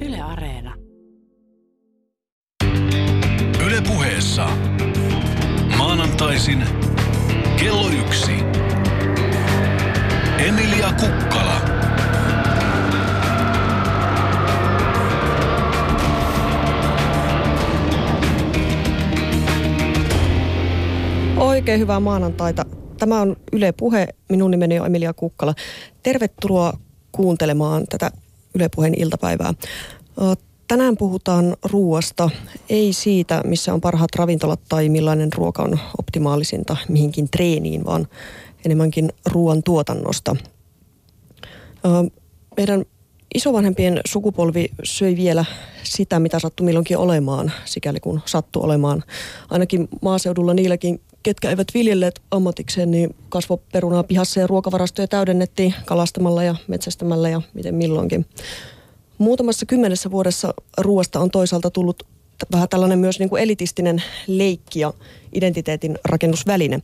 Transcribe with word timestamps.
Yle 0.00 0.20
Areena. 0.20 0.74
Yle 3.66 3.80
puheessa. 3.88 4.48
Maanantaisin 5.78 6.64
kello 7.58 7.88
yksi. 7.88 8.32
Emilia 10.38 10.92
Kukkala. 11.00 11.60
Oikein 21.36 21.80
hyvää 21.80 22.00
maanantaita. 22.00 22.64
Tämä 22.98 23.20
on 23.20 23.36
Yle 23.52 23.72
Puhe. 23.72 24.08
Minun 24.28 24.50
nimeni 24.50 24.80
on 24.80 24.86
Emilia 24.86 25.12
Kukkala. 25.14 25.54
Tervetuloa 26.02 26.72
kuuntelemaan 27.12 27.84
tätä 27.88 28.10
Yle 28.54 28.68
Puheen 28.68 28.94
iltapäivää. 29.00 29.54
Tänään 30.68 30.96
puhutaan 30.96 31.56
ruoasta, 31.62 32.30
ei 32.68 32.92
siitä, 32.92 33.42
missä 33.46 33.74
on 33.74 33.80
parhaat 33.80 34.14
ravintolat 34.16 34.60
tai 34.68 34.88
millainen 34.88 35.32
ruoka 35.32 35.62
on 35.62 35.78
optimaalisinta 35.98 36.76
mihinkin 36.88 37.28
treeniin, 37.30 37.84
vaan 37.84 38.08
enemmänkin 38.64 39.12
ruoan 39.26 39.62
tuotannosta. 39.62 40.36
Meidän 42.56 42.84
isovanhempien 43.34 44.00
sukupolvi 44.04 44.68
söi 44.84 45.16
vielä 45.16 45.44
sitä, 45.82 46.18
mitä 46.18 46.38
sattui 46.38 46.64
milloinkin 46.64 46.98
olemaan, 46.98 47.52
sikäli 47.64 48.00
kun 48.00 48.20
sattui 48.26 48.62
olemaan. 48.62 49.04
Ainakin 49.50 49.88
maaseudulla 50.02 50.54
niilläkin, 50.54 51.00
ketkä 51.22 51.50
eivät 51.50 51.68
viljelleet 51.74 52.20
ammatikseen, 52.30 52.90
niin 52.90 53.14
kasvoperunaa 53.28 54.02
pihassa 54.02 54.40
ja 54.40 54.46
ruokavarastoja 54.46 55.08
täydennettiin 55.08 55.74
kalastamalla 55.86 56.42
ja 56.42 56.54
metsästämällä 56.68 57.28
ja 57.28 57.42
miten 57.54 57.74
milloinkin. 57.74 58.26
Muutamassa 59.18 59.66
kymmenessä 59.66 60.10
vuodessa 60.10 60.54
ruoasta 60.78 61.20
on 61.20 61.30
toisaalta 61.30 61.70
tullut 61.70 62.02
vähän 62.52 62.68
tällainen 62.68 62.98
myös 62.98 63.18
niin 63.18 63.28
kuin 63.28 63.42
elitistinen 63.42 64.02
leikki 64.26 64.80
ja 64.80 64.92
identiteetin 65.34 65.98
rakennusväline. 66.04 66.82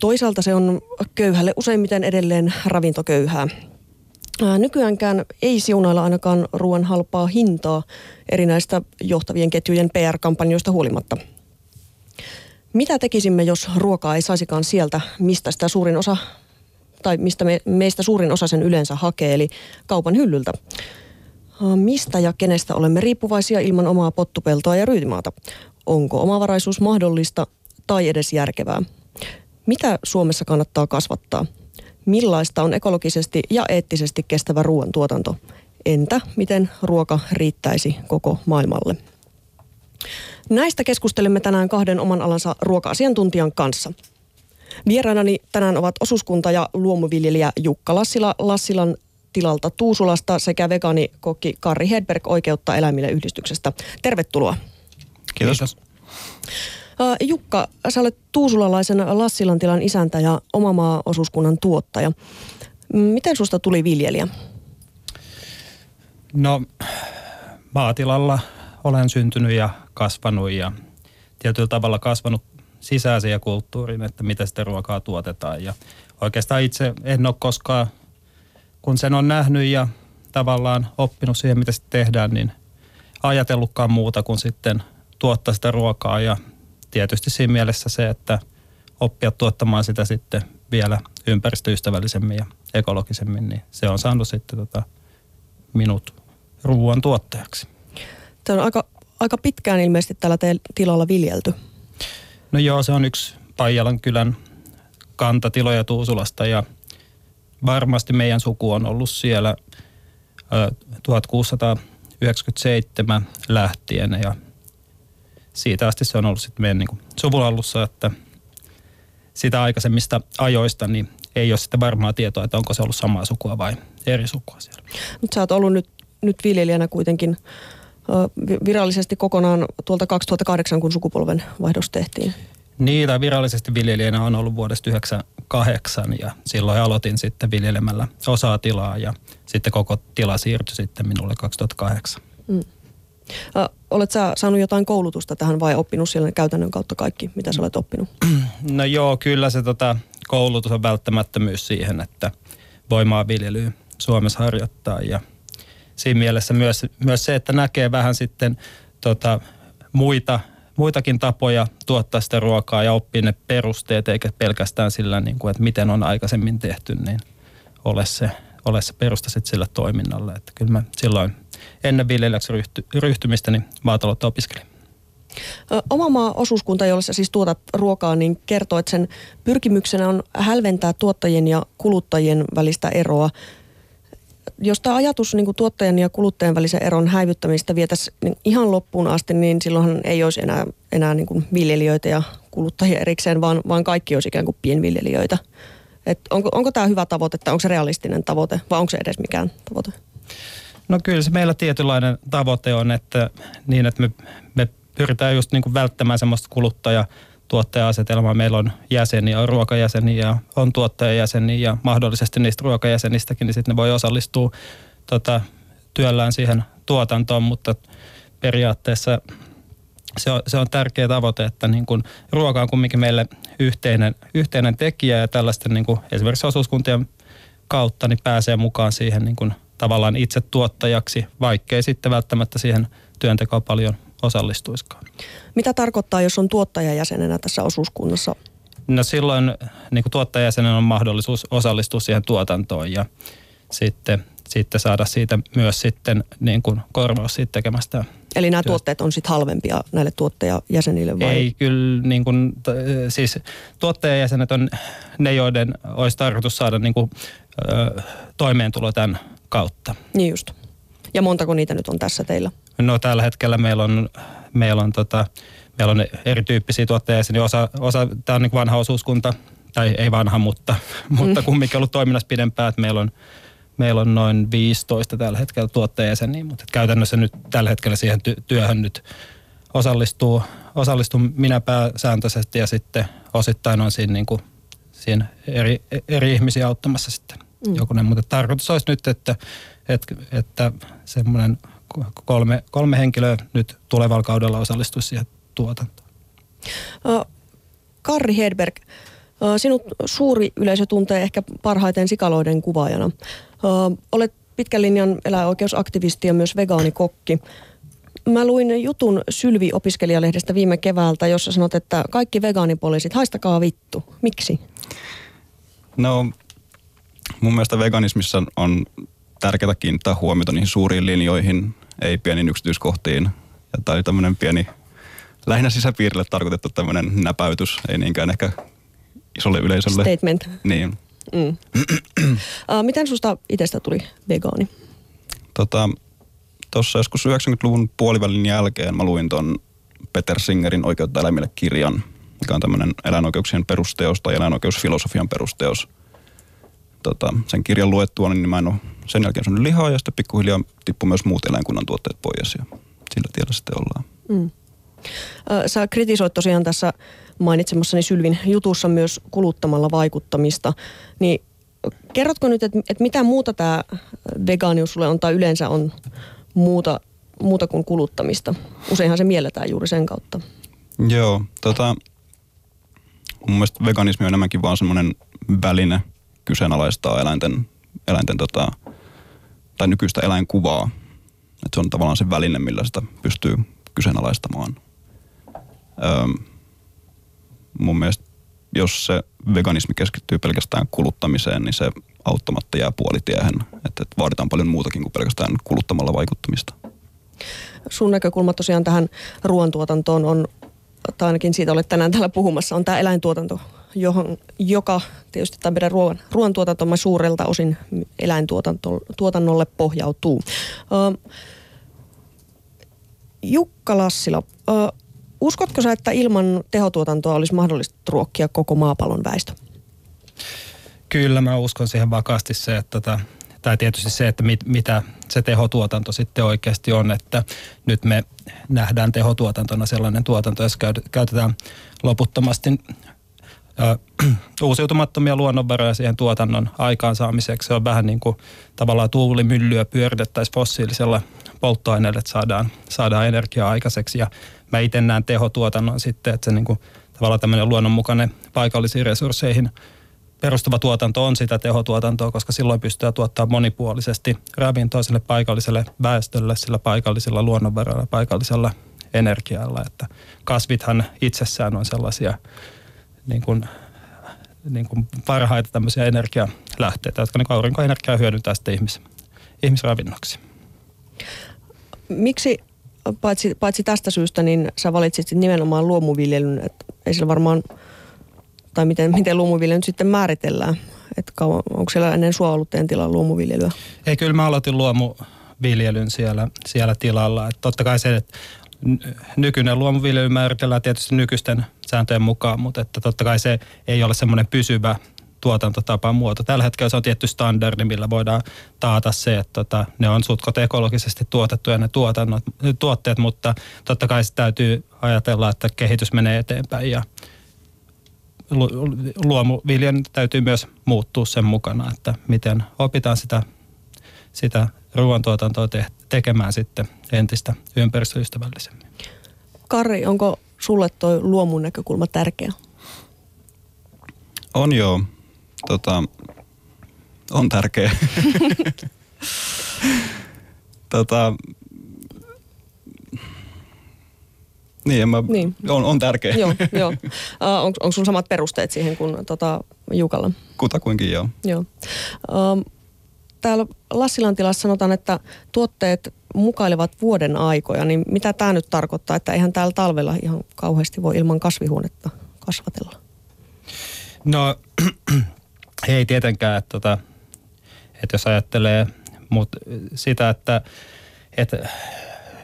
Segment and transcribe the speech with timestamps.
[0.00, 0.80] Toisaalta se on
[1.14, 3.46] köyhälle useimmiten edelleen ravintoköyhää.
[4.42, 7.82] Ää, Nykyäänkään ei siunailla ainakaan ruoan halpaa hintaa
[8.32, 11.16] erinäistä johtavien ketjujen PR-kampanjoista huolimatta.
[12.76, 16.16] Mitä tekisimme, jos ruokaa ei saisikaan sieltä, mistä sitä suurin osa,
[17.02, 19.48] tai mistä me, meistä suurin osa sen yleensä hakee, eli
[19.86, 20.52] kaupan hyllyltä?
[21.74, 25.32] Mistä ja kenestä olemme riippuvaisia ilman omaa pottupeltoa ja ryytimaata?
[25.86, 27.46] Onko omavaraisuus mahdollista
[27.86, 28.82] tai edes järkevää?
[29.66, 31.46] Mitä Suomessa kannattaa kasvattaa?
[32.06, 35.36] Millaista on ekologisesti ja eettisesti kestävä ruoantuotanto?
[35.86, 38.96] Entä miten ruoka riittäisi koko maailmalle?
[40.50, 43.92] Näistä keskustelemme tänään kahden oman alansa ruoka-asiantuntijan kanssa.
[44.88, 48.96] Vieraanani tänään ovat osuuskunta- ja luomuviljelijä Jukka Lassila Lassilan
[49.32, 53.72] tilalta Tuusulasta sekä vegaanikokki Karri Hedberg Oikeutta eläimille yhdistyksestä.
[54.02, 54.56] Tervetuloa.
[55.34, 55.58] Kiitos.
[55.58, 55.76] Kiitos.
[56.98, 62.12] Ää, Jukka, sä olet tuusulalaisen Lassilan tilan isäntä ja omamaa osuuskunnan tuottaja.
[62.92, 64.28] Mm, Miten susta tuli viljelijä?
[66.32, 66.62] No
[67.74, 68.38] maatilalla
[68.88, 70.72] olen syntynyt ja kasvanut ja
[71.38, 72.42] tietyllä tavalla kasvanut
[72.80, 75.64] sisäiseen kulttuuriin, että miten sitä ruokaa tuotetaan.
[75.64, 75.74] Ja
[76.20, 77.86] oikeastaan itse en ole koskaan,
[78.82, 79.88] kun sen on nähnyt ja
[80.32, 82.52] tavallaan oppinut siihen, mitä sitten tehdään, niin
[83.22, 84.82] ajatellutkaan muuta kuin sitten
[85.18, 86.20] tuottaa sitä ruokaa.
[86.20, 86.36] Ja
[86.90, 88.38] tietysti siinä mielessä se, että
[89.00, 94.82] oppia tuottamaan sitä sitten vielä ympäristöystävällisemmin ja ekologisemmin, niin se on saanut sitten tota
[95.72, 96.22] minut
[96.64, 97.75] ruoan tuottajaksi.
[98.46, 98.84] Tämä on aika,
[99.20, 101.54] aika pitkään ilmeisesti tällä teillä tilalla viljelty.
[102.52, 104.36] No joo, se on yksi Paijalan kylän
[105.16, 106.62] kantatiloja Tuusulasta ja
[107.66, 109.56] varmasti meidän suku on ollut siellä
[110.52, 110.70] ö,
[111.02, 114.34] 1697 lähtien ja
[115.52, 118.10] siitä asti se on ollut sitten meidän niin suvulallussa, että
[119.34, 123.58] sitä aikaisemmista ajoista niin ei ole sitten varmaa tietoa, että onko se ollut samaa sukua
[123.58, 123.76] vai
[124.06, 124.82] eri sukua siellä.
[125.20, 125.88] Mutta sä oot ollut nyt,
[126.22, 127.36] nyt viljelijänä kuitenkin
[128.64, 132.34] virallisesti kokonaan tuolta 2008, kun sukupolven vaihdos tehtiin.
[132.78, 139.14] Niitä virallisesti viljelijänä on ollut vuodesta 1998 ja silloin aloitin sitten viljelemällä osaa tilaa ja
[139.46, 142.22] sitten koko tila siirtyi sitten minulle 2008.
[142.46, 142.60] Mm.
[143.90, 147.76] Olet sä saanut jotain koulutusta tähän vai oppinut siellä käytännön kautta kaikki, mitä sä olet
[147.76, 148.08] oppinut?
[148.70, 149.96] No joo, kyllä se tota,
[150.28, 152.30] koulutus on välttämättömyys siihen, että
[152.90, 155.20] voi maanviljelyä Suomessa harjoittaa ja
[155.96, 158.56] siinä mielessä myös, myös se, että näkee vähän sitten
[159.00, 159.40] tota,
[159.92, 160.40] muita,
[160.76, 165.62] muitakin tapoja tuottaa sitä ruokaa ja oppii ne perusteet, eikä pelkästään sillä, niin kuin, että
[165.62, 167.20] miten on aikaisemmin tehty, niin
[167.84, 168.30] ole se,
[168.64, 170.32] ole se perusta sitten sillä toiminnalle.
[170.32, 171.36] Että kyllä mä silloin
[171.84, 174.66] ennen viljelijäksi ryhty, ryhtymistä niin maataloutta opiskelin.
[175.90, 179.08] Oma maa osuuskunta, jolla siis tuotat ruokaa, niin kertoo, että sen
[179.44, 183.30] pyrkimyksenä on hälventää tuottajien ja kuluttajien välistä eroa.
[184.58, 189.34] Jos tämä ajatus niin kuin tuottajan ja kuluttajan välisen eron häivyttämistä vietäisiin ihan loppuun asti,
[189.34, 194.16] niin silloinhan ei olisi enää, enää niin kuin viljelijöitä ja kuluttajia erikseen, vaan, vaan kaikki
[194.16, 195.38] olisi ikään kuin pienviljelijöitä.
[196.06, 199.18] Et onko, onko tämä hyvä tavoite, tai onko se realistinen tavoite, vai onko se edes
[199.18, 199.92] mikään tavoite?
[200.88, 203.30] No kyllä se meillä tietynlainen tavoite on, että
[203.66, 204.10] niin, että me,
[204.54, 207.04] me pyritään just niin kuin välttämään semmoista kuluttaja
[207.48, 208.34] tuottaja-asetelmaa.
[208.34, 213.92] Meillä on jäseniä, on ruokajäseniä on tuottajajäseniä ja mahdollisesti niistä ruokajäsenistäkin, niin sitten ne voi
[213.92, 214.50] osallistua
[215.06, 215.40] tota,
[215.94, 217.74] työllään siihen tuotantoon, mutta
[218.40, 219.20] periaatteessa
[220.18, 222.02] se on, se on tärkeä tavoite, että niin kuin
[222.32, 223.26] ruoka on kumminkin meille
[223.58, 227.08] yhteinen, yhteinen tekijä ja tällaisten niin kuin esimerkiksi osuuskuntien
[227.68, 232.86] kautta niin pääsee mukaan siihen niin kuin tavallaan itse tuottajaksi, vaikkei sitten välttämättä siihen
[233.18, 235.04] työntekoon paljon osallistuiskaan.
[235.54, 238.36] Mitä tarkoittaa, jos on tuottajajäsenenä tässä osuuskunnassa?
[238.86, 239.52] No silloin
[239.90, 243.06] niin kuin tuottajajäsenen on mahdollisuus osallistua siihen tuotantoon ja
[243.72, 248.04] sitten, sitten saada siitä myös sitten niin kuin korvaus siitä tekemästä
[248.36, 251.28] Eli nämä tuotteet on sitten halvempia näille tuottajajäsenille vai?
[251.28, 252.52] Ei, kyllä niin kuin,
[253.08, 253.38] siis
[253.78, 254.68] tuottajajäsenet on
[255.18, 257.10] ne, joiden olisi tarkoitus saada niin kuin,
[257.68, 258.02] ö,
[258.36, 259.18] toimeentulo tämän
[259.48, 259.94] kautta.
[260.14, 260.50] Niin just.
[261.14, 262.50] Ja montako niitä nyt on tässä teillä?
[262.78, 264.08] No tällä hetkellä meillä on,
[264.52, 265.26] meillä on, tota,
[265.78, 267.44] meillä on erityyppisiä tuottajajäseniä.
[267.44, 269.34] Osa, osa tämä on niin vanha osuuskunta,
[269.74, 270.74] tai ei vanha, mutta,
[271.18, 272.68] mutta kumminkin ollut toiminnassa pidempään.
[272.68, 273.10] Että meillä on
[273.76, 278.82] Meillä on noin 15 tällä hetkellä tuottajajäseniä, mutta käytännössä nyt tällä hetkellä siihen ty- työhön
[278.82, 279.04] nyt
[279.74, 280.42] osallistuu,
[280.74, 284.40] osallistuu minä pääsääntöisesti ja sitten osittain on siinä, niin kuin,
[284.92, 287.74] siinä eri, eri ihmisiä auttamassa sitten mm.
[287.74, 288.04] jokunen.
[288.04, 289.36] Mutta tarkoitus olisi nyt, että,
[289.88, 290.72] että, että
[291.04, 291.58] semmoinen
[292.24, 296.08] kolme, kolme henkilöä nyt tulevalla kaudella osallistuisi siihen tuotantoon.
[298.02, 298.76] Karri Hedberg,
[299.56, 303.10] sinut suuri yleisö tuntee ehkä parhaiten sikaloiden kuvaajana.
[304.12, 307.38] Olet pitkän linjan eläinoikeusaktivisti ja myös vegaanikokki.
[308.28, 314.04] Mä luin jutun Sylvi-opiskelijalehdestä viime keväältä, jossa sanot, että kaikki vegaanipoliisit, haistakaa vittu.
[314.22, 314.60] Miksi?
[315.96, 316.26] No,
[317.40, 318.86] mun mielestä veganismissa on
[319.40, 323.24] tärkeää kiinnittää huomiota niihin suuriin linjoihin, ei pieniin yksityiskohtiin.
[323.72, 324.66] Ja tämä oli tämmöinen pieni,
[325.46, 328.52] lähinnä sisäpiirille tarkoitettu tämmöinen näpäytys, ei niinkään ehkä
[329.38, 330.02] isolle yleisölle.
[330.02, 330.48] Statement.
[330.64, 330.98] Niin.
[331.32, 331.48] Mm.
[331.48, 333.98] uh, miten susta itsestä tuli
[334.28, 334.68] vegaani?
[335.54, 335.88] Tota,
[336.70, 339.56] tuossa joskus 90-luvun puolivälin jälkeen mä luin ton
[340.12, 342.04] Peter Singerin Oikeutta eläimille kirjan,
[342.40, 345.88] mikä on tämmöinen eläinoikeuksien perusteos tai eläinoikeusfilosofian perusteos.
[347.06, 348.74] Tota, sen kirjan luettua, niin mä en ole
[349.06, 352.64] sen jälkeen syönyt lihaa ja sitten pikkuhiljaa tippui myös muut eläinkunnan tuotteet pois ja
[353.14, 354.04] sillä tiellä sitten ollaan.
[354.28, 354.50] Mm.
[355.66, 356.92] Sä kritisoit tosiaan tässä
[357.38, 360.72] mainitsemassani Sylvin jutussa myös kuluttamalla vaikuttamista.
[361.18, 361.42] Niin
[362.12, 363.84] kerrotko nyt, että, että mitä muuta tämä
[364.46, 365.92] vegaanius sulle on tai yleensä on
[366.54, 367.00] muuta,
[367.42, 368.54] muuta kuin kuluttamista?
[368.90, 370.40] Useinhan se mielletään juuri sen kautta.
[371.08, 371.96] Joo, tota,
[373.48, 375.14] mun mielestä veganismi on enemmänkin vaan semmoinen
[375.62, 376.00] väline
[376.46, 377.68] kyseenalaistaa eläinten,
[378.08, 378.68] eläinten tota,
[379.78, 380.90] tai nykyistä eläinkuvaa.
[381.52, 383.56] Että se on tavallaan se väline, millä sitä pystyy
[383.94, 384.76] kyseenalaistamaan.
[386.04, 386.44] Öö,
[387.78, 388.24] mun mielestä
[388.74, 389.22] jos se
[389.54, 391.90] veganismi keskittyy pelkästään kuluttamiseen, niin se
[392.24, 393.54] auttamatta jää puolitiehen.
[393.62, 396.74] Että, että vaaditaan paljon muutakin kuin pelkästään kuluttamalla vaikuttamista.
[397.90, 399.08] Sun näkökulma tosiaan tähän
[399.44, 400.48] ruoantuotantoon on,
[401.18, 403.60] tai ainakin siitä olet tänään täällä puhumassa, on tämä eläintuotanto,
[403.96, 405.00] johon, joka
[405.32, 407.76] tietysti tai meidän ruoan, ruoantuotantomme suurelta osin
[408.18, 410.36] eläintuotannolle pohjautuu.
[410.36, 411.32] Uh,
[413.42, 414.42] Jukka Lassila,
[415.40, 419.52] Uskotko sä, että ilman tehotuotantoa olisi mahdollista ruokkia koko maapallon väestö?
[421.08, 423.20] Kyllä mä uskon siihen vakaasti se, että tota,
[423.62, 427.42] tai tietysti se, että mit, mitä se tehotuotanto sitten oikeasti on, että
[427.86, 428.24] nyt me
[428.68, 430.76] nähdään tehotuotantona sellainen tuotanto, jos
[431.10, 431.54] käytetään
[432.02, 433.05] loputtomasti ö,
[434.62, 437.66] uusiutumattomia luonnonvaroja siihen tuotannon aikaansaamiseksi.
[437.66, 438.36] Se on vähän niin kuin
[438.76, 441.20] tavallaan tuulimyllyä pyöritettäisiin fossiilisella
[441.60, 444.18] polttoaineella, että saadaan, saadaan energiaa aikaiseksi.
[444.18, 444.30] Ja
[444.72, 446.78] mä itse näen tehotuotannon sitten, että se niin kuin,
[447.12, 449.70] tavallaan tämmöinen luonnonmukainen paikallisiin resursseihin
[450.40, 456.78] perustuva tuotanto on sitä tehotuotantoa, koska silloin pystytään tuottaa monipuolisesti ravintoa sille paikalliselle väestölle, sillä
[456.78, 458.70] paikallisilla luonnonvaroilla, paikallisella
[459.14, 459.82] energialla.
[459.86, 460.06] Että
[460.44, 462.38] kasvithan itsessään on sellaisia
[463.26, 463.64] niin kuin,
[464.70, 469.00] niin kuin parhaita tämmöisiä energialähteitä, jotka niin aurinkoenergiaa hyödyntää sitten ihmis,
[469.62, 470.38] ihmisravinnoksi.
[472.08, 472.58] Miksi
[473.20, 477.62] paitsi, paitsi tästä syystä, niin sä valitsit nimenomaan luomuviljelyn, että ei sillä varmaan,
[478.74, 480.76] tai miten, miten luomuviljely nyt sitten määritellään,
[481.16, 483.70] että kauan, onko siellä ennen sua ollut tilalla luomuviljelyä?
[484.06, 488.38] Ei, kyllä mä aloitin luomuviljelyn siellä, siellä tilalla, että totta kai se, että
[489.36, 494.46] nykyinen luomuviljely määritellään tietysti nykyisten sääntöjen mukaan, mutta että totta kai se ei ole semmoinen
[494.46, 494.96] pysyvä
[495.40, 496.42] tuotantotapa muoto.
[496.42, 498.42] Tällä hetkellä se on tietty standardi, millä voidaan
[498.80, 502.42] taata se, että tota, ne on sutkot ekologisesti tuotettuja ne tuotannot,
[502.78, 503.54] tuotteet, mutta
[503.84, 507.02] totta kai se täytyy ajatella, että kehitys menee eteenpäin ja
[509.24, 513.42] luomuviljan täytyy myös muuttua sen mukana, että miten opitaan sitä,
[514.32, 518.86] sitä ruoantuotantoa te- tekemään sitten entistä ympäristöystävällisemmin.
[519.68, 522.52] Kari, onko sulle tuo luomun näkökulma tärkeä?
[524.54, 525.00] On joo
[525.68, 526.02] tota,
[527.30, 527.88] on tärkeä.
[530.88, 531.32] tota,
[534.84, 535.56] niin, mä, Niin.
[535.68, 536.34] On, on tärkeä.
[536.34, 536.88] joo, joo.
[536.88, 536.96] Uh,
[537.40, 539.60] onko, onko sun samat perusteet siihen kuin tota,
[539.92, 540.30] Jukalla?
[540.58, 541.28] Kutakuinkin joo.
[541.44, 541.64] Joo.
[542.32, 542.64] Um,
[543.46, 545.20] täällä Lassilan tilassa sanotaan, että
[545.52, 551.02] tuotteet mukailevat vuoden aikoja, niin mitä tämä nyt tarkoittaa, että eihän täällä talvella ihan kauheasti
[551.02, 552.10] voi ilman kasvihuonetta
[552.40, 553.00] kasvatella?
[554.24, 554.56] No
[555.88, 556.98] ei tietenkään, että, tota,
[557.94, 558.86] että jos ajattelee
[559.30, 559.48] mut
[559.94, 560.60] sitä, että,
[561.36, 561.68] että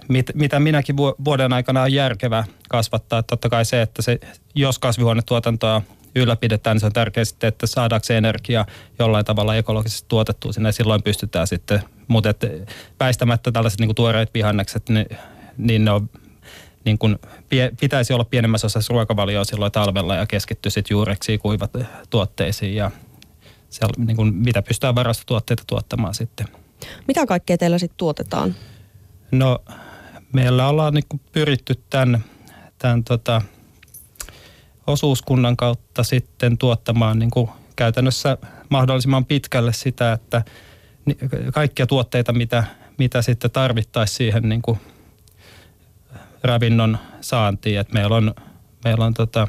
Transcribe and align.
mit, 0.09 0.31
mitä 0.35 0.61
minäkin 0.61 0.97
vu- 0.97 1.15
vuoden 1.25 1.53
aikana 1.53 1.83
on 1.83 1.93
järkevää 1.93 2.45
kasvattaa. 2.69 3.23
Totta 3.23 3.49
kai 3.49 3.65
se, 3.65 3.83
että 3.83 4.03
se, 4.03 4.19
jos 4.55 4.79
kasvihuonetuotantoa 4.79 5.83
ylläpidetään, 6.17 6.75
niin 6.75 6.81
se 6.81 6.87
on 6.87 6.93
tärkeää 6.93 7.25
sitten, 7.25 7.49
että 7.49 7.67
saadaanko 7.67 8.05
se 8.05 8.17
energia 8.19 8.67
jollain 8.99 9.25
tavalla 9.25 9.57
ekologisesti 9.57 10.09
tuotettua 10.09 10.53
sinne. 10.53 10.73
Silloin 10.73 11.03
pystytään 11.03 11.47
sitten, 11.47 11.83
mutta 12.09 12.31
että 12.31 12.49
väistämättä 13.01 13.53
tällaiset 13.53 13.81
niin 13.81 13.89
kuin 13.89 13.97
tuoreet 13.97 14.35
vihannekset, 14.35 14.89
niin, 14.89 15.07
niin 15.57 15.85
ne 15.85 15.91
on 15.91 16.11
niin 16.85 16.99
kuin 16.99 17.19
pitäisi 17.81 18.13
olla 18.13 18.25
pienemmässä 18.25 18.67
osassa 18.67 18.95
ruokavalioa 18.95 19.45
silloin 19.45 19.73
talvella 19.73 20.17
ja 20.17 20.27
keskittyä 20.27 20.71
sitten 20.71 20.95
juureksi 20.95 21.39
kuivat 21.39 21.71
tuotteisiin 22.11 22.75
ja 22.75 22.91
siellä, 23.69 24.05
niin 24.05 24.17
kuin, 24.17 24.35
mitä 24.35 24.63
pystytään 24.63 24.95
varastotuotteita 24.95 25.63
tuottamaan 25.67 26.15
sitten. 26.15 26.47
Mitä 27.09 27.27
kaikkea 27.27 27.59
teillä 27.59 27.79
sitten 27.79 27.99
tuotetaan? 27.99 28.55
No 29.31 29.59
meillä 30.33 30.69
ollaan 30.69 30.95
niin 30.95 31.05
kuin 31.09 31.21
pyritty 31.33 31.75
tämän, 31.91 32.25
tämän 32.79 33.05
tota, 33.05 33.43
osuuskunnan 34.87 35.57
kautta 35.57 36.03
sitten 36.03 36.59
tuottamaan 36.59 37.19
niin 37.19 37.31
kuin 37.31 37.51
käytännössä 37.77 38.39
mahdollisimman 38.69 39.25
pitkälle 39.25 39.73
sitä, 39.73 40.13
että 40.13 40.43
kaikkia 41.55 41.87
tuotteita, 41.87 42.33
mitä, 42.33 42.65
mitä 42.99 43.23
sitten 43.23 43.51
tarvittaisiin 43.51 44.17
siihen 44.17 44.49
niin 44.49 44.63
kuin 44.63 44.81
ravinnon 46.43 46.99
saantiin. 47.21 47.81
Et 47.81 47.93
meillä 47.93 48.17
on, 48.17 48.35
meillä 48.85 49.05
on 49.05 49.15
tota, 49.15 49.49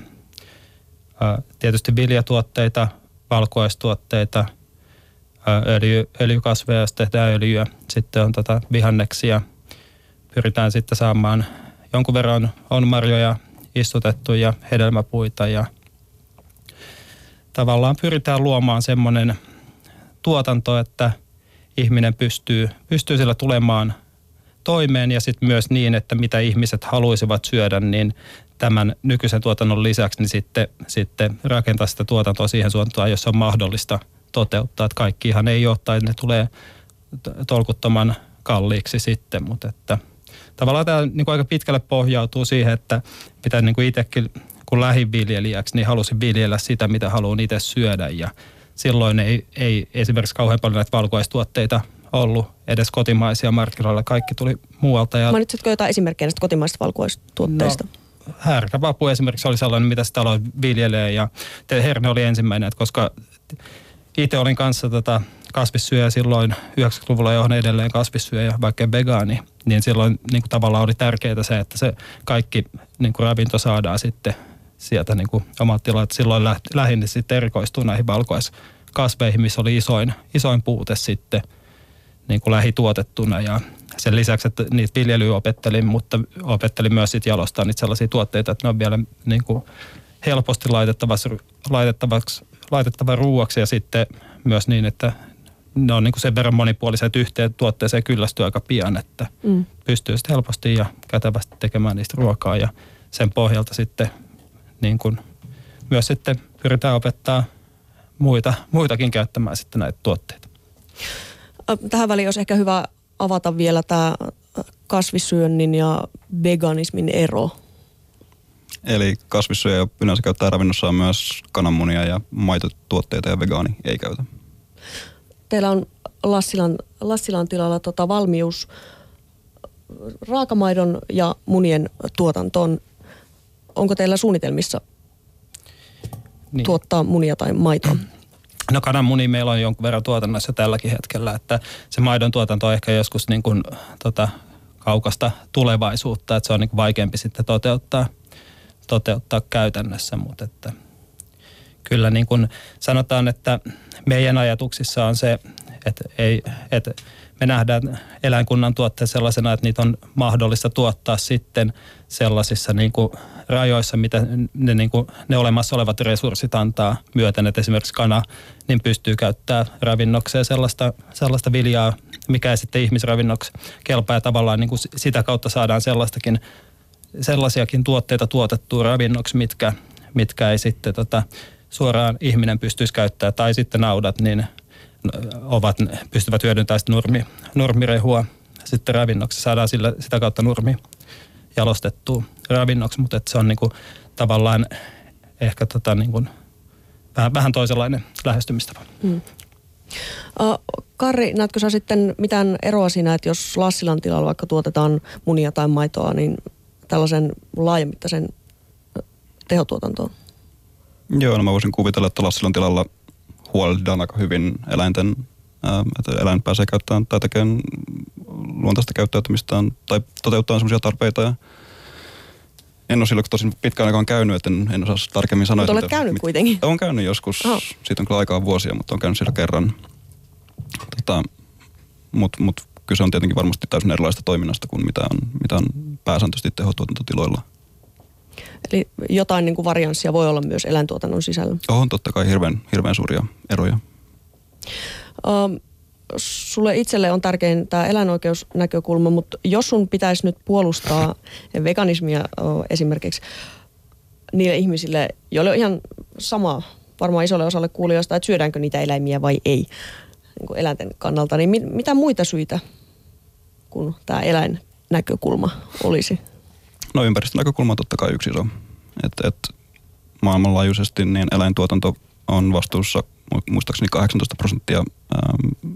tietysti 1.60 1.96
viljatuotteita, 1.96 2.88
valkuaistuotteita, 3.30 4.46
öljy, 5.68 6.10
öljykasveja, 6.22 6.80
jos 6.80 6.94
tehdään 6.94 7.34
öljyä. 7.34 7.66
Sitten 7.90 8.24
on 8.24 8.32
tota 8.32 8.62
vihanneksia. 8.72 9.42
Pyritään 10.36 10.72
sitten 10.72 10.96
saamaan 10.96 11.46
jonkun 11.94 12.13
verran 12.13 12.50
on 12.70 12.88
marjoja 12.88 13.36
istutettu 13.75 14.34
ja 14.34 14.53
hedelmäpuita 14.72 15.48
ja 15.48 15.65
tavallaan 17.53 17.96
pyritään 18.01 18.44
luomaan 18.44 18.82
semmoinen 18.82 19.36
tuotanto, 20.22 20.77
että 20.77 21.12
ihminen 21.77 22.13
pystyy, 22.13 22.70
pystyy 22.88 23.18
sillä 23.18 23.36
tulemaan 23.36 23.94
toimeen 24.63 25.12
ja 25.12 25.22
sitten 25.22 25.48
myös 25.48 25.70
niin, 25.70 25.96
että 25.96 26.15
mitä 26.15 26.39
ihmiset 26.39 26.84
haluaisivat 26.84 27.46
syödä, 27.46 27.80
niin 27.80 28.13
tämän 28.58 28.96
nykyisen 29.03 29.42
tuotannon 29.42 29.84
lisäksi 29.84 30.20
niin 30.20 30.30
sitten, 30.30 30.68
sitten 30.88 31.39
rakentaa 31.44 31.88
sitä 31.88 32.03
tuotantoa 32.03 32.48
siihen 32.48 32.72
suuntaan, 32.72 33.12
jos 33.12 33.27
on 33.27 33.38
mahdollista 33.38 34.00
toteuttaa. 34.32 34.86
Että 34.86 34.96
kaikkihan 34.96 35.48
ei 35.48 35.68
ole 35.68 35.77
tai 35.86 36.00
ne 36.00 36.13
tulee 36.22 36.50
tolkuttoman 37.48 38.15
kalliiksi 38.44 39.00
sitten, 39.00 39.44
mutta 39.44 39.70
että 39.70 39.98
tavallaan 40.56 40.86
tämä 40.86 41.02
niin 41.02 41.26
kuin 41.26 41.34
aika 41.34 41.46
pitkälle 41.46 41.80
pohjautuu 41.80 42.46
siihen, 42.46 42.74
että 42.74 43.02
mitä 43.44 43.62
niin 43.62 43.76
kuin 43.76 43.88
itsekin 43.88 44.30
kun 44.66 44.82
lähiviljelijäksi, 44.82 45.76
niin 45.76 45.88
halusin 45.88 46.20
viljellä 46.20 46.58
sitä, 46.58 46.88
mitä 46.88 47.10
haluan 47.10 47.40
itse 47.40 47.60
syödä 47.60 48.08
ja 48.08 48.30
silloin 48.76 49.20
ei, 49.20 49.48
ei 49.56 49.88
esimerkiksi 49.94 50.36
kauhean 50.36 50.60
paljon 50.62 50.76
näitä 50.76 50.98
valkuaistuotteita 50.98 51.82
ollut 52.14 52.48
edes 52.68 52.92
kotimaisia 52.92 53.52
markkinoilla. 53.52 54.04
Kaikki 54.04 54.36
tuli 54.36 54.56
muualta. 54.82 55.18
Ja 55.18 55.32
Mainitsitko 55.32 55.70
jotain 55.70 55.90
esimerkkejä 55.90 56.28
näistä 56.28 56.42
kotimaisista 56.42 56.86
valkuaistuotteista? 56.86 57.84
No, 57.84 58.34
härkäpapu 58.38 59.08
esimerkiksi 59.08 59.48
oli 59.48 59.58
sellainen, 59.58 59.90
mitä 59.90 60.04
sitä 60.04 60.22
aloin 60.22 60.42
viljelee 60.62 61.12
ja 61.12 61.28
te- 61.68 61.84
herne 61.84 62.10
oli 62.10 62.24
ensimmäinen, 62.24 62.68
että 62.68 62.78
koska 62.78 63.12
itse 64.18 64.38
olin 64.38 64.56
kanssa 64.56 64.90
tota 64.90 65.22
kasvissyöjä 65.54 66.10
silloin 66.10 66.52
90-luvulla 66.52 67.34
johon 67.34 67.52
edelleen 67.52 67.92
kasvissyöjä, 67.92 68.54
vaikka 68.62 68.92
vegaani, 68.92 69.40
niin 69.66 69.82
silloin 69.82 70.20
niin 70.32 70.42
kuin 70.42 70.50
tavallaan 70.50 70.84
oli 70.84 70.94
tärkeää 70.94 71.44
se, 71.44 71.60
että 71.60 71.78
se 71.78 71.94
kaikki 72.26 72.64
niin 73.00 73.14
kuin 73.14 73.28
ravinto 73.28 73.58
saadaan 73.58 74.00
sitten 74.00 74.36
sieltä 74.78 75.16
niin 75.16 75.30
kuin 75.30 75.46
omat 75.60 75.84
tilat. 75.84 76.12
Silloin 76.12 76.44
läht- 76.44 76.76
lähinnä 76.76 77.08
sitten 77.08 77.38
erikoistui 77.38 77.86
näihin 77.86 78.08
valkuaiskasveihin, 78.08 79.42
missä 79.42 79.62
oli 79.62 79.78
isoin, 79.78 80.14
isoin 80.34 80.62
puute 80.64 80.96
sitten 80.96 81.42
niin 82.28 82.42
kuin 82.42 82.52
lähituotettuna 82.52 83.42
ja 83.42 83.60
sen 83.98 84.16
lisäksi, 84.16 84.48
että 84.48 84.66
niitä 84.74 85.00
viljelyä 85.00 85.36
opettelin, 85.36 85.86
mutta 85.86 86.20
opettelin 86.44 86.94
myös 86.94 87.12
sitten 87.12 87.32
jalostaa 87.32 87.66
niitä 87.66 87.80
sellaisia 87.80 88.08
tuotteita, 88.08 88.52
että 88.52 88.68
ne 88.68 88.70
on 88.70 88.80
vielä 88.80 89.00
niin 89.26 89.44
kuin 89.44 89.64
helposti 90.26 90.70
laitettavaksi, 90.70 91.30
laitettavaksi, 91.70 92.46
laitettava 92.72 93.16
ruuaksi 93.16 93.60
ja 93.60 93.66
sitten 93.66 94.08
myös 94.44 94.68
niin, 94.68 94.86
että 94.86 95.14
ne 95.75 95.94
on 95.94 96.03
niin 96.03 96.12
kuin 96.12 96.22
sen 96.22 96.36
verran 96.36 96.56
monipuoliset 96.56 97.15
yhteen 97.15 97.53
tuotteeseen 97.53 98.03
kyllästyy 98.03 98.46
aika 98.46 98.60
pian, 98.60 98.98
että 98.98 99.27
Mm. 99.44 99.65
pystyy 99.86 100.18
sitten 100.18 100.34
helposti 100.34 100.74
ja 100.74 100.86
kätevästi 101.08 101.56
tekemään 101.60 101.96
niistä 101.96 102.13
ruokaa 102.18 102.58
ja 102.58 102.70
sen 103.12 103.30
pohjalta 103.32 103.74
sitten 103.74 104.10
niin 104.82 104.98
kuin 104.98 105.18
myös 105.89 106.08
sitten 106.08 106.42
pyritään 106.63 106.96
opettaa 106.96 107.44
muita, 108.20 108.53
muitakin 108.72 109.12
käyttämään 109.12 109.58
sitten 109.58 109.80
näitä 109.80 110.00
tuotteita. 110.03 110.48
Tähän 111.89 112.10
väliin 112.10 112.27
olisi 112.27 112.39
ehkä 112.39 112.56
hyvä 112.56 112.86
avata 113.20 113.58
vielä 113.58 113.84
tämä 113.84 114.15
kasvissyönnin 114.88 115.75
ja 115.75 116.03
veganismin 116.44 117.10
ero. 117.10 117.50
Eli 118.84 119.15
kasvissyöjä 119.27 119.88
yleensä 120.01 120.22
käyttää 120.22 120.50
ravinnossaan 120.50 120.96
myös 120.96 121.42
kananmunia 121.51 122.03
ja 122.06 122.22
maitotuotteita 122.32 123.30
ja 123.30 123.39
vegaani 123.39 123.75
ei 123.84 123.98
käytä. 123.98 124.24
Teillä 125.54 125.70
on 125.70 125.86
Lassilan, 126.24 126.76
Lassilan 127.02 127.48
tilalla 127.48 127.80
tota 127.80 128.08
valmius 128.08 128.68
raakamaidon 130.28 131.00
ja 131.12 131.36
munien 131.46 131.90
tuotantoon. 132.18 132.80
Onko 133.76 133.96
teillä 133.96 134.18
suunnitelmissa 134.18 134.82
Niin. 136.52 136.66
tuottaa 136.66 137.04
munia 137.04 137.36
tai 137.36 137.54
maitoa? 137.54 137.96
No 138.72 138.82
kananmuni 138.82 139.28
meillä 139.28 139.52
on 139.52 139.62
jonkun 139.62 139.84
verran 139.84 140.04
tuotannossa 140.04 140.54
tälläkin 140.54 140.92
hetkellä, 140.92 141.34
että 141.34 141.60
se 141.90 142.02
maidon 142.02 142.32
tuotanto 142.32 142.68
on 142.68 142.74
ehkä 142.74 142.92
joskus 142.92 143.30
niin 143.30 143.44
kuin, 143.44 143.64
tota, 144.04 144.30
kaukasta 144.80 145.32
tulevaisuutta, 145.52 146.36
että 146.36 146.48
se 146.48 146.54
on 146.54 146.60
niin 146.60 146.70
kuin 146.70 146.78
vaikeampi 146.78 147.18
sitten 147.18 147.46
toteuttaa, 147.46 148.06
toteuttaa 148.88 149.42
käytännössä, 149.50 150.18
mutta 150.18 150.46
että 150.46 150.74
kyllä 151.84 152.10
niin 152.10 152.25
kuin 152.25 152.50
sanotaan, 152.80 153.28
että 153.28 153.60
meidän 154.06 154.38
ajatuksissa 154.38 155.06
on 155.06 155.16
se, 155.16 155.40
että, 155.86 156.04
ei, 156.18 156.42
että 156.72 156.92
me 157.40 157.46
nähdään 157.46 158.00
eläinkunnan 158.24 158.75
tuotteet 158.75 159.10
sellaisena, 159.10 159.54
että 159.54 159.68
niitä 159.68 159.82
on 159.82 159.98
mahdollista 160.16 160.70
tuottaa 160.70 161.18
sitten 161.18 161.74
sellaisissa 162.08 162.74
niin 162.74 162.92
kuin 162.92 163.10
rajoissa, 163.50 163.98
mitä 163.98 164.28
ne, 164.54 164.74
niin 164.74 164.90
kuin, 164.90 165.08
ne 165.28 165.38
olemassa 165.38 165.75
olevat 165.75 166.00
resurssit 166.00 166.56
antaa 166.56 166.98
myöten, 167.16 167.48
että 167.48 167.62
esimerkiksi 167.62 167.94
kana 167.94 168.22
niin 168.68 168.80
pystyy 168.84 169.16
käyttämään 169.16 169.66
ravinnokseen 169.82 170.46
sellaista, 170.46 170.94
sellaista 171.13 171.52
viljaa, 171.52 171.94
mikä 172.28 172.52
ei 172.52 172.58
sitten 172.58 172.82
ihmisravinnoksi 172.82 173.52
kelpaa. 173.84 174.16
Ja 174.16 174.22
tavallaan 174.22 174.60
niin 174.60 174.70
kuin 174.70 174.80
sitä 174.96 175.24
kautta 175.24 175.50
saadaan 175.50 175.82
sellaistakin, 175.82 176.40
sellaisiakin 177.22 177.84
tuotteita 177.84 178.28
tuotettua 178.28 178.84
ravinnoksi, 178.84 179.38
mitkä, 179.38 179.74
mitkä 180.13 180.52
ei 180.52 180.58
sitten 180.58 180.94
tota, 180.94 181.24
suoraan 181.74 182.18
ihminen 182.22 182.60
pystyisi 182.60 182.94
käyttämään 182.94 183.34
tai 183.34 183.53
sitten 183.53 183.82
naudat, 183.82 184.22
niin 184.22 184.46
ovat, 185.42 185.77
pystyvät 186.12 186.44
hyödyntämään 186.44 186.80
sitä 186.80 186.92
nurmi, 186.92 187.25
nurmirehua 187.56 188.25
sitten 188.65 188.96
ravinnoksi. 188.96 189.42
Saadaan 189.42 189.68
sillä, 189.68 189.94
sitä 190.00 190.20
kautta 190.20 190.42
nurmi 190.42 190.75
jalostettua 191.58 192.24
ravinnoksi, 192.50 193.01
mutta 193.01 193.22
se 193.30 193.38
on 193.38 193.48
niinku 193.48 193.72
tavallaan 194.15 194.65
ehkä 195.42 195.65
tota 195.65 195.96
niinku, 195.96 196.24
vähän, 197.18 197.34
vähän 197.34 197.51
toisenlainen 197.51 198.03
lähestymistapa. 198.25 198.82
Mm. 199.03 199.22
Karri, 200.98 201.34
näetkö 201.34 201.60
sä 201.60 201.70
sitten 201.70 202.15
mitään 202.18 202.56
eroa 202.63 202.89
siinä, 202.89 203.13
että 203.13 203.30
jos 203.30 203.58
Lassilan 203.58 204.01
tilalla 204.01 204.25
vaikka 204.25 204.48
tuotetaan 204.48 205.01
munia 205.25 205.51
tai 205.51 205.68
maitoa, 205.68 206.13
niin 206.13 206.38
tällaisen 206.88 207.32
laajamittaisen 207.58 208.30
tehotuotantoon? 209.48 210.12
Joo, 211.10 211.38
no 211.38 211.44
mä 211.44 211.52
voisin 211.52 211.72
kuvitella, 211.72 212.08
että 212.08 212.24
Lassilan 212.24 212.54
tilalla 212.54 212.86
huolehditaan 213.54 214.02
aika 214.02 214.18
hyvin 214.18 214.54
eläinten, 214.72 215.16
että 216.00 216.22
eläin 216.22 216.42
pääsee 216.42 216.66
käyttämään 216.66 217.08
tai 217.08 217.20
tekemään 217.20 217.60
luontaista 218.62 218.94
käyttäytymistään 218.96 219.72
tai 219.88 220.02
toteuttaa 220.24 220.60
sellaisia 220.60 220.80
tarpeita 220.80 221.22
ja 221.22 221.34
en 222.90 223.00
ole 223.00 223.06
silloin 223.06 223.26
tosin 223.30 223.54
pitkään 223.62 223.88
aikaan 223.88 224.06
käynyt, 224.06 224.36
että 224.36 224.50
en, 224.50 224.70
en 224.72 224.84
osaa 224.84 224.96
tarkemmin 225.14 225.48
sanoa. 225.48 225.64
Mutta 225.64 225.72
olet 225.72 225.84
mitä- 225.84 225.96
käynyt 225.96 226.14
mit- 226.14 226.22
kuitenkin. 226.22 226.60
Olen 226.62 226.78
käynyt 226.78 227.06
joskus, 227.06 227.46
Oh. 227.46 227.62
siitä 227.84 228.02
on 228.02 228.08
kyllä 228.08 228.20
aikaa 228.20 228.46
vuosia, 228.46 228.74
mutta 228.76 228.94
olen 228.94 229.00
käynyt 229.00 229.18
siellä 229.18 229.32
kerran. 229.32 229.74
Tota, 230.96 231.24
mutta 232.12 232.44
mut 232.44 232.62
kyse 232.86 233.04
on 233.04 233.12
tietenkin 233.12 233.36
varmasti 233.36 233.68
täysin 233.70 233.92
erilaista 233.92 234.22
toiminnasta 234.26 234.68
kuin 234.68 234.86
mitä 234.86 235.02
on, 235.02 235.18
mitä 235.42 235.56
on 235.56 235.66
pääsääntöisesti 236.06 236.52
tehotuotantotiloilla. 236.56 237.42
Eli 238.72 238.88
jotain 239.10 239.46
niin 239.46 239.56
kuin 239.56 239.66
varianssia 239.66 240.14
voi 240.14 240.30
olla 240.30 240.42
myös 240.42 240.66
eläintuotannon 240.66 241.22
sisällä. 241.22 241.56
On 241.70 241.90
totta 241.90 242.12
kai 242.12 242.28
hirveän, 242.28 242.62
hirveän 242.72 242.96
suuria 242.96 243.26
eroja. 243.50 243.78
Um, 245.28 245.60
sulle 246.18 246.78
itselle 246.78 247.12
on 247.12 247.22
tärkein 247.22 247.68
tämä 247.68 247.88
eläinoikeusnäkökulma, 247.88 249.10
mutta 249.10 249.38
jos 249.44 249.70
sun 249.70 249.88
pitäisi 249.88 250.26
nyt 250.26 250.38
puolustaa 250.46 251.16
veganismia 251.64 252.24
esimerkiksi 252.70 253.22
niille 254.34 254.58
ihmisille, 254.58 255.10
joille 255.32 255.52
on 255.52 255.58
ihan 255.58 255.82
sama 256.20 256.62
varmaan 257.00 257.26
isolle 257.26 257.46
osalle 257.46 257.70
kuulijoista, 257.70 258.16
että 258.16 258.26
syödäänkö 258.26 258.60
niitä 258.60 258.82
eläimiä 258.82 259.22
vai 259.22 259.38
ei 259.46 259.66
niin 260.40 260.48
kuin 260.48 260.60
eläinten 260.60 260.92
kannalta, 260.98 261.38
niin 261.38 261.50
mit, 261.50 261.64
mitä 261.74 261.94
muita 261.94 262.24
syitä 262.24 262.60
kuin 263.70 263.96
tämä 264.06 264.22
eläinnäkökulma 264.22 265.50
olisi? 265.84 266.20
No 266.94 267.04
ympäristön 267.04 267.40
näkökulma 267.40 267.74
on 267.74 267.78
totta 267.78 267.98
kai 267.98 268.12
yksi 268.14 268.30
iso. 268.30 268.46
Et, 269.04 269.14
et 269.24 269.56
maailmanlaajuisesti 270.22 271.06
niin 271.06 271.28
eläintuotanto 271.32 271.96
on 272.28 272.54
vastuussa 272.54 273.00
mu- 273.36 273.42
muistaakseni 273.52 273.88
18 273.92 274.36
prosenttia 274.38 274.78
ähm, 274.80 275.74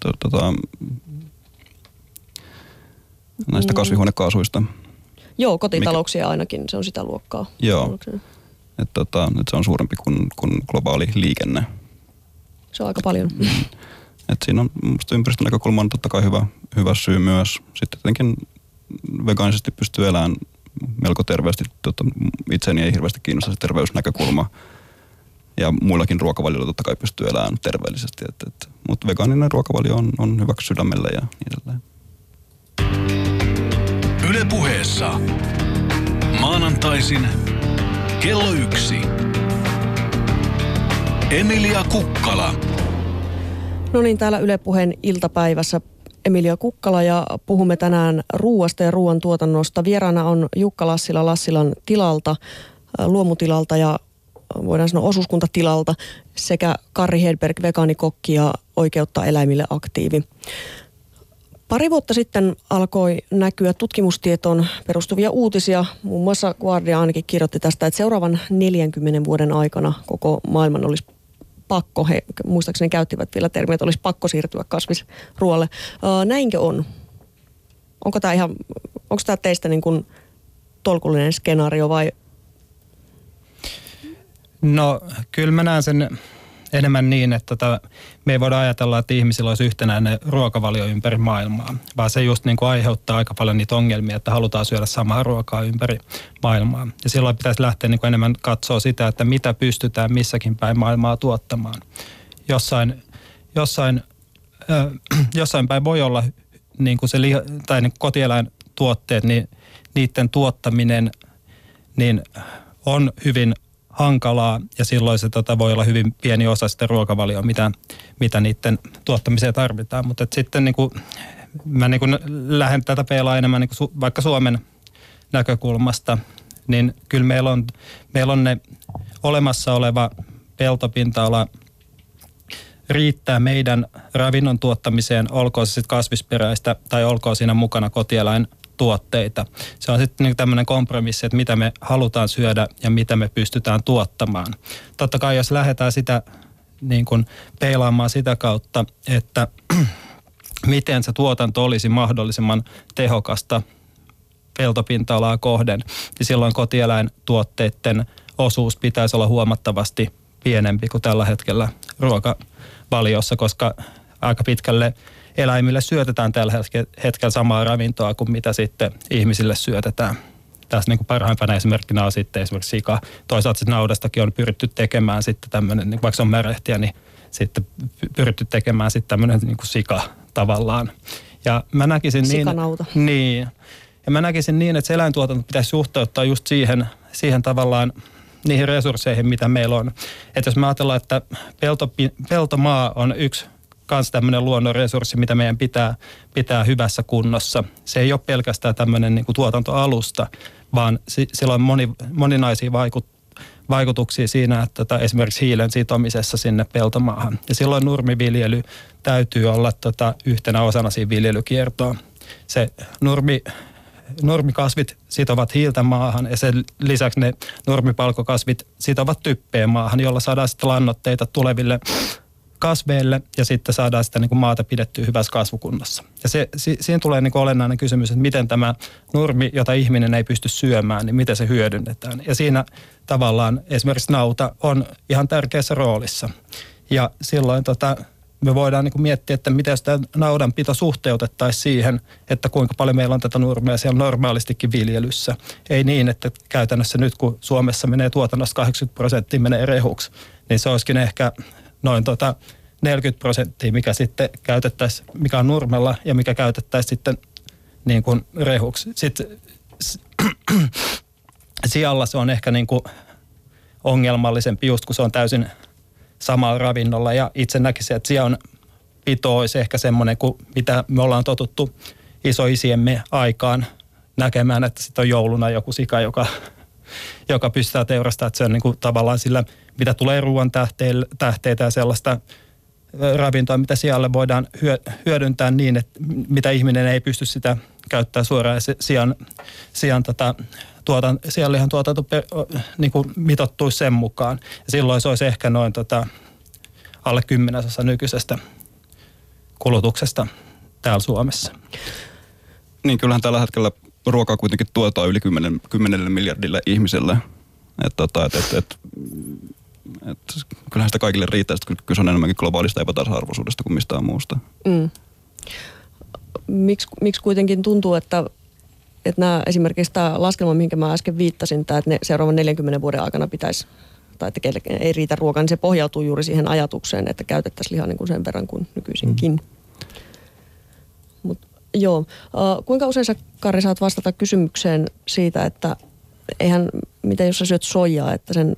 to- 0.00 0.12
tota, 0.18 0.52
näistä 3.52 3.72
Mm. 3.72 3.76
kasvihuonekaasuista. 3.76 4.62
Joo, 5.38 5.58
kotitalouksia 5.58 6.28
ainakin, 6.28 6.64
se 6.68 6.76
on 6.76 6.84
sitä 6.84 7.04
luokkaa. 7.04 7.46
Joo. 7.60 7.98
Et, 8.78 8.90
tota, 8.94 9.24
et 9.40 9.46
se 9.50 9.56
on 9.56 9.64
suurempi 9.64 9.96
kuin, 9.96 10.26
kuin 10.36 10.52
globaali 10.70 11.08
liikenne. 11.14 11.66
Se 12.72 12.82
on 12.82 12.86
aika 12.86 13.00
paljon. 13.04 13.30
Et 14.28 14.38
siinä 14.44 14.60
on 14.60 14.70
musta 14.82 15.14
ympäristön 15.14 15.44
näkökulma 15.44 15.80
on 15.80 15.88
totta 15.88 16.08
kai 16.08 16.22
hyvä, 16.22 16.46
hyvä 16.76 16.94
syy 16.94 17.18
myös. 17.18 17.58
Sitten 17.74 18.00
tietenkin 18.02 18.36
vegaanisesti 19.26 19.70
pystyy 19.70 20.08
elämään 20.08 20.34
melko 21.02 21.24
terveesti. 21.24 21.64
Tota, 21.82 22.04
itseäni 22.52 22.82
ei 22.82 22.92
hirveästi 22.92 23.20
kiinnosta 23.22 23.50
se 23.50 23.56
terveysnäkökulma. 23.60 24.50
Ja 25.60 25.72
muillakin 25.82 26.20
ruokavalioilla 26.20 26.66
totta 26.66 26.82
kai 26.82 26.96
pystyy 26.96 27.26
elämään 27.26 27.56
terveellisesti. 27.62 28.24
Et, 28.28 28.34
et, 28.46 28.70
mutta 28.88 29.06
vegaaninen 29.06 29.52
ruokavalio 29.52 29.96
on, 29.96 30.10
on 30.18 30.40
hyväksi 30.40 30.66
sydämelle 30.66 31.08
ja 31.08 31.20
niin 31.20 31.52
edelleen. 31.52 31.82
Yle 34.30 34.44
puheessa. 34.44 35.20
Maanantaisin 36.40 37.28
kello 38.20 38.52
yksi. 38.52 39.00
Emilia 41.30 41.84
Kukkala. 41.84 42.54
No 43.92 44.02
niin, 44.02 44.18
täällä 44.18 44.38
Yle 44.38 44.58
Puheen 44.58 44.94
iltapäivässä 45.02 45.80
Emilia 46.24 46.56
Kukkala 46.56 47.02
ja 47.02 47.26
puhumme 47.46 47.76
tänään 47.76 48.22
ruuasta 48.32 48.82
ja 48.82 48.90
ruoantuotannosta. 48.90 49.84
Vieraana 49.84 50.24
on 50.24 50.48
Jukka 50.56 50.86
Lassila 50.86 51.26
Lassilan 51.26 51.72
tilalta, 51.86 52.30
äh, 53.00 53.06
luomutilalta 53.06 53.76
ja 53.76 53.90
äh, 53.90 54.66
voidaan 54.66 54.88
sanoa 54.88 55.08
osuuskuntatilalta 55.08 55.94
sekä 56.34 56.74
Karri 56.92 57.22
Hedberg, 57.22 57.62
vegaanikokki 57.62 58.34
ja 58.34 58.54
oikeutta 58.76 59.26
eläimille 59.26 59.64
aktiivi. 59.70 60.22
Pari 61.68 61.90
vuotta 61.90 62.14
sitten 62.14 62.56
alkoi 62.70 63.18
näkyä 63.30 63.72
tutkimustietoon 63.74 64.66
perustuvia 64.86 65.30
uutisia. 65.30 65.84
Muun 66.02 66.24
muassa 66.24 66.54
Guardia 66.60 67.00
ainakin 67.00 67.24
kirjoitti 67.26 67.60
tästä, 67.60 67.86
että 67.86 67.98
seuraavan 67.98 68.38
40 68.50 69.24
vuoden 69.24 69.52
aikana 69.52 69.92
koko 70.06 70.40
maailman 70.48 70.86
olisi 70.86 71.04
pakko, 71.68 72.04
he 72.04 72.22
muistaakseni 72.46 72.88
käyttivät 72.88 73.28
vielä 73.34 73.48
termiä, 73.48 73.74
että 73.74 73.84
olisi 73.84 74.00
pakko 74.02 74.28
siirtyä 74.28 74.64
kasvisruoalle. 74.68 75.68
Näinkö 76.24 76.60
on? 76.60 76.84
Onko 78.04 78.20
tämä 78.20 78.32
ihan, 78.32 78.50
onko 79.10 79.22
tämä 79.26 79.36
teistä 79.36 79.68
niin 79.68 79.80
kuin 79.80 80.06
tolkullinen 80.82 81.32
skenaario 81.32 81.88
vai 81.88 82.12
No 84.62 85.00
kyllä 85.32 85.52
mä 85.52 85.62
näen 85.62 85.82
sen 85.82 86.18
enemmän 86.72 87.10
niin, 87.10 87.32
että 87.32 87.56
tota, 87.56 87.80
me 88.24 88.32
ei 88.32 88.40
voida 88.40 88.60
ajatella, 88.60 88.98
että 88.98 89.14
ihmisillä 89.14 89.50
olisi 89.50 89.64
yhtenäinen 89.64 90.18
ruokavalio 90.26 90.84
ympäri 90.86 91.18
maailmaa, 91.18 91.74
vaan 91.96 92.10
se 92.10 92.22
just 92.22 92.44
niin 92.44 92.56
kuin 92.56 92.68
aiheuttaa 92.68 93.16
aika 93.16 93.34
paljon 93.34 93.56
niitä 93.56 93.76
ongelmia, 93.76 94.16
että 94.16 94.30
halutaan 94.30 94.66
syödä 94.66 94.86
samaa 94.86 95.22
ruokaa 95.22 95.62
ympäri 95.62 95.98
maailmaa. 96.42 96.88
Ja 97.04 97.10
silloin 97.10 97.36
pitäisi 97.36 97.62
lähteä 97.62 97.90
niin 97.90 98.00
kuin 98.00 98.08
enemmän 98.08 98.34
katsoa 98.40 98.80
sitä, 98.80 99.06
että 99.06 99.24
mitä 99.24 99.54
pystytään 99.54 100.12
missäkin 100.12 100.56
päin 100.56 100.78
maailmaa 100.78 101.16
tuottamaan. 101.16 101.82
Jossain, 102.48 103.02
jossain, 103.54 104.02
ö, 104.70 104.90
jossain 105.34 105.68
päin 105.68 105.84
voi 105.84 106.02
olla 106.02 106.24
niin 106.78 106.98
kuin 106.98 107.08
se 107.08 107.20
liha, 107.20 107.40
tai 107.66 107.80
niin 107.80 107.92
kotieläintuotteet, 107.98 109.24
niin 109.24 109.48
niiden 109.94 110.28
tuottaminen 110.28 111.10
niin 111.96 112.22
on 112.86 113.12
hyvin 113.24 113.54
hankalaa 113.92 114.60
ja 114.78 114.84
silloin 114.84 115.18
se 115.18 115.28
tota, 115.28 115.58
voi 115.58 115.72
olla 115.72 115.84
hyvin 115.84 116.14
pieni 116.22 116.46
osa 116.46 116.68
sitä 116.68 116.86
ruokavalioa, 116.86 117.42
mitä, 117.42 117.70
mitä 118.20 118.40
niiden 118.40 118.78
tuottamiseen 119.04 119.54
tarvitaan. 119.54 120.06
Mutta 120.06 120.26
sitten 120.34 120.64
niin 120.64 120.74
kuin, 120.74 120.90
mä 121.64 121.88
niin 121.88 122.00
kuin 122.00 122.18
lähden 122.48 122.84
tätä 122.84 123.04
peilaa 123.04 123.38
enemmän 123.38 123.60
niin 123.60 123.68
kuin 123.68 123.76
su, 123.76 123.92
vaikka 124.00 124.22
Suomen 124.22 124.58
näkökulmasta, 125.32 126.18
niin 126.66 126.94
kyllä 127.08 127.24
meillä 127.24 127.50
on, 127.50 127.64
meillä 128.14 128.32
on 128.32 128.44
ne 128.44 128.60
olemassa 129.22 129.74
oleva 129.74 130.10
peltopinta-ala 130.56 131.46
riittää 132.90 133.40
meidän 133.40 133.86
ravinnon 134.14 134.58
tuottamiseen, 134.58 135.32
olkoon 135.32 135.66
se 135.66 135.72
sitten 135.72 135.88
kasvisperäistä 135.88 136.76
tai 136.88 137.04
olkoon 137.04 137.36
siinä 137.36 137.54
mukana 137.54 137.90
kotieläin 137.90 138.48
tuotteita. 138.82 139.46
Se 139.78 139.92
on 139.92 139.98
sitten 139.98 140.24
niin 140.24 140.36
tämmöinen 140.36 140.66
kompromissi, 140.66 141.26
että 141.26 141.36
mitä 141.36 141.56
me 141.56 141.72
halutaan 141.80 142.28
syödä 142.28 142.66
ja 142.82 142.90
mitä 142.90 143.16
me 143.16 143.28
pystytään 143.28 143.82
tuottamaan. 143.84 144.54
Totta 144.96 145.18
kai 145.18 145.36
jos 145.36 145.50
lähdetään 145.50 145.92
sitä 145.92 146.22
niin 146.80 147.04
kuin 147.04 147.26
peilaamaan 147.60 148.10
sitä 148.10 148.36
kautta, 148.36 148.84
että 149.08 149.48
miten 150.66 151.02
se 151.02 151.12
tuotanto 151.12 151.64
olisi 151.64 151.88
mahdollisimman 151.88 152.62
tehokasta 152.94 153.62
peltopinta-alaa 154.58 155.38
kohden, 155.38 155.80
niin 156.18 156.26
silloin 156.26 156.52
kotieläintuotteiden 156.52 158.06
osuus 158.38 158.76
pitäisi 158.76 159.16
olla 159.16 159.26
huomattavasti 159.26 160.12
pienempi 160.44 160.88
kuin 160.88 161.02
tällä 161.02 161.24
hetkellä 161.24 161.68
ruokavaliossa, 161.98 163.36
koska 163.36 163.74
aika 164.20 164.44
pitkälle 164.44 164.94
eläimille 165.36 165.80
syötetään 165.80 166.32
tällä 166.32 166.52
hetkellä 167.04 167.30
samaa 167.30 167.64
ravintoa 167.64 168.14
kuin 168.14 168.32
mitä 168.32 168.52
sitten 168.52 168.92
ihmisille 169.10 169.54
syötetään. 169.54 170.14
Tässä 170.68 170.90
niin 170.90 170.98
kuin 170.98 171.06
parhaimpana 171.06 171.54
esimerkkinä 171.54 172.04
on 172.04 172.12
sitten 172.12 172.42
esimerkiksi 172.42 172.70
sika. 172.70 173.00
Toisaalta 173.28 173.58
sitten 173.58 173.72
naudastakin 173.72 174.22
on 174.22 174.32
pyritty 174.32 174.68
tekemään 174.68 175.22
sitten 175.22 175.50
tämmöinen, 175.50 175.90
niin 175.90 176.02
vaikka 176.02 176.16
se 176.16 176.22
on 176.22 176.28
märehtiä, 176.28 176.78
niin 176.78 176.94
sitten 177.30 177.66
pyritty 178.16 178.44
tekemään 178.44 178.90
sitten 178.90 179.08
tämmöinen 179.08 179.40
niin 179.40 179.56
kuin 179.56 179.66
sika 179.66 180.00
tavallaan. 180.34 180.92
Ja 181.44 181.64
mä 181.72 181.86
näkisin 181.86 182.22
niin... 182.22 182.30
Sikanauta. 182.30 182.84
Niin. 182.94 183.48
Ja 184.06 184.12
mä 184.12 184.20
näkisin 184.20 184.58
niin, 184.58 184.76
että 184.76 184.86
se 184.86 184.94
eläintuotanto 184.94 185.42
pitäisi 185.42 185.70
suhteuttaa 185.70 186.24
just 186.24 186.46
siihen, 186.46 186.86
siihen 187.12 187.42
tavallaan 187.42 187.92
niihin 188.44 188.68
resursseihin, 188.68 189.26
mitä 189.26 189.48
meillä 189.48 189.76
on. 189.76 189.92
Että 190.34 190.48
jos 190.48 190.56
me 190.56 190.66
ajatellaan, 190.66 190.96
että 190.96 191.22
pelto, 191.60 191.92
peltomaa 192.28 192.92
on 192.94 193.14
yksi 193.16 193.46
kans 193.92 194.10
tämmöinen 194.10 194.44
luonnonresurssi, 194.44 195.16
mitä 195.16 195.34
meidän 195.34 195.58
pitää, 195.58 195.94
pitää 196.34 196.64
hyvässä 196.64 197.02
kunnossa. 197.02 197.64
Se 197.84 198.00
ei 198.00 198.12
ole 198.12 198.20
pelkästään 198.26 198.74
tämmöinen 198.74 199.14
niin 199.14 199.24
kuin 199.24 199.34
tuotantoalusta, 199.34 200.26
vaan 200.74 200.98
si, 201.08 201.28
sillä 201.32 201.54
on 201.54 201.60
moni, 201.60 201.88
moninaisia 202.12 202.72
vaikut, 202.72 203.06
vaikutuksia 203.70 204.28
siinä, 204.28 204.62
että 204.62 204.74
tota, 204.74 204.98
esimerkiksi 204.98 205.46
hiilen 205.46 205.70
sitomisessa 205.70 206.36
sinne 206.36 206.66
peltomaahan. 206.72 207.38
Ja 207.48 207.54
silloin 207.54 207.84
nurmiviljely 207.84 208.62
täytyy 209.02 209.46
olla 209.46 209.72
tota, 209.72 210.14
yhtenä 210.26 210.62
osana 210.62 210.90
siinä 210.90 211.08
viljelykiertoa. 211.08 211.94
Se 212.46 212.68
nurmi, 213.00 213.42
nurmikasvit 214.22 214.96
sitovat 215.08 215.54
hiiltä 215.54 215.82
maahan 215.82 216.26
ja 216.30 216.36
sen 216.36 216.64
lisäksi 216.78 217.20
ne 217.20 217.32
nurmipalkokasvit 217.66 218.66
sitovat 218.78 219.20
typpeä 219.22 219.66
maahan, 219.66 220.00
jolla 220.00 220.20
saadaan 220.20 220.48
sitten 220.48 220.68
lannoitteita 220.68 221.26
tuleville 221.26 221.80
kasveille 222.62 223.22
ja 223.38 223.44
sitten 223.44 223.74
saadaan 223.74 224.04
sitä 224.04 224.18
niin 224.18 224.28
kuin 224.28 224.38
maata 224.38 224.64
pidettyä 224.64 225.04
hyvässä 225.04 225.32
kasvukunnossa. 225.32 226.04
Ja 226.22 226.28
se, 226.28 226.48
si, 226.56 226.76
siinä 226.80 226.98
tulee 226.98 227.20
niin 227.20 227.32
kuin 227.32 227.42
olennainen 227.42 227.78
kysymys, 227.78 228.10
että 228.10 228.20
miten 228.20 228.48
tämä 228.48 228.74
nurmi, 229.14 229.50
jota 229.52 229.72
ihminen 229.72 230.14
ei 230.14 230.24
pysty 230.24 230.48
syömään, 230.48 231.06
niin 231.06 231.16
miten 231.16 231.36
se 231.36 231.48
hyödynnetään. 231.48 232.22
Ja 232.26 232.34
siinä 232.34 232.64
tavallaan 233.06 233.60
esimerkiksi 233.66 234.12
nauta 234.12 234.54
on 234.62 234.86
ihan 235.08 235.28
tärkeässä 235.28 235.74
roolissa. 235.74 236.30
Ja 236.90 237.10
silloin 237.22 237.64
tota, 237.64 237.96
me 238.44 238.54
voidaan 238.54 238.84
niin 238.84 238.92
kuin 238.92 239.02
miettiä, 239.02 239.34
että 239.34 239.50
miten 239.50 239.76
sitä 239.76 239.98
naudanpito 240.16 240.74
suhteutettaisiin 240.74 241.62
siihen, 241.62 242.00
että 242.30 242.48
kuinka 242.48 242.74
paljon 242.76 242.96
meillä 242.96 243.14
on 243.14 243.20
tätä 243.20 243.38
nurmea 243.38 243.76
siellä 243.76 243.98
normaalistikin 243.98 244.72
viljelyssä. 244.72 245.36
Ei 245.70 245.84
niin, 245.84 246.08
että 246.08 246.30
käytännössä 246.48 246.98
nyt 246.98 247.14
kun 247.14 247.38
Suomessa 247.40 247.86
menee 247.86 248.10
tuotannossa 248.10 248.54
80 248.54 248.94
prosenttia 248.94 249.40
menee 249.40 249.66
rehuksi, 249.66 250.10
niin 250.48 250.58
se 250.58 250.68
olisikin 250.68 250.96
ehkä 250.96 251.32
noin 251.82 252.04
tota 252.04 252.34
40 252.82 253.18
prosenttia, 253.18 253.72
mikä 253.72 253.92
sitten 253.92 254.30
käytettäisiin, 254.42 255.08
mikä 255.18 255.38
on 255.38 255.46
nurmella 255.46 255.94
ja 256.04 256.14
mikä 256.14 256.34
käytettäisiin 256.34 256.88
sitten 256.88 257.18
niin 257.84 258.02
kuin 258.02 258.26
rehuksi. 258.36 258.92
Sitten 258.94 259.26
sijalla 261.66 262.06
se 262.06 262.18
on 262.18 262.30
ehkä 262.30 262.50
niin 262.50 262.66
kuin 262.66 262.80
ongelmallisempi 263.84 264.66
just 264.66 264.84
kun 264.84 264.94
se 264.94 265.02
on 265.02 265.12
täysin 265.12 265.46
samalla 266.18 266.58
ravinnolla 266.58 267.12
ja 267.12 267.30
itse 267.34 267.58
näkisin, 267.58 267.96
että 267.96 268.08
siellä 268.08 268.26
on 268.26 268.38
pito 269.04 269.38
olisi 269.38 269.58
ehkä 269.58 269.78
semmoinen 269.78 270.16
kuin 270.16 270.38
mitä 270.54 270.84
me 270.88 271.02
ollaan 271.02 271.24
totuttu 271.24 271.70
isoisiemme 272.24 273.02
aikaan 273.10 273.66
näkemään, 274.16 274.64
että 274.64 274.82
sitten 274.82 275.02
on 275.02 275.08
jouluna 275.08 275.50
joku 275.50 275.72
sika, 275.72 276.00
joka, 276.00 276.26
joka 277.28 277.50
pystytään 277.50 277.86
teurastamaan, 277.86 278.28
että 278.28 278.38
se 278.38 278.44
on 278.44 278.52
niin 278.52 278.62
kuin 278.62 278.78
tavallaan 278.78 279.18
sillä, 279.18 279.44
mitä 279.78 279.94
tulee 279.94 280.20
ruoan 280.20 280.50
tähteitä 281.18 281.64
ja 281.64 281.70
sellaista 281.70 282.20
ravintoa, 283.16 283.58
mitä 283.58 283.76
sijalle 283.76 284.12
voidaan 284.12 284.46
hyödyntää 285.06 285.50
niin, 285.50 285.76
että 285.76 286.00
mitä 286.28 286.50
ihminen 286.50 286.86
ei 286.86 287.00
pysty 287.00 287.26
sitä 287.26 287.56
käyttää 287.90 288.24
suoraan 288.24 288.56
ja 288.56 288.74
sijan, 288.80 289.14
sijan 289.72 290.02
tota, 290.02 290.34
tuotan, 290.84 291.18
sianlihan 291.28 291.68
tuotanto 291.68 292.06
niin 292.78 292.90
kuin 292.90 293.12
mitottuisi 293.16 293.78
sen 293.78 293.92
mukaan. 293.92 294.38
Ja 294.42 294.64
silloin 294.68 295.00
se 295.00 295.08
olisi 295.08 295.24
ehkä 295.24 295.50
noin 295.50 295.72
tota, 295.72 296.06
alle 297.04 297.22
kymmenesosa 297.26 297.82
nykyisestä 297.82 298.38
kulutuksesta 299.58 300.26
täällä 300.82 301.00
Suomessa. 301.00 301.52
Niin 302.84 302.98
kyllähän 302.98 303.20
tällä 303.20 303.40
hetkellä 303.40 303.70
ruokaa 304.06 304.36
kuitenkin 304.36 304.66
tuotetaan 304.74 305.08
yli 305.08 305.20
10, 305.20 305.60
10 305.70 306.12
miljardille 306.12 306.60
ihmiselle. 306.66 307.16
Että 307.84 307.96
tota, 307.96 308.24
et, 308.24 308.34
et, 308.34 308.52
et, 308.54 308.78
et, 310.06 310.18
kyllähän 310.70 310.88
sitä 310.88 310.98
kaikille 310.98 311.26
riittää, 311.30 311.54
että 311.54 311.82
kyse 311.86 312.00
on 312.00 312.08
enemmänkin 312.08 312.36
globaalista 312.38 312.82
epätasa-arvoisuudesta 312.82 313.62
kuin 313.62 313.74
mistään 313.74 314.04
muusta. 314.04 314.38
Mm. 314.66 314.90
Miksi, 316.46 316.86
miksi 317.00 317.22
kuitenkin 317.22 317.62
tuntuu, 317.62 317.94
että 317.94 318.24
että 319.04 319.20
nämä, 319.20 319.42
esimerkiksi 319.46 319.92
tämä 319.92 320.14
laskelma, 320.22 320.54
minkä 320.54 320.76
mä 320.76 320.92
äsken 320.92 321.18
viittasin, 321.18 321.64
tämä, 321.64 321.78
että 321.78 321.90
ne 321.90 321.98
seuraavan 322.02 322.36
40 322.36 322.80
vuoden 322.80 323.00
aikana 323.00 323.28
pitäisi, 323.28 323.66
tai 324.18 324.28
että 324.28 324.60
ei 324.80 324.92
riitä 324.92 325.16
ruokaa, 325.16 325.42
niin 325.42 325.48
se 325.48 325.56
pohjautuu 325.56 326.02
juuri 326.02 326.24
siihen 326.24 326.48
ajatukseen, 326.48 327.08
että 327.08 327.24
käytettäisiin 327.24 327.76
lihaa 327.76 327.86
niin 327.86 327.98
kuin 327.98 328.08
sen 328.08 328.24
verran 328.24 328.46
kuin 328.46 328.68
nykyisinkin. 328.74 329.32
Mm. 329.32 329.38
Mut, 331.22 331.38
joo. 331.74 331.98
Uh, 331.98 332.64
kuinka 332.64 332.86
usein 332.86 333.04
sä, 333.04 333.14
Kari, 333.40 333.62
saat 333.62 333.80
vastata 333.80 334.12
kysymykseen 334.12 334.86
siitä, 335.08 335.44
että 335.44 335.76
eihän, 336.40 336.68
mitä 337.02 337.24
jos 337.24 337.38
sä 337.38 337.44
syöt 337.44 337.62
soijaa, 337.62 338.14
että 338.14 338.34
sen 338.34 338.56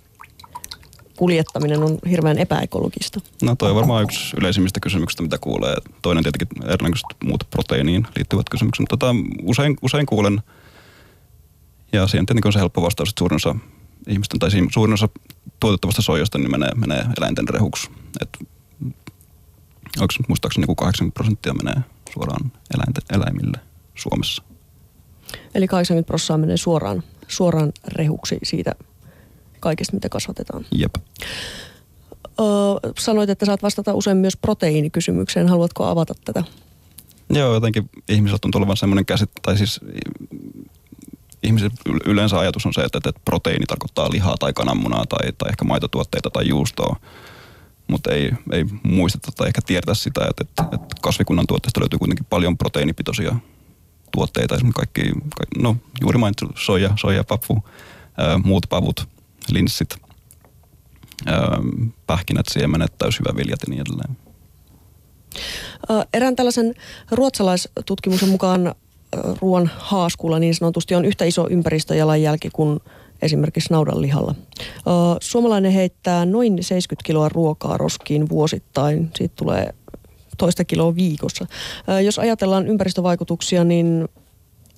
kuljettaminen 1.17 1.83
on 1.83 1.99
hirveän 2.11 2.39
epäekologista? 2.39 3.21
No 3.43 3.57
toi 3.57 3.71
on 3.71 3.77
varmaan 3.77 4.03
yksi 4.03 4.37
yleisimmistä 4.41 4.81
kysymyksistä, 4.81 5.23
mitä 5.23 5.39
kuulee. 5.39 5.75
Toinen 6.03 6.25
tietenkin 6.25 6.65
erinäköiset 6.65 7.07
muut 7.25 7.45
proteiiniin 7.51 8.07
liittyvät 8.17 8.49
kysymykset. 8.51 8.81
Mutta 8.81 8.97
tota, 8.97 9.15
usein, 9.43 9.77
usein 9.83 10.07
kuulen, 10.07 10.43
ja 11.93 12.07
siihen 12.07 12.27
tietenkin 12.27 12.49
on 12.49 12.53
se 12.53 12.59
helppo 12.59 12.83
vastaus, 12.83 13.09
että 13.09 13.19
suurin 13.19 13.37
osa 13.37 13.57
ihmisten, 14.09 14.39
tai 14.39 14.51
suurin 14.73 14.95
osa 14.95 15.09
tuotettavasta 15.61 16.03
soijasta 16.03 16.39
niin 16.39 16.51
menee, 16.51 16.71
menee 16.75 17.05
eläinten 17.19 17.49
rehuksi. 17.49 17.91
Et, 18.21 18.29
onko 20.01 20.15
muistaakseni 20.29 20.67
niin 20.67 20.77
80 20.77 21.15
prosenttia 21.15 21.55
menee 21.55 21.83
suoraan 22.15 22.53
eläinten, 22.75 23.03
eläimille 23.13 23.59
Suomessa. 23.95 24.43
Eli 25.55 25.69
80 25.69 26.07
prosenttia 26.07 26.39
menee 26.39 26.57
suoraan, 26.57 27.03
suoraan 27.29 27.73
rehuksi 27.87 28.39
siitä 28.43 28.75
kaikesta, 29.65 29.97
mitä 29.97 30.09
kasvatetaan. 30.09 30.67
Jep. 30.73 30.95
Öö, 32.41 32.47
sanoit, 32.99 33.31
että 33.31 33.47
saat 33.47 33.63
vastata 33.63 33.95
usein 33.95 34.17
myös 34.17 34.37
proteiinikysymykseen. 34.37 35.49
Haluatko 35.49 35.85
avata 35.85 36.15
tätä? 36.25 36.45
Joo, 37.31 37.55
jotenkin 37.55 37.91
ihmiset 38.09 38.45
on 38.45 38.51
tulevan 38.51 38.77
semmoinen 38.77 39.07
käsit, 39.07 39.31
tai 39.43 39.59
siis 39.59 39.81
ihmiset 41.43 41.73
yleensä 42.05 42.39
ajatus 42.39 42.67
on 42.67 42.75
se, 42.75 42.81
että, 42.81 42.99
että 42.99 43.21
proteiini 43.25 43.67
tarkoittaa 43.67 44.11
lihaa 44.11 44.37
tai 44.37 44.53
kananmunaa 44.53 45.05
tai, 45.07 45.33
tai 45.39 45.51
ehkä 45.51 45.65
maitotuotteita 45.65 46.31
tai 46.31 46.49
juustoa. 46.49 46.97
Mutta 47.87 48.13
ei, 48.13 48.33
ei 48.53 48.65
muisteta 48.83 49.33
tai 49.37 49.47
ehkä 49.47 49.61
tiedetä 49.67 49.95
sitä, 49.95 50.27
että, 50.31 50.45
että, 50.45 50.63
että 50.75 50.97
kasvikunnan 51.03 51.47
tuotteista 51.47 51.81
löytyy 51.81 51.99
kuitenkin 51.99 52.27
paljon 52.31 52.59
proteiinipitoisia 52.59 53.37
tuotteita. 54.13 54.55
Esimerkiksi 54.55 54.81
kaikki, 54.81 55.03
kaikki 55.39 55.63
no 55.63 55.77
juuri 56.01 56.19
mainittu 56.19 56.51
soja, 56.55 56.91
soja, 56.97 57.25
papu, 57.25 57.65
ää, 58.17 58.39
muut 58.39 58.67
pavut, 58.69 59.09
linssit, 59.51 59.97
pähkinät, 62.07 62.47
siemenet, 62.51 62.99
täyshyväviljat 62.99 63.61
ja 63.67 63.71
niin 63.71 63.83
edelleen. 63.83 64.17
Erään 66.13 66.37
tällaisen 66.37 66.75
ruotsalaistutkimuksen 67.11 68.29
mukaan 68.29 68.75
ruoan 69.41 69.71
haaskulla 69.79 70.39
niin 70.39 70.55
sanotusti 70.55 70.95
on 70.95 71.05
yhtä 71.05 71.25
iso 71.25 71.47
ympäristöjalanjälki 71.51 72.51
kuin 72.53 72.81
esimerkiksi 73.23 73.73
naudanlihalla. 73.73 74.35
Suomalainen 75.21 75.73
heittää 75.73 76.27
noin 76.27 76.53
70 76.63 77.07
kiloa 77.07 77.29
ruokaa 77.29 77.77
roskiin 77.77 78.29
vuosittain. 78.29 79.11
Siitä 79.17 79.35
tulee 79.37 79.75
toista 80.39 80.65
kiloa 80.65 80.95
viikossa. 80.95 81.47
Jos 82.05 82.19
ajatellaan 82.19 82.69
ympäristövaikutuksia, 82.69 83.65
niin 83.65 84.09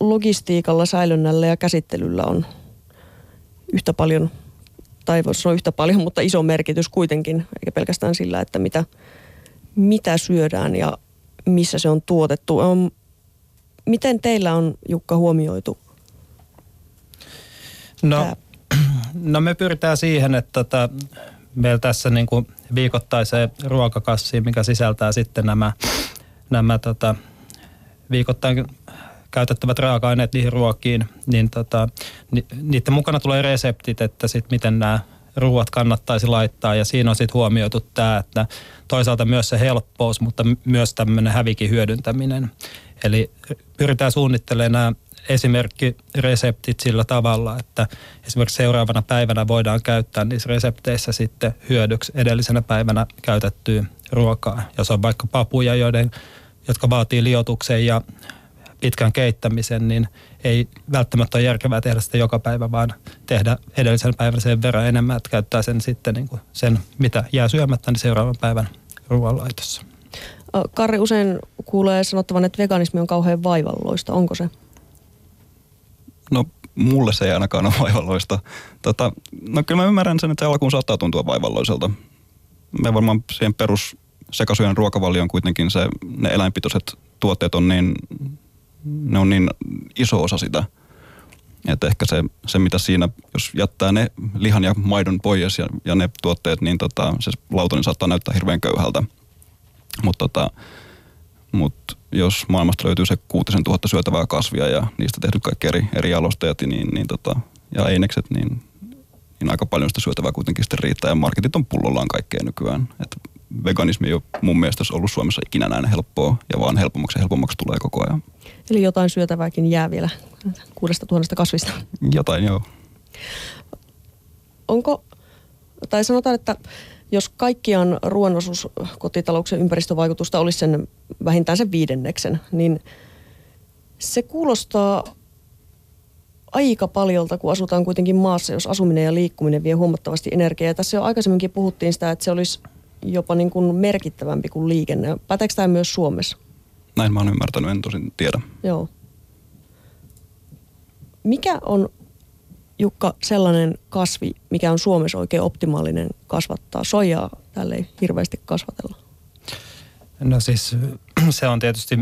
logistiikalla, 0.00 0.87
säilönnällä 0.87 1.46
ja 1.46 1.57
käsittelyllä 1.57 2.24
on 2.24 2.46
yhtä 3.72 3.92
paljon 3.92 4.31
tai 5.07 5.25
voisi 5.25 5.42
sanoa 5.42 5.55
yhtä 5.55 5.73
paljon, 5.73 6.01
mutta 6.01 6.21
iso 6.21 6.42
merkitys 6.42 6.88
kuitenkin, 6.88 7.37
eikä 7.37 7.73
pelkästään 7.75 8.14
sillä, 8.14 8.40
että 8.40 8.59
mitä, 8.59 8.85
mitä 9.77 10.19
syödään 10.19 10.77
ja 10.77 10.99
missä 11.47 11.79
se 11.79 11.88
on 11.88 12.03
tuotettu. 12.03 12.59
Um, 12.59 12.90
miten 13.87 14.21
teillä 14.21 14.55
on, 14.55 14.75
Jukka, 14.88 15.16
huomioitu 15.16 15.79
No, 18.03 18.37
no 19.14 19.40
me 19.40 19.55
pyritään 19.55 19.97
siihen, 19.97 20.35
että 20.35 20.51
tota, 20.53 20.88
meillä 21.55 21.79
tässä 21.79 22.11
niin 22.11 22.27
kuin 22.27 22.47
viikoittaiseen 22.75 23.51
ruokakassiin, 23.64 24.45
mikä 24.45 24.62
sisältää 24.62 25.12
sitten 25.12 25.47
nämä, 25.47 25.73
nämä 26.51 26.79
tota, 26.79 27.14
viikoittain 28.11 28.66
käytettävät 29.37 29.79
raaka-aineet 29.79 30.33
niihin 30.33 30.53
ruokiin, 30.53 31.05
niin 31.27 31.51
tota, 31.51 31.88
ni, 32.31 32.44
niiden 32.62 32.94
mukana 32.94 33.20
tulee 33.20 33.42
reseptit, 33.42 34.01
että 34.01 34.29
sit 34.29 34.51
miten 34.51 34.79
nämä 34.79 35.01
ruuat 35.37 35.70
kannattaisi 35.70 36.27
laittaa 36.27 36.75
ja 36.75 36.85
siinä 36.85 37.11
on 37.11 37.16
sitten 37.16 37.35
huomioitu 37.35 37.81
tämä, 37.81 38.16
että 38.16 38.46
toisaalta 38.88 39.25
myös 39.25 39.49
se 39.49 39.61
helppous, 39.61 40.20
mutta 40.20 40.44
myös 40.64 40.94
tämmöinen 40.94 41.33
hävikin 41.33 41.70
hyödyntäminen. 41.70 42.51
Eli 43.05 43.31
pyritään 43.77 44.12
suunnittelemaan 44.12 44.72
nämä 44.72 44.92
esimerkkireseptit 45.29 46.81
sillä 46.81 47.05
tavalla, 47.05 47.59
että 47.59 47.87
esimerkiksi 48.27 48.57
seuraavana 48.57 49.03
päivänä 49.03 49.49
voidaan 49.49 49.83
käyttää 49.83 50.25
niissä 50.25 50.49
resepteissä 50.49 51.12
sitten 51.12 51.55
hyödyksi 51.68 52.12
edellisenä 52.14 52.62
päivänä 52.62 53.07
käytettyä 53.22 53.85
ruokaa. 54.12 54.62
Jos 54.79 54.90
on 54.90 55.03
vaikka 55.03 55.27
papuja, 55.27 55.75
joiden, 55.75 56.11
jotka 56.68 56.90
vaatii 56.90 57.25
liotuksen 57.25 57.87
ja 57.87 58.03
pitkän 58.81 59.12
keittämisen, 59.12 59.89
niin 59.89 60.09
ei 60.45 60.69
välttämättä 60.93 61.39
ole 61.39 61.45
järkevää 61.45 61.81
tehdä 61.81 62.01
sitä 62.01 62.19
joka 62.19 62.39
päivä, 62.39 62.71
vaan 62.71 62.95
tehdä 63.27 63.57
edellisen 63.77 64.15
päivän 64.15 64.41
sen 64.41 64.62
verran 64.62 64.87
enemmän, 64.87 65.17
että 65.17 65.31
käyttää 65.31 65.62
sen 65.62 65.81
sitten 65.81 66.15
niin 66.15 66.29
kuin 66.29 66.41
sen, 66.53 66.79
mitä 66.99 67.25
jää 67.33 67.49
syömättä, 67.49 67.91
niin 67.91 68.01
seuraavan 68.01 68.35
päivän 68.41 68.69
ruoanlaitossa. 69.09 69.83
Karri, 70.75 70.99
usein 70.99 71.39
kuulee 71.65 72.05
sanottavan, 72.05 72.45
että 72.45 72.62
veganismi 72.62 73.01
on 73.01 73.07
kauhean 73.07 73.43
vaivalloista. 73.43 74.12
Onko 74.12 74.35
se? 74.35 74.51
No 76.31 76.45
mulle 76.75 77.12
se 77.12 77.25
ei 77.25 77.33
ainakaan 77.33 77.67
ole 77.67 77.75
vaivalloista. 77.81 78.39
Tota, 78.83 79.12
no 79.49 79.62
kyllä 79.62 79.83
mä 79.83 79.89
ymmärrän 79.89 80.21
sen, 80.21 80.31
että 80.31 80.45
se 80.45 80.49
alkuun 80.49 80.71
saattaa 80.71 80.99
tuntua 80.99 81.27
vaivalloiselta. 81.27 81.91
Me 82.83 82.95
varmaan 82.95 83.25
siihen 83.33 83.55
perus 83.55 83.97
sekasyön 84.33 84.77
ruokavalioon 84.77 85.29
kuitenkin 85.29 85.71
se, 85.71 85.89
ne 86.17 86.29
eläinpitoiset 86.29 86.99
tuotteet 87.21 87.55
on 87.55 87.69
niin 87.69 87.95
ne 88.87 89.18
on 89.18 89.31
niin 89.31 89.51
iso 89.99 90.22
osa 90.22 90.38
sitä, 90.38 90.64
että 91.68 91.87
ehkä 91.87 92.05
se, 92.09 92.25
se 92.46 92.59
mitä 92.59 92.79
siinä, 92.79 93.09
jos 93.35 93.51
jättää 93.55 93.92
ne 93.92 94.11
lihan 94.35 94.64
ja 94.64 94.75
maidon 94.77 95.20
pois 95.20 95.59
ja, 95.59 95.66
ja 95.85 95.94
ne 95.94 96.11
tuotteet, 96.22 96.61
niin 96.61 96.79
tota, 96.79 97.14
se 97.20 97.31
lautanen 97.53 97.85
saattaa 97.85 98.09
näyttää 98.09 98.35
hirveän 98.35 98.61
köyhältä. 98.61 99.03
Mutta 100.05 100.29
tota, 100.29 100.51
mut 101.53 101.99
jos 102.12 102.44
maailmasta 102.49 102.87
löytyy 102.87 103.07
se 103.07 103.16
kuutisen 103.29 103.64
tuhatta 103.64 103.88
syötävää 103.88 104.27
kasvia 104.27 104.68
ja 104.68 104.87
niistä 104.99 105.18
tehdyt 105.20 105.42
kaikki 105.42 105.66
eri, 105.66 105.88
eri 105.94 106.11
jalosteet 106.11 106.62
niin, 106.62 106.88
niin 106.88 107.07
tota, 107.07 107.40
ja 107.75 107.88
einekset, 107.88 108.31
niin, 108.31 108.62
niin 109.40 109.51
aika 109.51 109.66
paljon 109.66 109.90
sitä 109.90 110.01
syötävää 110.01 110.33
kuitenkin 110.33 110.64
sitten 110.64 110.79
riittää. 110.79 111.11
Ja 111.11 111.14
marketit 111.14 111.57
on 111.57 111.66
pullollaan 111.66 112.09
kaikkea 112.09 112.40
nykyään. 112.44 112.88
Et 113.01 113.16
veganismi 113.64 114.07
ei 114.07 114.12
ole 114.12 114.22
mun 114.40 114.61
mielestä 114.61 114.85
ollut 114.92 115.12
Suomessa 115.12 115.42
ikinä 115.46 115.68
näin 115.68 115.85
helppoa 115.85 116.37
ja 116.53 116.61
vaan 116.61 116.77
helpommaksi 116.77 117.18
ja 117.18 117.22
helpommaksi 117.22 117.57
tulee 117.57 117.77
koko 117.81 118.05
ajan. 118.07 118.22
Eli 118.70 118.83
jotain 118.83 119.11
syötävääkin 119.11 119.66
jää 119.66 119.90
vielä 119.90 120.09
kuudesta 120.74 121.07
tuhannesta 121.07 121.35
kasvista. 121.35 121.72
Jotain 122.12 122.44
joo. 122.44 122.61
Onko, 124.68 125.05
tai 125.88 126.05
sanotaan, 126.05 126.35
että 126.35 126.57
jos 127.12 127.29
kaikkiaan 127.29 127.98
ruoan 128.02 128.37
osuus 128.37 128.68
kotitalouksien 128.98 129.61
ympäristövaikutusta 129.61 130.38
olisi 130.38 130.59
sen 130.59 130.88
vähintään 131.24 131.59
sen 131.59 131.72
viidenneksen, 131.72 132.40
niin 132.52 132.81
se 133.98 134.22
kuulostaa 134.22 135.05
aika 136.52 136.88
paljolta, 136.88 137.38
kun 137.38 137.52
asutaan 137.52 137.85
kuitenkin 137.85 138.16
maassa, 138.16 138.52
jos 138.52 138.66
asuminen 138.66 139.05
ja 139.05 139.14
liikkuminen 139.14 139.62
vie 139.62 139.72
huomattavasti 139.72 140.31
energiaa. 140.33 140.70
Ja 140.70 140.74
tässä 140.74 140.96
jo 140.96 141.02
aikaisemminkin 141.02 141.50
puhuttiin 141.50 141.92
sitä, 141.92 142.11
että 142.11 142.24
se 142.24 142.31
olisi 142.31 142.61
jopa 143.02 143.35
niin 143.35 143.50
kuin 143.50 143.74
merkittävämpi 143.74 144.48
kuin 144.48 144.68
liikenne. 144.68 145.16
Päteekö 145.26 145.55
tämä 145.55 145.68
myös 145.68 145.94
Suomessa? 145.94 146.37
Näin 146.97 147.13
mä 147.13 147.21
oon 147.21 147.29
ymmärtänyt, 147.29 147.71
en 147.71 147.83
tosin 147.83 148.13
tiedä. 148.17 148.41
Joo. 148.63 148.89
Mikä 151.23 151.59
on, 151.63 151.89
Jukka, 152.79 153.15
sellainen 153.23 153.79
kasvi, 153.89 154.31
mikä 154.51 154.73
on 154.73 154.79
Suomessa 154.79 155.19
oikein 155.19 155.43
optimaalinen 155.43 156.09
kasvattaa? 156.27 156.85
Soijaa 156.85 157.31
tälle 157.53 157.75
ei 157.75 157.89
hirveästi 158.01 158.41
kasvatella. 158.45 158.97
No 160.21 160.41
siis 160.41 160.77
se 161.31 161.49
on 161.49 161.59
tietysti 161.59 161.99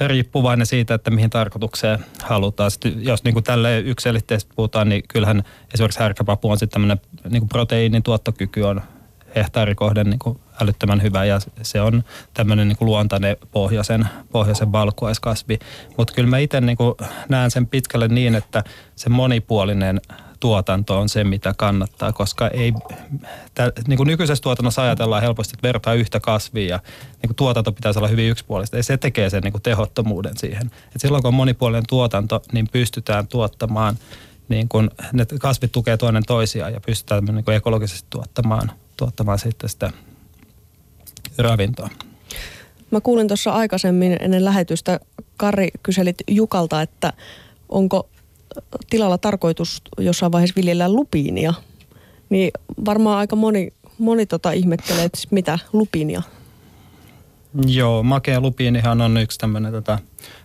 riippuvainen 0.00 0.66
siitä, 0.66 0.94
että 0.94 1.10
mihin 1.10 1.30
tarkoitukseen 1.30 1.98
halutaan. 2.22 2.70
Sitten 2.70 3.04
jos 3.04 3.24
niin 3.24 3.34
kuin 3.34 3.44
tälle 3.44 3.80
yksilitteisesti 3.80 4.52
puhutaan, 4.56 4.88
niin 4.88 5.02
kyllähän 5.08 5.42
esimerkiksi 5.74 6.00
härkäpapu 6.00 6.50
on 6.50 6.58
sitten 6.58 6.72
tämmöinen 6.72 7.00
niin 7.30 7.48
proteiinin 7.48 8.02
tuottokyky 8.02 8.62
on 8.62 8.82
hehtaarikohden 9.36 10.10
niin 10.10 10.18
kuin 10.18 10.40
älyttömän 10.62 11.02
hyvä 11.02 11.24
ja 11.24 11.38
se 11.62 11.80
on 11.80 12.04
tämmöinen 12.34 12.68
niin 12.68 12.76
luontainen 12.80 13.36
pohjoisen, 13.52 14.08
pohjoisen 14.32 14.72
valkuaiskasvi. 14.72 15.58
Mutta 15.96 16.14
kyllä 16.14 16.28
mä 16.28 16.38
itse 16.38 16.60
niin 16.60 16.78
näen 17.28 17.50
sen 17.50 17.66
pitkälle 17.66 18.08
niin, 18.08 18.34
että 18.34 18.64
se 18.96 19.08
monipuolinen 19.08 20.00
tuotanto 20.42 21.00
on 21.00 21.08
se, 21.08 21.24
mitä 21.24 21.54
kannattaa, 21.56 22.12
koska 22.12 22.48
ei, 22.48 22.72
tä, 23.54 23.72
niin 23.86 23.96
kuin 23.96 24.06
nykyisessä 24.06 24.42
tuotannossa 24.42 24.82
ajatellaan 24.82 25.22
helposti, 25.22 25.54
että 25.56 25.68
vertaa 25.68 25.94
yhtä 25.94 26.20
kasvia 26.20 26.68
ja 26.68 26.80
niin 27.10 27.28
kuin 27.28 27.36
tuotanto 27.36 27.72
pitäisi 27.72 27.98
olla 27.98 28.08
hyvin 28.08 28.30
yksipuolista. 28.30 28.76
Ja 28.76 28.82
se 28.82 28.96
tekee 28.96 29.30
sen 29.30 29.42
niin 29.42 29.52
kuin 29.52 29.62
tehottomuuden 29.62 30.36
siihen. 30.36 30.66
Et 30.66 31.00
silloin 31.00 31.22
kun 31.22 31.28
on 31.28 31.34
monipuolinen 31.34 31.84
tuotanto, 31.88 32.42
niin 32.52 32.68
pystytään 32.72 33.28
tuottamaan, 33.28 33.98
niin 34.48 34.68
kuin, 34.68 34.90
ne 35.12 35.26
kasvit 35.40 35.72
tukee 35.72 35.96
toinen 35.96 36.22
toisiaan 36.26 36.72
ja 36.72 36.80
pystytään 36.80 37.24
niin 37.24 37.44
kuin 37.44 37.56
ekologisesti 37.56 38.06
tuottamaan, 38.10 38.72
tuottamaan 38.96 39.38
sitten 39.38 39.70
sitä 39.70 39.90
ravintoa. 41.38 41.88
Mä 42.90 43.00
kuulin 43.00 43.28
tuossa 43.28 43.52
aikaisemmin 43.52 44.16
ennen 44.20 44.44
lähetystä, 44.44 45.00
Kari 45.36 45.68
kyselit 45.82 46.16
Jukalta, 46.30 46.82
että 46.82 47.12
onko 47.68 48.08
tilalla 48.90 49.18
tarkoitus 49.18 49.82
jossain 49.98 50.32
vaiheessa 50.32 50.56
viljellä 50.56 50.88
lupiinia, 50.88 51.54
niin 52.30 52.50
varmaan 52.84 53.18
aika 53.18 53.36
moni, 53.36 53.72
moni 53.98 54.26
tota 54.26 54.52
ihmettelee, 54.52 55.04
että 55.04 55.18
siis 55.18 55.32
mitä 55.32 55.58
lupiinia? 55.72 56.22
Joo, 57.66 58.02
makea 58.02 58.40
lupiinihan 58.40 59.00
on 59.00 59.16
yksi 59.16 59.38
tämmöinen 59.38 59.72
tota, 59.72 59.98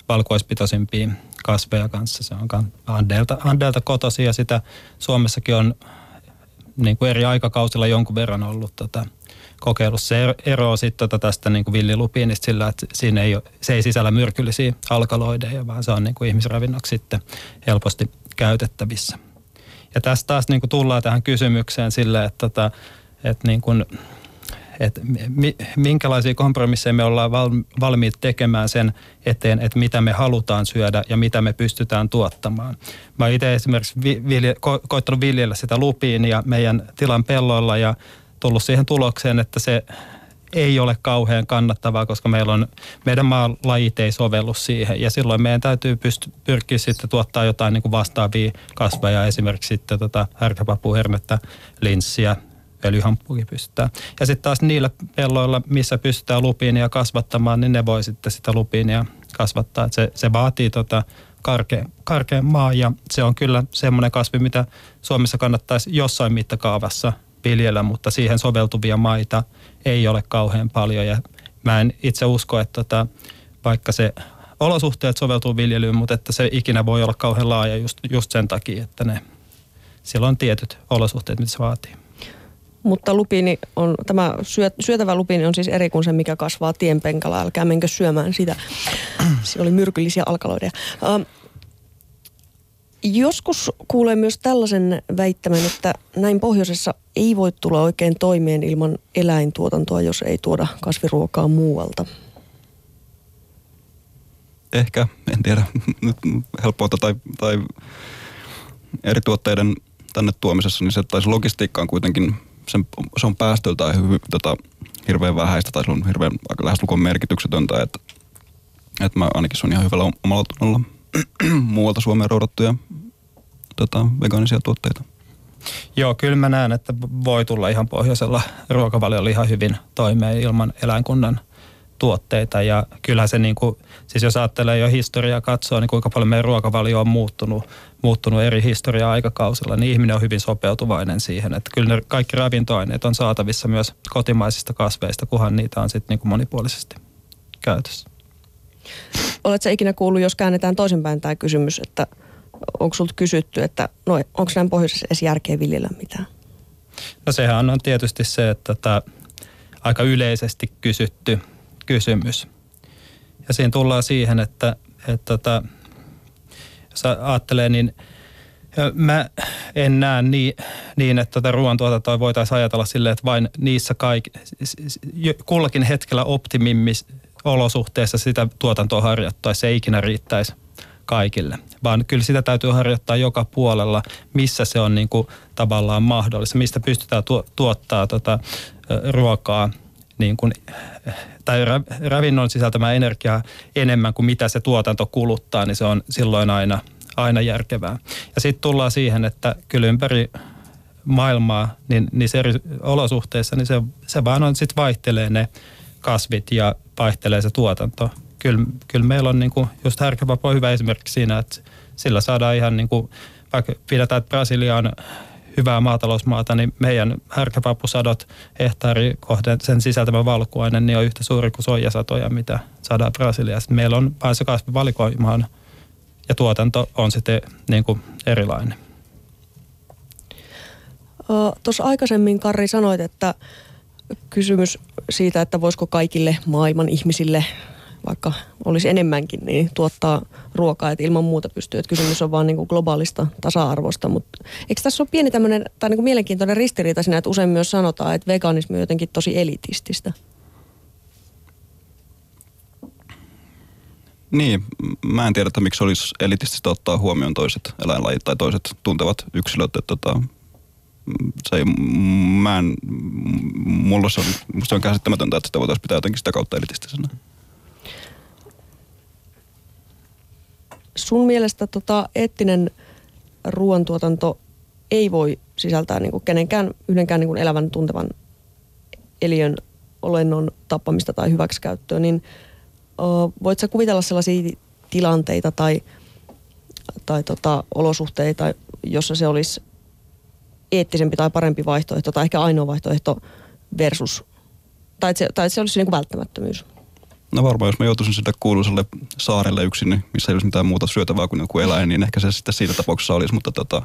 valkuaispitoisimpia 0.10 1.10
kasveja 1.44 1.90
kanssa. 1.90 2.24
Se 2.24 2.36
on 2.36 2.72
Andelta, 2.88 3.38
Andelta 3.44 3.82
kotosi 3.82 4.24
ja 4.24 4.34
sitä 4.34 4.62
Suomessakin 5.00 5.56
on 5.56 5.76
niin 6.78 6.98
kuin 6.98 7.10
eri 7.10 7.26
aikakausilla 7.26 7.88
jonkun 7.88 8.16
verran 8.16 8.44
ollut 8.44 8.76
tota, 8.76 9.06
kokeilussa. 9.60 10.08
Se 10.08 10.36
eroaa 10.46 10.78
sitten 10.78 11.10
tota 11.10 11.20
tästä 11.20 11.50
niin 11.50 11.66
kuin 11.66 11.74
villilupiinista 11.74 12.46
sillä, 12.46 12.68
että 12.68 12.86
siinä 12.94 13.22
ei 13.22 13.36
ole, 13.36 13.44
se 13.62 13.74
ei 13.74 13.82
sisällä 13.82 14.12
myrkyllisiä 14.12 14.74
alkaloideja, 14.90 15.68
vaan 15.68 15.84
se 15.84 15.92
on 15.92 16.04
niin 16.04 16.16
kuin 16.16 16.28
ihmisravinnoksi 16.28 16.90
sitten 16.90 17.20
helposti 17.68 18.12
käytettävissä. 18.36 19.18
Ja 19.96 20.02
tästä 20.02 20.28
taas 20.28 20.46
niin 20.50 20.62
kuin 20.62 20.70
tullaan 20.70 21.04
tähän 21.04 21.24
kysymykseen 21.24 21.92
sille, 21.92 22.26
että, 22.26 22.38
tota, 22.38 22.72
että 23.24 23.48
niin 23.48 23.62
kuin, 23.62 23.86
että 24.80 25.02
minkälaisia 25.76 26.36
kompromisseja 26.36 26.94
me 26.94 27.04
ollaan 27.04 27.32
valmiit 27.80 28.13
tekemään 28.22 28.70
sen 28.70 28.94
eteen, 29.26 29.60
että 29.60 29.80
mitä 29.80 30.02
me 30.02 30.12
halutaan 30.12 30.66
syödä 30.66 31.02
ja 31.10 31.18
mitä 31.18 31.42
me 31.42 31.54
pystytään 31.54 32.10
tuottamaan. 32.10 32.78
Mä 33.18 33.28
itse 33.28 33.54
esimerkiksi 33.54 33.96
vilje, 34.04 34.56
ko, 34.60 34.80
koittanut 34.88 35.22
viljellä 35.22 35.56
sitä 35.56 35.78
lupiinia 35.78 36.44
meidän 36.46 36.90
tilan 36.96 37.24
pelloilla 37.24 37.78
ja 37.78 37.96
tullut 38.40 38.63
siihen 38.63 38.86
tulokseen, 38.86 39.40
että 39.40 39.60
se 39.60 39.84
ei 40.54 40.80
ole 40.80 40.98
kauhean 41.02 41.48
kannattavaa, 41.48 42.06
koska 42.06 42.30
meillä 42.30 42.54
on, 42.54 42.68
meidän 43.06 43.26
maan 43.26 43.58
lajit 43.63 44.00
ei 44.00 44.12
sovellu 44.12 44.54
siihen. 44.54 45.02
Ja 45.02 45.10
silloin 45.10 45.42
meidän 45.42 45.62
täytyy 45.62 45.96
pysty, 45.96 46.32
pyrkiä 46.44 46.78
sitten 46.78 47.10
tuottaa 47.10 47.46
jotain 47.46 47.74
niin 47.74 47.82
kuin 47.82 47.92
vastaavia 47.92 48.52
kasveja, 48.76 49.26
esimerkiksi 49.26 49.68
sitten 49.68 50.00
tota 50.00 50.28
härkäpapuhernettä, 50.34 51.40
linssiä, 51.82 52.36
öljyhamppukin 52.86 53.48
pystytään. 53.48 53.90
Ja 54.20 54.26
sitten 54.26 54.44
taas 54.44 54.62
niillä 54.62 54.90
pelloilla, 55.16 55.62
missä 55.68 55.98
pystytään 55.98 56.42
lupiinia 56.42 56.90
kasvattamaan, 56.90 57.60
niin 57.60 57.72
ne 57.72 57.86
voi 57.86 58.04
sitten 58.04 58.32
sitä 58.32 58.54
lupiinia 58.54 59.06
kasvattaa. 59.38 59.88
Se, 59.92 60.12
se 60.16 60.34
vaatii 60.34 60.70
tota 60.70 61.04
karkean, 61.42 61.92
karkean 62.04 62.46
maa 62.46 62.74
ja 62.74 62.92
se 63.12 63.24
on 63.24 63.36
kyllä 63.36 63.63
semmoinen 63.72 64.12
kasvi, 64.12 64.40
mitä 64.40 64.66
Suomessa 65.02 65.38
kannattaisi 65.38 65.90
jossain 65.94 66.34
mittakaavassa 66.34 67.13
viljellä, 67.44 67.84
mutta 67.84 68.12
siihen 68.12 68.40
soveltuvia 68.40 68.98
maita 68.98 69.44
ei 69.86 70.08
ole 70.08 70.24
kauhean 70.28 70.70
paljon 70.70 71.08
ja 71.08 71.18
mä 71.63 71.82
en 71.82 71.94
itse 72.04 72.26
usko, 72.26 72.60
että 72.60 72.84
tota, 72.84 73.08
vaikka 73.66 73.92
se 73.92 74.13
olosuhteet 74.60 75.18
soveltuu 75.18 75.56
viljelyyn, 75.56 75.96
mutta 75.96 76.13
että 76.13 76.32
se 76.32 76.50
ikinä 76.52 76.86
voi 76.86 77.04
olla 77.04 77.13
kauhean 77.13 77.50
laaja 77.50 77.78
just, 77.78 77.98
just 78.10 78.32
sen 78.32 78.48
takia, 78.48 78.84
että 78.84 79.04
ne, 79.04 79.22
siellä 80.04 80.28
on 80.28 80.38
tietyt 80.38 80.78
olosuhteet, 80.90 81.40
mitä 81.40 81.52
se 81.52 81.60
vaatii. 81.60 82.07
Mutta 82.88 83.13
lupiini 83.13 83.60
on, 83.76 83.95
tämä 84.06 84.36
syö, 84.41 84.71
syötävä 84.80 85.15
lupiini 85.15 85.45
on 85.45 85.56
siis 85.56 85.67
eri 85.67 85.89
kuin 85.89 86.04
se, 86.04 86.12
mikä 86.12 86.36
kasvaa 86.36 86.73
tienpenkalla. 86.73 87.41
Älkää 87.41 87.65
menkö 87.65 87.88
syömään 87.88 88.34
sitä. 88.34 88.56
Siinä 89.43 89.62
oli 89.62 89.71
myrkyllisiä 89.71 90.23
alkaloideja. 90.26 90.71
Uh, 91.02 91.26
Joskus 93.04 93.71
kuulee 93.88 94.15
myös 94.15 94.38
tällaisen 94.38 95.02
väittämän, 95.17 95.65
että 95.65 95.93
näin 96.15 96.39
pohjoisessa 96.39 96.93
ei 97.15 97.36
voi 97.36 97.52
tulla 97.52 97.82
oikein 97.82 98.15
toimeen 98.19 98.63
ilman 98.63 98.97
eläintuotantoa, 99.15 100.02
jos 100.02 100.21
ei 100.21 100.38
tuoda 100.38 100.67
kasviruokaa 100.82 101.47
muualta. 101.47 102.06
Ehkä, 104.73 105.08
en 105.34 105.43
tiedä, 105.43 105.63
nyt 106.02 106.17
helppoa 106.63 106.88
tai, 107.00 107.15
tai 107.38 107.60
eri 109.04 109.21
tuotteiden 109.21 109.76
tänne 110.13 110.32
tuomisessa, 110.39 110.84
niin 110.84 110.91
se, 110.91 111.04
tai 111.04 111.21
se 111.21 111.30
logistiikka 111.30 111.82
on 111.82 111.88
kuitenkin, 111.88 112.36
sen, 112.68 112.88
se 113.18 113.28
on 113.28 113.36
päästöltään 113.36 113.96
hyvin, 113.96 114.20
tota, 114.32 114.56
hirveän 115.08 115.36
vähäistä 115.36 115.72
tai 115.72 115.86
se 115.86 115.92
on 115.92 116.08
hirveän 116.08 116.32
lähestulkoon 116.64 117.00
merkityksetöntä, 117.00 117.82
että, 117.84 118.00
että 119.02 119.20
mä 119.20 119.30
ainakin 119.34 119.60
se 119.60 119.68
on 119.68 119.72
ihan 119.72 119.86
hyvällä 119.86 120.12
omalla 120.24 120.44
tunnolla 120.60 120.80
muualta 121.62 122.02
Suomeen 122.02 122.30
roudattuja 122.30 122.76
tota, 123.76 124.06
vegaanisia 124.22 124.60
tuotteita. 124.64 125.04
Joo, 125.96 126.16
kyllä 126.16 126.36
mä 126.36 126.50
näen, 126.50 126.72
että 126.72 126.94
voi 127.26 127.46
tulla 127.46 127.70
ihan 127.70 127.88
pohjoisella 127.88 128.42
ruokavaliolla 128.70 129.30
ihan 129.30 129.50
hyvin 129.50 129.78
toimeen 129.96 130.42
ilman 130.42 130.74
eläinkunnan 130.84 131.40
tuotteita. 132.00 132.62
Ja 132.62 132.84
kyllähän 133.02 133.30
se, 133.30 133.40
niin 133.40 133.56
kuin, 133.56 133.76
siis 134.08 134.24
jos 134.24 134.38
ajattelee 134.38 134.78
jo 134.78 134.88
historiaa 134.88 135.42
katsoa, 135.42 135.80
niin 135.80 135.88
kuinka 135.88 136.10
paljon 136.10 136.28
meidän 136.28 136.46
ruokavalio 136.46 137.02
on 137.02 137.08
muuttunut, 137.08 137.64
muuttunut 138.02 138.42
eri 138.42 138.64
historia-aikakausilla, 138.64 139.76
niin 139.76 139.92
ihminen 139.92 140.16
on 140.16 140.22
hyvin 140.22 140.40
sopeutuvainen 140.40 141.20
siihen. 141.20 141.54
Että 141.54 141.72
kyllä 141.74 141.96
ne 141.96 142.02
kaikki 142.08 142.38
ravintoaineet 142.38 143.06
on 143.06 143.16
saatavissa 143.16 143.68
myös 143.68 143.94
kotimaisista 144.10 144.74
kasveista, 144.74 145.26
kunhan 145.26 145.56
niitä 145.56 145.82
on 145.82 145.90
sitten 145.90 146.14
niin 146.14 146.20
kuin 146.20 146.30
monipuolisesti 146.30 146.96
käytössä. 147.62 148.10
Oletko 149.44 149.70
ikinä 149.70 149.94
kuullut, 149.94 150.22
jos 150.22 150.36
käännetään 150.36 150.76
toisinpäin 150.76 151.22
tämä 151.22 151.36
kysymys, 151.36 151.82
että 151.88 152.08
onko 152.80 152.94
sinulta 152.94 153.14
kysytty, 153.14 153.64
että 153.64 153.90
no, 154.06 154.16
onko 154.16 154.52
näin 154.56 154.70
pohjoisessa 154.70 155.06
edes 155.10 155.22
järkeä 155.22 155.60
viljellä 155.60 155.90
mitään? 155.98 156.28
No 157.26 157.32
sehän 157.32 157.70
on 157.70 157.80
tietysti 157.84 158.24
se, 158.24 158.50
että 158.50 158.76
tämä 158.76 159.02
aika 159.82 160.04
yleisesti 160.04 160.72
kysytty 160.82 161.40
kysymys. 161.88 162.47
Ja 163.47 163.54
siinä 163.54 163.71
tullaan 163.71 164.04
siihen, 164.04 164.39
että, 164.39 164.76
että 165.08 165.26
tota, 165.26 165.63
jos 166.91 167.06
ajattelee, 167.06 167.69
niin 167.69 167.95
mä 168.93 169.30
en 169.76 170.00
näe 170.00 170.21
niin, 170.21 170.54
niin 170.95 171.19
että 171.19 171.41
tätä 171.41 171.52
ruoantuotantoa 171.52 172.19
voitaisiin 172.19 172.58
ajatella 172.58 172.86
silleen, 172.86 173.13
että 173.13 173.26
vain 173.26 173.50
niissä 173.58 173.93
kaik, 173.93 174.23
kullakin 175.45 175.84
hetkellä 175.84 176.23
optimimmis 176.23 177.06
olosuhteissa 177.43 178.17
sitä 178.17 178.47
tuotantoa 178.60 179.02
harjoittaisi, 179.02 179.60
se 179.60 179.67
ei 179.67 179.76
ikinä 179.76 180.02
riittäisi 180.02 180.54
kaikille. 181.06 181.60
vaan 181.84 182.06
kyllä 182.06 182.23
sitä 182.23 182.41
täytyy 182.41 182.71
harjoittaa 182.71 183.15
joka 183.15 183.45
puolella, 183.45 184.04
missä 184.34 184.65
se 184.65 184.80
on 184.80 184.95
niin 184.95 185.10
kuin 185.10 185.28
tavallaan 185.56 186.04
mahdollista, 186.04 186.58
mistä 186.58 186.80
pystytään 186.80 187.23
tuo, 187.23 187.45
tuottaa 187.56 188.08
tota, 188.08 188.39
ruokaa 189.12 189.69
niin 190.18 190.38
kuin, 190.38 190.54
tai 191.46 191.66
ravinnon 192.08 192.50
sisältämää 192.50 192.94
energiaa 192.94 193.44
enemmän 193.76 194.14
kuin 194.14 194.26
mitä 194.26 194.48
se 194.48 194.60
tuotanto 194.60 195.06
kuluttaa, 195.06 195.66
niin 195.66 195.76
se 195.76 195.86
on 195.86 196.04
silloin 196.10 196.50
aina, 196.50 196.80
aina 197.18 197.42
järkevää. 197.42 197.98
Ja 198.36 198.42
sitten 198.42 198.62
tullaan 198.62 198.92
siihen, 198.92 199.26
että 199.26 199.56
kyllä 199.68 199.88
ympäri 199.88 200.32
maailmaa, 201.06 201.76
niin 201.88 202.08
niissä 202.12 202.38
eri 202.38 202.54
olosuhteissa, 202.82 203.56
niin 203.56 203.66
se, 203.66 203.82
se 204.08 204.24
vaan 204.24 204.44
on, 204.44 204.56
sitten 204.56 204.76
vaihtelee 204.76 205.30
ne 205.30 205.48
kasvit 206.00 206.52
ja 206.52 206.76
vaihtelee 207.00 207.42
se 207.42 207.50
tuotanto. 207.50 208.10
Kyllä, 208.40 208.66
kyllä 208.88 209.06
meillä 209.06 209.30
on 209.30 209.40
niin 209.40 209.52
kuin, 209.52 209.68
just 209.84 210.00
härkäpapu 210.00 210.48
on 210.48 210.56
hyvä 210.56 210.72
esimerkki 210.72 211.12
siinä, 211.12 211.38
että 211.38 211.60
sillä 211.96 212.22
saadaan 212.22 212.56
ihan 212.56 212.78
niin 212.78 212.90
kuin, 212.90 213.10
vaikka 213.54 213.74
pidetään, 213.90 214.20
että 214.20 214.30
Brasilia 214.30 214.76
on 214.76 214.92
hyvää 215.58 215.82
maatalousmaata, 215.82 216.56
niin 216.56 216.74
meidän 216.80 217.15
härkäpapusadot 217.30 218.28
hehtaari 218.60 219.15
kohden 219.20 219.58
sen 219.62 219.82
sisältämä 219.82 220.26
valkuainen 220.26 220.86
niin 220.86 220.98
on 220.98 221.04
yhtä 221.04 221.24
suuri 221.24 221.52
kuin 221.52 221.63
soijasatoja, 221.63 222.30
mitä 222.30 222.60
saadaan 222.82 223.12
Brasiliassa. 223.12 223.74
Meillä 223.74 223.98
on 223.98 224.15
vain 224.24 224.36
se 224.36 224.46
kasvivalikoimaan 224.46 225.46
ja 226.30 226.36
tuotanto 226.36 226.89
on 226.96 227.12
sitten 227.12 227.41
niin 227.70 227.84
kuin 227.84 228.02
erilainen. 228.26 228.76
Tuossa 231.63 231.84
aikaisemmin 231.84 232.39
Karri 232.39 232.67
sanoit, 232.67 233.02
että 233.02 233.34
kysymys 234.30 234.80
siitä, 235.10 235.41
että 235.41 235.62
voisiko 235.62 235.88
kaikille 235.88 236.38
maailman 236.46 236.89
ihmisille 236.89 237.46
vaikka 238.08 238.34
olisi 238.65 238.89
enemmänkin, 238.89 239.39
niin 239.46 239.70
tuottaa 239.74 240.22
ruokaa, 240.56 240.91
että 240.91 241.04
ilman 241.04 241.24
muuta 241.24 241.50
pystyy. 241.50 241.80
Että 241.80 241.89
kysymys 241.89 242.22
on 242.22 242.32
vaan 242.32 242.48
niin 242.48 242.58
kuin 242.58 242.67
globaalista 242.70 243.28
tasa-arvosta. 243.41 244.10
Mutta 244.10 244.43
eikö 244.70 244.82
tässä 244.82 245.04
ole 245.04 245.10
pieni 245.12 245.32
tämmöinen, 245.32 245.65
tai 245.80 245.89
niin 245.89 245.98
kuin 245.98 246.04
mielenkiintoinen 246.04 246.58
ristiriita 246.58 247.04
siinä, 247.04 247.17
että 247.17 247.30
usein 247.30 247.50
myös 247.50 247.72
sanotaan, 247.72 248.15
että 248.15 248.28
veganismi 248.28 248.76
on 248.76 248.80
jotenkin 248.80 249.10
tosi 249.13 249.38
elitististä? 249.38 250.13
Niin, 254.32 254.63
mä 255.06 255.28
en 255.28 255.34
tiedä, 255.34 255.48
että 255.48 255.62
miksi 255.62 255.84
olisi 255.84 256.13
elitististä 256.20 256.70
ottaa 256.70 256.98
huomioon 256.98 257.34
toiset 257.34 257.74
eläinlajit 257.86 258.24
tai 258.24 258.36
toiset 258.36 258.76
tuntevat 258.84 259.17
yksilöt. 259.34 259.76
Että 259.76 259.82
tota, 259.88 260.22
se 261.50 261.56
ei, 261.56 261.65
mä 262.41 262.60
en, 262.60 262.74
mulla 263.65 264.10
se 264.10 264.20
on, 264.20 264.26
musta 264.54 264.76
on 264.76 264.82
käsittämätöntä, 264.82 265.38
että 265.38 265.48
sitä 265.48 265.60
voitaisiin 265.60 265.82
pitää 265.82 265.98
jotenkin 265.98 266.17
sitä 266.17 266.32
kautta 266.32 266.58
elitistisenä. 266.58 267.08
Sun 270.98 271.26
mielestä 271.28 271.68
tota, 271.68 272.10
eettinen 272.16 272.72
ruoantuotanto 273.46 274.38
ei 274.92 275.12
voi 275.12 275.40
sisältää 275.56 276.00
niin 276.00 276.12
kuin 276.12 276.24
kenenkään, 276.26 276.72
yhdenkään 276.88 277.20
niin 277.20 277.28
kuin 277.28 277.42
elävän 277.42 277.72
tuntevan 277.72 278.10
eliön 279.22 279.56
olennon 280.02 280.52
tappamista 280.68 281.14
tai 281.14 281.32
hyväksikäyttöä, 281.32 282.00
niin 282.00 282.24
uh, 283.02 283.34
voit 283.44 283.60
sä 283.60 283.68
kuvitella 283.68 284.02
sellaisia 284.02 284.52
tilanteita 284.90 285.52
tai, 285.52 285.82
tai 287.06 287.24
tota, 287.24 287.64
olosuhteita, 287.76 288.54
jossa 288.84 289.16
se 289.16 289.28
olisi 289.28 289.64
eettisempi 290.72 291.18
tai 291.18 291.30
parempi 291.30 291.66
vaihtoehto 291.66 292.12
tai 292.12 292.24
ehkä 292.24 292.42
ainoa 292.42 292.68
vaihtoehto 292.68 293.18
versus, 293.78 294.24
tai 295.00 295.12
että 295.12 295.20
se, 295.20 295.28
tai 295.36 295.46
että 295.46 295.56
se 295.56 295.62
olisi 295.62 295.80
niin 295.80 295.86
kuin 295.86 295.98
välttämättömyys? 295.98 296.66
No 297.32 297.44
varmaan, 297.44 297.70
jos 297.70 297.80
mä 297.80 297.86
joutuisin 297.86 298.13
sille 298.13 298.32
kuuluisalle 298.40 298.86
saarelle 299.18 299.63
yksin, 299.63 299.90
niin 299.90 300.04
missä 300.13 300.32
ei 300.32 300.34
olisi 300.34 300.46
mitään 300.46 300.66
muuta 300.66 300.88
syötävää 300.88 301.28
kuin 301.28 301.40
joku 301.40 301.60
eläin, 301.60 301.90
niin 301.90 302.04
ehkä 302.04 302.20
se 302.20 302.32
sitten 302.32 302.54
siitä 302.54 302.74
tapauksessa 302.74 303.13
olisi, 303.13 303.34
mutta 303.34 303.52
tota, 303.52 303.82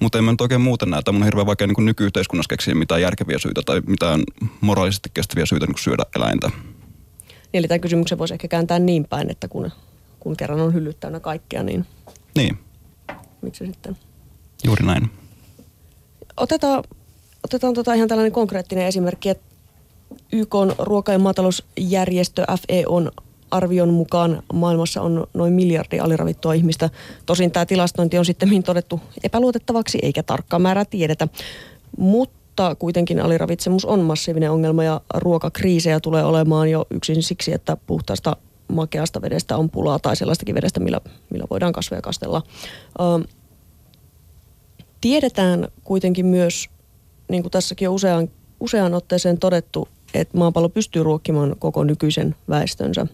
mutta 0.00 0.18
en 0.18 0.24
mä 0.24 0.30
nyt 0.30 0.40
oikein 0.40 0.60
muuten 0.60 0.90
näe, 0.90 0.98
että 0.98 1.12
mun 1.12 1.22
on 1.22 1.26
hirveän 1.26 1.46
vaikea 1.46 1.66
niin 1.66 1.86
nykyyhteiskunnassa 1.86 2.48
keksiä 2.48 2.74
mitään 2.74 3.02
järkeviä 3.02 3.38
syitä 3.38 3.62
tai 3.66 3.82
mitään 3.86 4.22
moraalisesti 4.60 5.10
kestäviä 5.14 5.46
syitä 5.46 5.66
niin 5.66 5.78
syödä 5.78 6.04
eläintä. 6.16 6.48
Niin, 6.48 7.36
eli 7.52 7.68
tämän 7.68 7.80
kysymyksen 7.80 8.18
voisi 8.18 8.34
ehkä 8.34 8.48
kääntää 8.48 8.78
niin 8.78 9.04
päin, 9.04 9.30
että 9.30 9.48
kun, 9.48 9.70
kun 10.20 10.36
kerran 10.36 10.60
on 10.60 10.74
hyllyt 10.74 11.00
täynnä 11.00 11.20
kaikkea, 11.20 11.62
niin... 11.62 11.86
Niin. 12.36 12.58
Miksi 13.42 13.66
sitten? 13.66 13.96
Juuri 14.64 14.86
näin. 14.86 15.10
Otetaan, 16.36 16.84
otetaan 17.44 17.74
tota 17.74 17.94
ihan 17.94 18.08
tällainen 18.08 18.32
konkreettinen 18.32 18.86
esimerkki, 18.86 19.28
että 19.28 19.51
YK 20.32 20.54
on 20.54 20.74
ruoka- 20.78 21.12
ja 21.12 21.18
maatalousjärjestö 21.18 22.44
FEOn 22.68 23.10
arvion 23.50 23.88
mukaan 23.88 24.42
maailmassa 24.52 25.02
on 25.02 25.26
noin 25.34 25.52
miljardi 25.52 26.00
aliravittua 26.00 26.52
ihmistä. 26.54 26.90
Tosin 27.26 27.50
tämä 27.50 27.66
tilastointi 27.66 28.18
on 28.18 28.24
sitten 28.24 28.62
todettu 28.62 29.00
epäluotettavaksi 29.24 29.98
eikä 30.02 30.22
tarkkaa 30.22 30.58
määrää 30.58 30.84
tiedetä. 30.84 31.28
Mutta 31.98 32.74
kuitenkin 32.74 33.20
aliravitsemus 33.20 33.84
on 33.84 34.00
massiivinen 34.00 34.50
ongelma 34.50 34.84
ja 34.84 35.00
ruokakriisejä 35.14 36.00
tulee 36.00 36.24
olemaan 36.24 36.70
jo 36.70 36.86
yksin 36.90 37.22
siksi, 37.22 37.52
että 37.52 37.76
puhtaasta 37.86 38.36
makeasta 38.68 39.22
vedestä 39.22 39.56
on 39.56 39.70
pulaa 39.70 39.98
tai 39.98 40.16
sellaistakin 40.16 40.54
vedestä, 40.54 40.80
millä, 40.80 41.00
millä 41.30 41.46
voidaan 41.50 41.72
kasveja 41.72 42.02
kastella. 42.02 42.42
Ö, 43.00 43.28
tiedetään 45.00 45.68
kuitenkin 45.84 46.26
myös, 46.26 46.70
niin 47.28 47.42
kuin 47.42 47.50
tässäkin 47.50 47.88
on 47.88 47.94
usean, 47.94 48.28
useaan 48.60 48.94
otteeseen 48.94 49.38
todettu, 49.38 49.88
että 50.14 50.38
maapallo 50.38 50.68
pystyy 50.68 51.02
ruokkimaan 51.02 51.56
koko 51.58 51.84
nykyisen 51.84 52.34
väestönsä. 52.48 53.06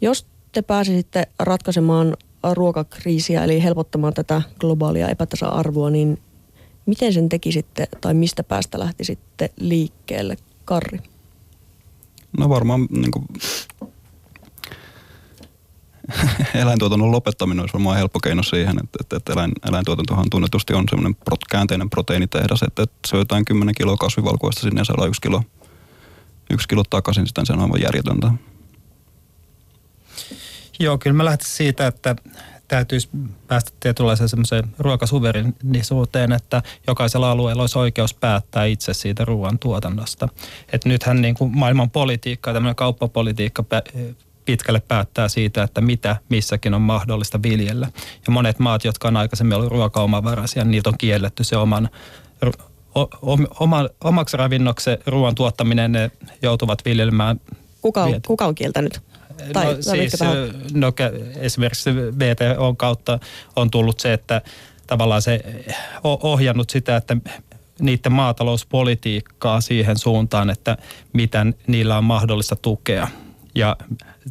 Jos 0.00 0.26
te 0.52 0.62
pääsisitte 0.62 1.28
ratkaisemaan 1.38 2.16
ruokakriisiä, 2.52 3.44
eli 3.44 3.62
helpottamaan 3.62 4.14
tätä 4.14 4.42
globaalia 4.60 5.08
epätasa-arvoa, 5.08 5.90
niin 5.90 6.18
miten 6.86 7.12
sen 7.12 7.28
tekisitte 7.28 7.88
tai 8.00 8.14
mistä 8.14 8.44
päästä 8.44 8.78
lähtisitte 8.78 9.50
liikkeelle, 9.56 10.36
Karri? 10.64 10.98
No 12.38 12.48
varmaan 12.48 12.86
niin 12.90 13.10
kuin, 13.10 13.24
eläintuotannon 16.62 17.12
lopettaminen 17.12 17.60
olisi 17.60 17.72
varmaan 17.72 17.96
helppo 17.96 18.20
keino 18.20 18.42
siihen, 18.42 18.78
että, 18.84 18.98
että, 19.00 19.16
että 19.16 19.32
eläin, 19.32 19.52
eläintuotantohan 19.68 20.30
tunnetusti 20.30 20.74
on 20.74 20.84
semmoinen 20.90 21.14
pro, 21.14 21.36
käänteinen 21.50 21.90
proteiinitehdas, 21.90 22.62
että, 22.62 22.82
että 22.82 22.96
syötään 23.06 23.44
10 23.44 23.74
kiloa 23.74 23.96
kasvivalkuista 23.96 24.60
sinne 24.60 24.80
ja 24.80 24.84
saadaan 24.84 25.08
yksi 25.08 25.20
kilo 25.20 25.42
yksi 26.52 26.68
kilo 26.68 26.82
takaisin, 26.90 27.26
sitten 27.26 27.46
se 27.46 27.52
on 27.52 27.60
aivan 27.60 27.82
järjetöntä. 27.82 28.30
Joo, 30.80 30.98
kyllä 30.98 31.16
mä 31.16 31.24
lähtisin 31.24 31.54
siitä, 31.54 31.86
että 31.86 32.16
täytyisi 32.68 33.08
päästä 33.46 33.70
tietynlaiseen 33.80 34.28
semmoiseen 34.28 34.64
ruokasuverinisuuteen, 34.78 36.32
että 36.32 36.62
jokaisella 36.86 37.30
alueella 37.30 37.62
olisi 37.62 37.78
oikeus 37.78 38.14
päättää 38.14 38.64
itse 38.64 38.94
siitä 38.94 39.24
ruoantuotannosta. 39.24 40.28
Et 40.72 40.84
nythän 40.84 41.22
niin 41.22 41.34
kuin 41.34 41.58
maailman 41.58 41.90
politiikka, 41.90 42.52
tämmöinen 42.52 42.76
kauppapolitiikka 42.76 43.64
pitkälle 44.44 44.80
päättää 44.80 45.28
siitä, 45.28 45.62
että 45.62 45.80
mitä 45.80 46.16
missäkin 46.28 46.74
on 46.74 46.82
mahdollista 46.82 47.42
viljellä. 47.42 47.88
Ja 48.26 48.32
monet 48.32 48.58
maat, 48.58 48.84
jotka 48.84 49.08
on 49.08 49.16
aikaisemmin 49.16 49.56
ollut 49.56 49.72
ruokaomavaraisia, 49.72 50.64
niitä 50.64 50.88
on 50.88 50.98
kielletty 50.98 51.44
se 51.44 51.56
oman 51.56 51.88
oma, 53.60 53.88
omaksi 54.04 54.36
ravinnoksi 54.36 54.90
ruoan 55.06 55.34
tuottaminen 55.34 55.92
ne 55.92 56.10
joutuvat 56.42 56.84
viljelmään. 56.84 57.40
Kuka 57.82 58.02
on, 58.04 58.20
kuka 58.26 58.46
on 58.46 58.54
kieltänyt? 58.54 59.00
Tai, 59.52 59.64
no, 59.64 59.82
siis, 59.82 60.12
no, 60.72 60.92
esimerkiksi 61.36 61.94
VTO 61.94 62.74
kautta 62.74 63.18
on 63.56 63.70
tullut 63.70 64.00
se, 64.00 64.12
että 64.12 64.42
tavallaan 64.86 65.22
se 65.22 65.40
ohjannut 66.02 66.70
sitä, 66.70 66.96
että 66.96 67.16
niiden 67.80 68.12
maatalouspolitiikkaa 68.12 69.60
siihen 69.60 69.98
suuntaan, 69.98 70.50
että 70.50 70.76
miten 71.12 71.54
niillä 71.66 71.98
on 71.98 72.04
mahdollista 72.04 72.56
tukea. 72.56 73.08
Ja 73.54 73.76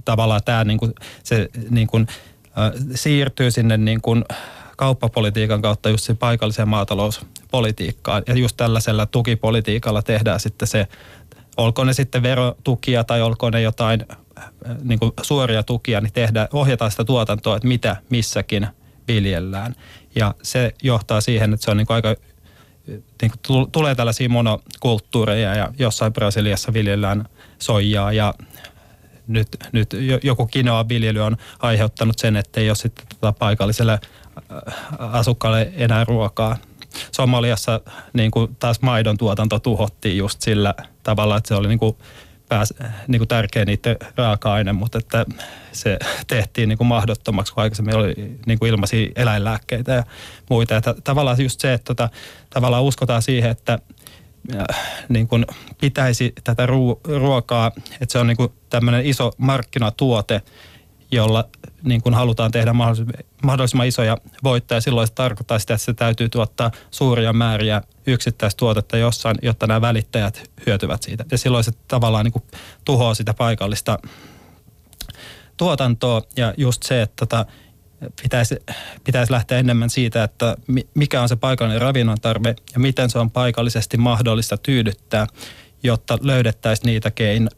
tavallaan 0.05 0.41
tämä 0.45 0.63
niin 0.63 0.79
kuin, 0.79 0.93
se 1.23 1.49
niin 1.69 1.87
kuin, 1.87 2.07
siirtyy 2.95 3.51
sinne 3.51 3.77
niin 3.77 4.01
kuin, 4.01 4.25
kauppapolitiikan 4.81 5.61
kautta 5.61 5.89
just 5.89 6.03
se 6.03 6.13
paikalliseen 6.13 6.67
maatalouspolitiikkaan. 6.67 8.23
Ja 8.27 8.35
just 8.35 8.57
tällaisella 8.57 9.05
tukipolitiikalla 9.05 10.01
tehdään 10.01 10.39
sitten 10.39 10.67
se, 10.67 10.87
olkoon 11.57 11.87
ne 11.87 11.93
sitten 11.93 12.23
verotukia 12.23 13.03
tai 13.03 13.21
olkoon 13.21 13.53
ne 13.53 13.61
jotain 13.61 14.05
äh, 14.39 14.47
niin 14.83 14.99
kuin 14.99 15.11
suoria 15.21 15.63
tukia, 15.63 16.01
niin 16.01 16.13
tehdään, 16.13 16.47
ohjataan 16.53 16.91
sitä 16.91 17.03
tuotantoa, 17.03 17.55
että 17.55 17.67
mitä 17.67 17.95
missäkin 18.09 18.67
viljellään. 19.07 19.75
Ja 20.15 20.35
se 20.43 20.73
johtaa 20.83 21.21
siihen, 21.21 21.53
että 21.53 21.63
se 21.63 21.71
on 21.71 21.77
niin 21.77 21.87
kuin 21.87 21.95
aika 21.95 22.15
niin 23.21 23.31
kuin 23.47 23.71
tulee 23.71 23.95
tällaisia 23.95 24.29
monokulttuureja 24.29 25.55
ja 25.55 25.73
jossain 25.79 26.13
Brasiliassa 26.13 26.73
viljellään 26.73 27.25
soijaa 27.59 28.13
ja 28.13 28.33
nyt, 29.27 29.47
nyt 29.71 29.95
joku 30.23 30.49
quinoa-viljely 30.55 31.19
on 31.19 31.37
aiheuttanut 31.59 32.19
sen, 32.19 32.35
että 32.35 32.59
ei 32.59 32.69
ole 32.69 32.75
sitten 32.75 33.05
tota 33.07 33.33
paikalliselle 33.33 33.99
asukkaille 34.99 35.71
enää 35.75 36.03
ruokaa. 36.03 36.57
Somaliassa 37.11 37.81
niin 38.13 38.31
kuin 38.31 38.55
taas 38.59 38.81
maidon 38.81 39.17
tuotanto 39.17 39.59
tuhottiin 39.59 40.17
just 40.17 40.41
sillä 40.41 40.73
tavalla, 41.03 41.37
että 41.37 41.47
se 41.47 41.55
oli 41.55 41.67
niin 41.67 41.79
kuin 41.79 41.95
pääs, 42.49 42.73
niin 43.07 43.19
kuin 43.19 43.27
tärkeä 43.27 43.65
niiden 43.65 43.97
raaka-aine, 44.15 44.73
mutta 44.73 44.97
että 44.97 45.25
se 45.71 45.99
tehtiin 46.27 46.69
niin 46.69 46.77
kuin 46.77 46.87
mahdottomaksi, 46.87 47.53
kun 47.53 47.63
aikaisemmin 47.63 47.95
oli 47.95 48.13
niin 48.45 48.59
kuin 48.59 48.69
ilmaisia 48.69 49.09
eläinlääkkeitä 49.15 49.91
ja 49.91 50.03
muita. 50.49 50.73
Ja 50.73 50.81
tavallaan 51.03 51.41
just 51.43 51.59
se, 51.59 51.73
että 51.73 51.85
tota, 51.85 52.09
tavallaan 52.49 52.83
uskotaan 52.83 53.21
siihen, 53.21 53.51
että 53.51 53.79
niin 55.09 55.27
kuin 55.27 55.45
pitäisi 55.81 56.33
tätä 56.43 56.65
ruokaa, 57.19 57.71
että 57.77 58.11
se 58.11 58.19
on 58.19 58.27
niin 58.27 58.37
kuin 58.37 58.53
tämmöinen 58.69 59.05
iso 59.05 59.31
markkinatuote, 59.37 60.41
jolla 61.11 61.49
niin 61.83 62.01
kuin 62.01 62.15
halutaan 62.15 62.51
tehdä 62.51 62.73
mahdollisimman 63.43 63.87
isoja 63.87 64.17
voittoja. 64.43 64.81
Silloin 64.81 65.07
se 65.07 65.13
tarkoittaa 65.13 65.59
sitä, 65.59 65.73
että 65.73 65.85
se 65.85 65.93
täytyy 65.93 66.29
tuottaa 66.29 66.71
suuria 66.91 67.33
määriä 67.33 67.81
yksittäistuotetta 68.07 68.97
jossain, 68.97 69.37
jotta 69.41 69.67
nämä 69.67 69.81
välittäjät 69.81 70.51
hyötyvät 70.65 71.03
siitä. 71.03 71.25
Ja 71.31 71.37
silloin 71.37 71.63
se 71.63 71.71
tavallaan 71.87 72.25
niin 72.25 72.33
kuin 72.33 72.43
tuhoaa 72.85 73.13
sitä 73.13 73.33
paikallista 73.33 73.99
tuotantoa 75.57 76.21
ja 76.37 76.53
just 76.57 76.83
se, 76.83 77.01
että 77.01 77.15
tota, 77.25 77.45
pitäisi, 78.23 78.55
pitäisi 79.03 79.31
lähteä 79.31 79.57
enemmän 79.57 79.89
siitä, 79.89 80.23
että 80.23 80.55
mikä 80.93 81.21
on 81.21 81.29
se 81.29 81.35
paikallinen 81.35 81.81
ravinnon 81.81 82.21
tarve 82.21 82.55
ja 82.73 82.79
miten 82.79 83.09
se 83.09 83.19
on 83.19 83.31
paikallisesti 83.31 83.97
mahdollista 83.97 84.57
tyydyttää, 84.57 85.27
jotta 85.83 86.17
löydettäisiin 86.21 86.85
niitä 86.85 87.11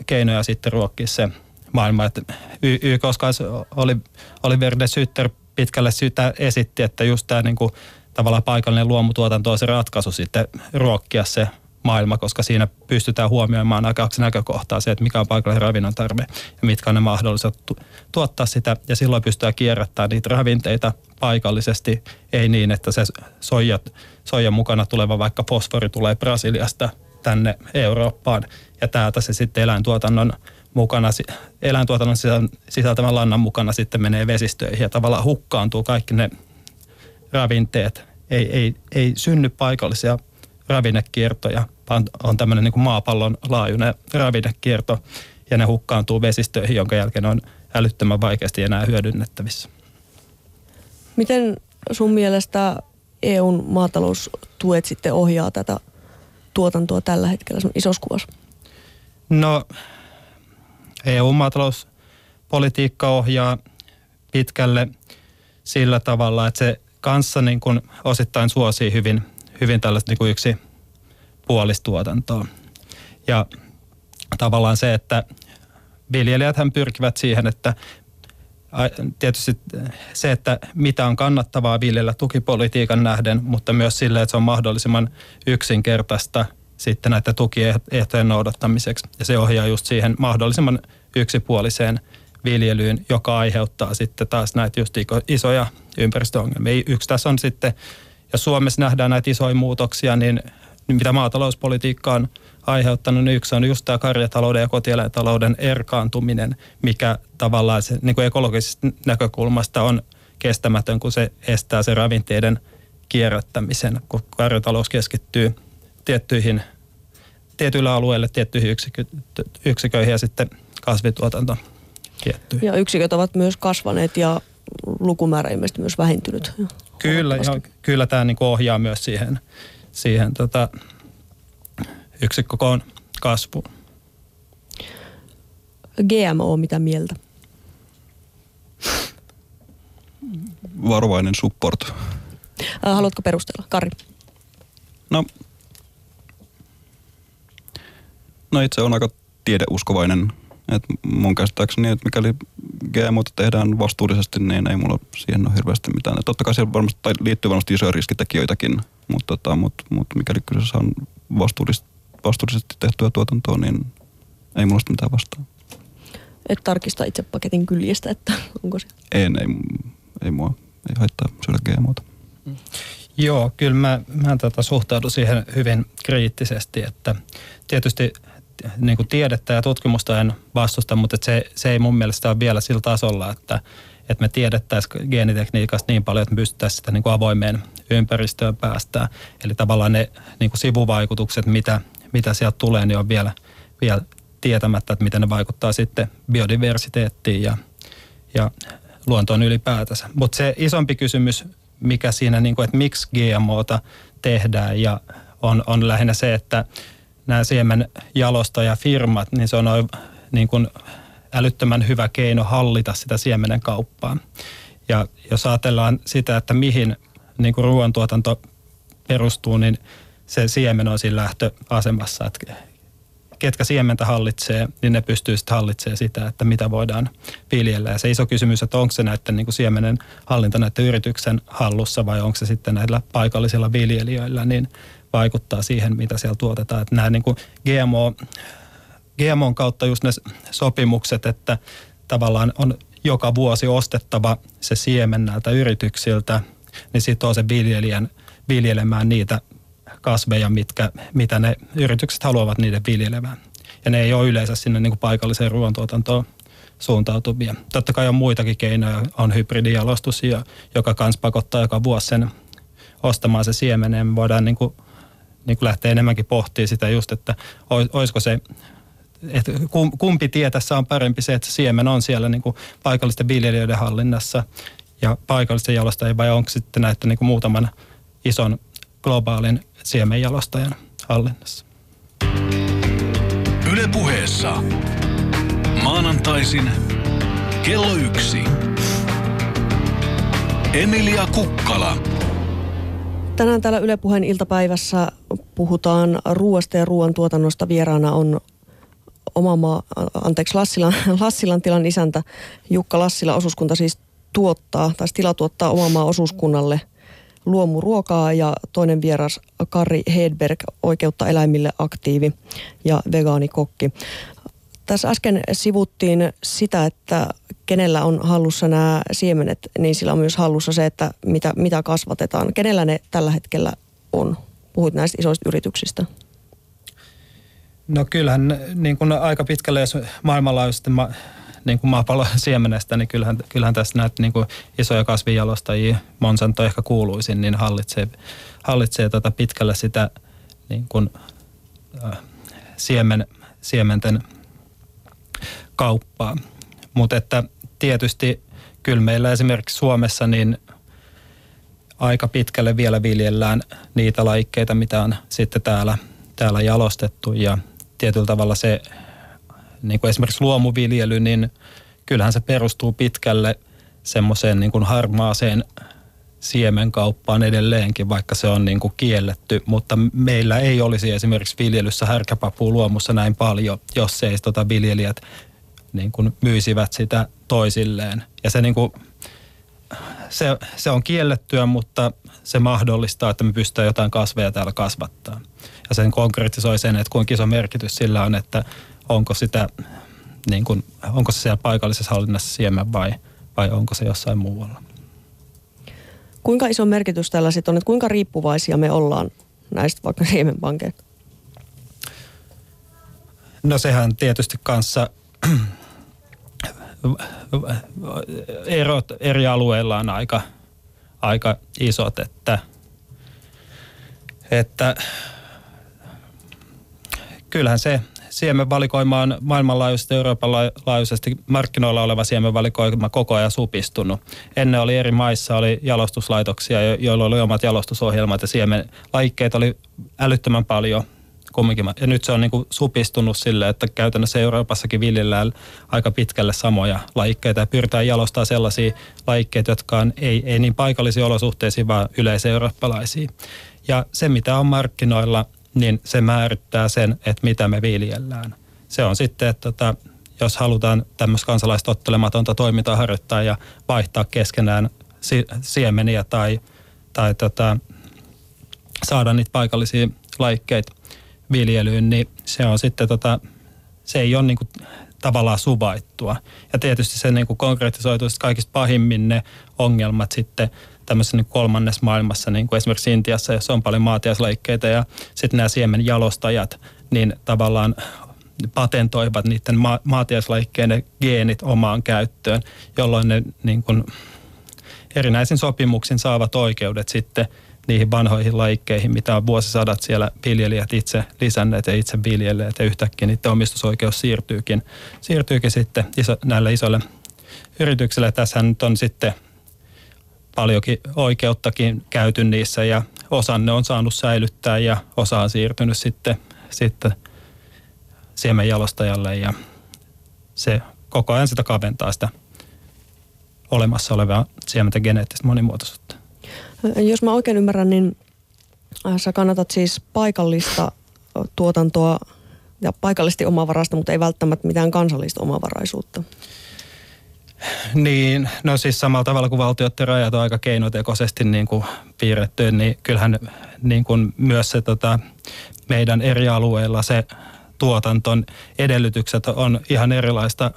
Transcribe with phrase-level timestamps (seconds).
[0.06, 1.30] keinoja sitten ruokkia se
[1.74, 2.06] maailma.
[2.06, 2.22] Että
[2.64, 3.28] y- koska
[3.76, 3.98] oli,
[4.44, 7.72] oli Verde Sytter pitkälle syytä esitti, että just tämä niin kuin,
[8.14, 11.48] tavallaan paikallinen luomutuotanto on se ratkaisu sitten ruokkia se
[11.84, 16.26] maailma, koska siinä pystytään huomioimaan nämä kaksi näkökohtaa, se, että mikä on paikallinen ravinnon tarve
[16.32, 17.76] ja mitkä on ne mahdollisuudet tu-
[18.12, 18.78] tuottaa sitä.
[18.88, 22.04] Ja silloin pystytään kierrättämään niitä ravinteita paikallisesti,
[22.34, 23.04] ei niin, että se
[23.40, 23.94] soijat,
[24.24, 26.90] soijan mukana tuleva vaikka fosfori tulee Brasiliasta
[27.24, 28.44] tänne Eurooppaan
[28.82, 30.34] ja täältä se sitten eläintuotannon
[30.74, 31.10] mukana,
[31.62, 32.16] eläintuotannon
[32.70, 36.30] sisältävän lannan mukana sitten menee vesistöihin ja tavallaan hukkaantuu kaikki ne
[37.32, 38.04] ravinteet.
[38.30, 40.18] Ei, ei, ei synny paikallisia
[40.68, 45.00] ravinnekiertoja, vaan on tämmöinen niin kuin maapallon laajuinen ravinnekierto
[45.52, 47.42] ja ne hukkaantuu vesistöihin, jonka jälkeen on
[47.74, 49.70] älyttömän vaikeasti enää hyödynnettävissä.
[51.16, 51.58] Miten
[51.92, 52.78] sun mielestä
[53.24, 55.80] EUn maataloustuet sitten ohjaa tätä
[56.54, 58.28] tuotantoa tällä hetkellä sun isossa kuvassa?
[59.30, 59.64] No
[61.06, 63.58] EU-maatalouspolitiikka ohjaa
[64.32, 64.88] pitkälle
[65.64, 69.22] sillä tavalla, että se kanssa niin kuin osittain suosii hyvin,
[69.62, 70.58] hyvin tällaista niin kuin yksi
[71.48, 72.46] puolistuotantoa.
[73.28, 73.46] Ja
[74.38, 75.24] tavallaan se, että
[76.12, 77.74] viljelijät pyrkivät siihen, että
[79.20, 79.58] tietysti
[80.14, 85.10] se, että mitä on kannattavaa viljellä tukipolitiikan nähden, mutta myös sille, että se on mahdollisimman
[85.48, 86.46] yksinkertaista–
[86.84, 89.06] sitten näiden tukiehtojen noudattamiseksi.
[89.20, 90.80] Ja se ohjaa just siihen mahdollisimman
[91.16, 92.00] yksipuoliseen
[92.44, 94.94] viljelyyn, joka aiheuttaa sitten taas näitä just
[95.28, 95.68] isoja
[95.98, 96.84] ympäristöongelmia.
[96.88, 97.74] Yksi tässä on sitten,
[98.34, 100.40] jos Suomessa nähdään näitä isoja muutoksia, niin,
[100.88, 102.28] niin mitä maatalouspolitiikka on
[102.68, 108.28] aiheuttanut, niin yksi on just tämä karjatalouden ja kotieläintalouden erkaantuminen, mikä tavallaan se, niin kuin
[108.28, 110.02] ekologisesta näkökulmasta on
[110.40, 112.60] kestämätön, kun se estää se ravinteiden
[113.10, 115.56] kierrättämisen, kun karjatalous keskittyy
[116.06, 116.62] tiettyihin,
[117.58, 119.08] tietyillä alueilla tiettyihin yksiky,
[119.66, 120.50] yksiköihin ja sitten
[120.82, 121.58] kasvituotanto
[122.24, 122.68] tiettyihin.
[122.68, 124.42] Ja yksiköt ovat myös kasvaneet ja
[125.00, 126.52] lukumäärä ilmeisesti myös vähentynyt.
[127.00, 129.40] Kyllä, ja kyllä tämä niin ohjaa myös siihen,
[129.92, 130.70] siihen tota,
[132.22, 132.84] yksikkökoon
[133.22, 133.66] kasvuun.
[136.04, 137.16] GMO, mitä mieltä?
[140.90, 141.94] Varovainen support.
[142.82, 143.68] Haluatko perustella?
[143.70, 143.90] Kari.
[145.10, 145.26] No
[148.54, 149.10] No itse on aika
[149.46, 150.34] tiedeuskovainen.
[150.72, 152.34] Et mun käsittääkseni, että mikäli
[152.94, 156.20] GMO tehdään vastuullisesti, niin ei mulla siihen ole hirveästi mitään.
[156.20, 160.40] Et totta kai siellä varmasti, tai liittyy varmasti isoja riskitekijöitäkin, mutta tota, mut, mut mikäli
[160.46, 160.92] kyseessä on
[161.40, 161.88] vastuullisesti,
[162.24, 163.86] vastuullisesti tehtyä tuotantoa, niin
[164.56, 165.48] ei mulla mitään vastaan.
[166.50, 168.34] Et tarkista itse paketin kyljistä, että
[168.64, 168.88] onko se?
[169.12, 169.48] En, ei,
[170.22, 170.54] ei mua,
[170.90, 172.02] ei haittaa syödä GMOta.
[172.46, 172.56] Mm.
[173.18, 177.16] Joo, kyllä mä, mä tota suhtaudun siihen hyvin kriittisesti, että
[177.68, 178.14] tietysti
[178.78, 182.62] niin kuin tiedettä ja tutkimusta en vastusta, mutta se, se ei mun mielestä ole vielä
[182.62, 183.60] sillä tasolla, että,
[184.10, 189.08] että me tiedettäisiin geenitekniikasta niin paljon, että me pystyttäisiin sitä niin kuin avoimeen ympäristöön päästään.
[189.44, 190.10] Eli tavallaan ne
[190.40, 193.32] niin kuin sivuvaikutukset, mitä, mitä sieltä tulee, niin on vielä,
[193.82, 194.02] vielä
[194.42, 197.58] tietämättä, että miten ne vaikuttaa sitten biodiversiteettiin ja,
[198.34, 198.52] ja
[199.08, 200.10] luontoon ylipäätänsä.
[200.14, 201.46] Mutta se isompi kysymys,
[201.80, 203.80] mikä siinä, niin kuin, että miksi GMOta
[204.22, 205.02] tehdään ja
[205.42, 206.66] on, on lähinnä se, että
[207.28, 209.66] nämä siemenjalostajafirmat, niin se on
[210.32, 210.68] niin kuin
[211.34, 214.18] älyttömän hyvä keino hallita sitä siemenen kauppaa.
[214.90, 216.98] Ja jos ajatellaan sitä, että mihin
[217.38, 218.42] niin kuin ruoantuotanto
[219.08, 219.78] perustuu, niin
[220.26, 222.54] se siemen on siinä lähtöasemassa, että
[223.40, 227.10] ketkä siementä hallitsee, niin ne pystyy sitten hallitsemaan sitä, että mitä voidaan
[227.52, 227.90] viljellä.
[227.90, 232.06] Ja se iso kysymys, että onko se näiden niin kuin siemenen hallinta näiden yrityksen hallussa
[232.06, 234.68] vai onko se sitten näillä paikallisilla viljelijöillä, niin
[235.14, 236.82] vaikuttaa siihen, mitä siellä tuotetaan.
[236.82, 237.36] Että nämä niin kuin
[237.66, 238.14] GMO,
[239.18, 240.12] GMOn kautta just ne
[240.52, 241.58] sopimukset, että
[242.08, 246.42] tavallaan on joka vuosi ostettava se siemen näiltä yrityksiltä,
[246.94, 248.10] niin sitoo se viljelijän
[248.50, 249.42] viljelemään niitä
[250.02, 253.38] kasveja, mitkä, mitä ne yritykset haluavat niiden viljelevään.
[253.86, 256.26] ja ne ei ole yleensä sinne niin kuin paikalliseen ruoantuotantoon
[256.80, 257.56] suuntautuvia.
[257.74, 260.22] Totta kai on muitakin keinoja, on hybridijalostus,
[260.76, 262.32] joka kans pakottaa joka vuosi sen
[263.04, 264.08] ostamaan se siemenen.
[264.08, 264.74] Me voidaan niin kuin,
[265.46, 267.36] niin kuin lähteä enemmänkin pohtimaan sitä just, että
[267.70, 268.40] olisiko se
[269.30, 269.52] että
[269.98, 274.44] kumpi tie tässä on parempi se, että siemen on siellä niin kuin paikallisten viljelijöiden hallinnassa
[275.02, 277.70] ja paikallisten jalostajien vai onko sitten näitä niin kuin muutaman
[278.26, 278.60] ison
[279.02, 280.76] globaalin siemenjalostajan
[281.08, 281.66] hallinnassa.
[283.72, 284.64] Yle puheessa.
[285.84, 286.72] Maanantaisin
[287.64, 288.44] kello yksi.
[290.74, 291.98] Emilia Kukkala.
[293.36, 295.12] Tänään täällä Yle Puheen iltapäivässä
[295.56, 297.68] puhutaan ruoasta ja ruoantuotannosta.
[297.68, 298.42] Vieraana on
[299.36, 299.84] oma maa,
[300.24, 302.24] anteeksi, Lassilan, Lassilan tilan isäntä
[302.70, 303.36] Jukka Lassila.
[303.36, 303.98] Osuuskunta siis
[304.34, 306.82] tuottaa, tai tila tuottaa oma maa osuuskunnalle
[307.46, 312.34] luomuruokaa ja toinen vieras Kari Hedberg, oikeutta eläimille aktiivi
[312.86, 313.90] ja vegaanikokki.
[314.86, 317.28] Tässä äsken sivuttiin sitä, että
[317.66, 322.54] kenellä on hallussa nämä siemenet, niin sillä on myös hallussa se, että mitä, mitä kasvatetaan.
[322.54, 323.74] Kenellä ne tällä hetkellä
[324.14, 324.38] on?
[324.74, 326.06] Puhuit näistä isoista yrityksistä.
[327.88, 331.10] No kyllähän niin kuin aika pitkälle, jos maailmanlaajuisesti ma,
[331.66, 334.46] niin kuin maapallon siemenestä, niin kyllähän, kyllähän tässä näitä niin kuin
[334.78, 338.08] isoja kasvijalostajia, Monsanto ehkä kuuluisin, niin hallitsee,
[338.64, 340.10] hallitsee tätä tota pitkälle sitä
[340.70, 341.10] niin kuin,
[342.04, 342.18] äh,
[342.78, 343.28] siemen,
[343.62, 344.24] siementen
[345.76, 346.36] kauppaa.
[346.94, 347.44] Mutta että
[347.80, 348.44] tietysti
[348.84, 350.58] kyllä meillä esimerkiksi Suomessa niin
[352.00, 353.62] aika pitkälle vielä viljellään
[353.96, 355.98] niitä laikkeita, mitä on sitten täällä,
[356.36, 357.34] täällä jalostettu.
[357.34, 357.58] Ja
[357.98, 358.82] tietyllä tavalla se,
[359.82, 361.52] niin kuin esimerkiksi luomuviljely, niin
[362.06, 363.60] kyllähän se perustuu pitkälle
[364.04, 365.64] semmoiseen niin kuin harmaaseen
[366.40, 372.72] siemenkauppaan edelleenkin, vaikka se on niin kuin kielletty, mutta meillä ei olisi esimerkiksi viljelyssä härkäpapua
[372.72, 375.22] luomussa näin paljon, jos ei tota viljelijät
[375.94, 378.24] niin kuin myisivät sitä toisilleen.
[378.44, 378.92] Ja se, niin kuin,
[380.30, 382.12] se, se on kiellettyä, mutta
[382.44, 385.42] se mahdollistaa, että me pystytään jotain kasveja täällä kasvattaa.
[385.90, 388.64] Ja sen konkretisoi sen, että kuinka iso merkitys sillä on, että
[389.10, 389.68] onko sitä,
[390.50, 390.84] niin kuin,
[391.14, 393.14] onko se siellä paikallisessa hallinnassa siemen vai,
[393.58, 394.84] vai onko se jossain muualla.
[396.44, 399.32] Kuinka iso merkitys tällä sitten on, että kuinka riippuvaisia me ollaan
[399.72, 401.04] näistä vaikka siemenpankeista?
[403.64, 405.10] No sehän tietysti kanssa
[408.66, 410.42] erot eri alueilla on aika,
[411.22, 412.60] aika isot, että,
[414.52, 414.96] että
[417.50, 420.52] kyllähän se siemenvalikoima on maailmanlaajuisesti Euroopan
[420.86, 424.22] laajuisesti markkinoilla oleva siemenvalikoima koko ajan supistunut.
[424.56, 429.78] Ennen oli eri maissa oli jalostuslaitoksia, joilla oli omat jalostusohjelmat ja siemenlajikkeet oli
[430.20, 431.04] älyttömän paljon
[431.54, 431.86] kumminkin.
[432.02, 435.54] Ja nyt se on niin kuin supistunut sille, että käytännössä Euroopassakin viljellään
[435.88, 438.94] aika pitkälle samoja lajikkeita ja pyritään jalostaa sellaisia
[439.28, 443.30] lajikkeita, jotka on ei, ei niin paikallisiin olosuhteisiin, vaan yleiseurooppalaisiin.
[443.88, 448.56] Ja se, mitä on markkinoilla, niin se määrittää sen, että mitä me viljellään.
[448.88, 449.96] Se on sitten, että tota,
[450.40, 454.90] jos halutaan tämmöistä kansalaistottelematonta toimintaa harjoittaa ja vaihtaa keskenään
[455.22, 456.60] si- siemeniä tai,
[457.14, 457.78] tai tota,
[459.04, 460.08] saada niitä paikallisia
[460.40, 460.94] laikkeita
[461.52, 463.40] viljelyyn, niin se on sitten tota,
[464.04, 464.68] se ei ole niin kuin
[465.22, 466.36] tavallaan suvaittua.
[466.74, 469.44] Ja tietysti se niin kuin konkretisoituu kaikista pahimmin ne
[469.80, 470.70] ongelmat sitten
[471.06, 475.70] tämmöisessä niin kolmannes maailmassa, niin kuin esimerkiksi Intiassa, jossa on paljon maatiaislaikkeita ja sitten nämä
[475.70, 476.80] siemenjalostajat,
[477.12, 477.96] niin tavallaan
[478.74, 482.62] patentoivat niiden ma- maatiaislaikkeiden geenit omaan käyttöön,
[482.98, 484.04] jolloin ne niin kuin
[485.16, 487.48] erinäisin sopimuksin saavat oikeudet sitten
[487.88, 493.28] niihin vanhoihin laikkeihin, mitä on vuosisadat siellä viljelijät itse lisänneet ja itse viljelleet ja yhtäkkiä
[493.28, 494.84] niiden omistusoikeus siirtyykin,
[495.22, 497.00] siirtyykin sitten iso, näille isoille
[497.80, 498.32] yrityksille.
[498.32, 499.34] Tässähän nyt on sitten
[500.56, 506.36] paljonkin oikeuttakin käyty niissä ja osan ne on saanut säilyttää ja osa on siirtynyt sitten,
[506.70, 507.12] sitten
[508.36, 509.54] siemenjalostajalle ja
[510.56, 512.30] se koko ajan sitä kaventaa sitä
[513.72, 516.23] olemassa olevaa siementen geneettistä monimuotoisuutta.
[516.96, 518.18] Jos mä oikein ymmärrän, niin
[519.06, 520.92] äh, sä kannatat siis paikallista
[521.56, 522.20] tuotantoa
[522.82, 526.24] ja paikallisesti omavarasta, mutta ei välttämättä mitään kansallista omavaraisuutta.
[527.94, 531.84] Niin, no siis samalla tavalla kuin valtioiden rajat on aika keinotekoisesti niin kuin
[532.20, 533.40] piirretty, niin kyllähän
[533.82, 535.20] niin kuin myös se tota,
[535.90, 537.24] meidän eri alueilla se
[537.78, 538.46] tuotanton
[538.80, 540.72] edellytykset on ihan erilaista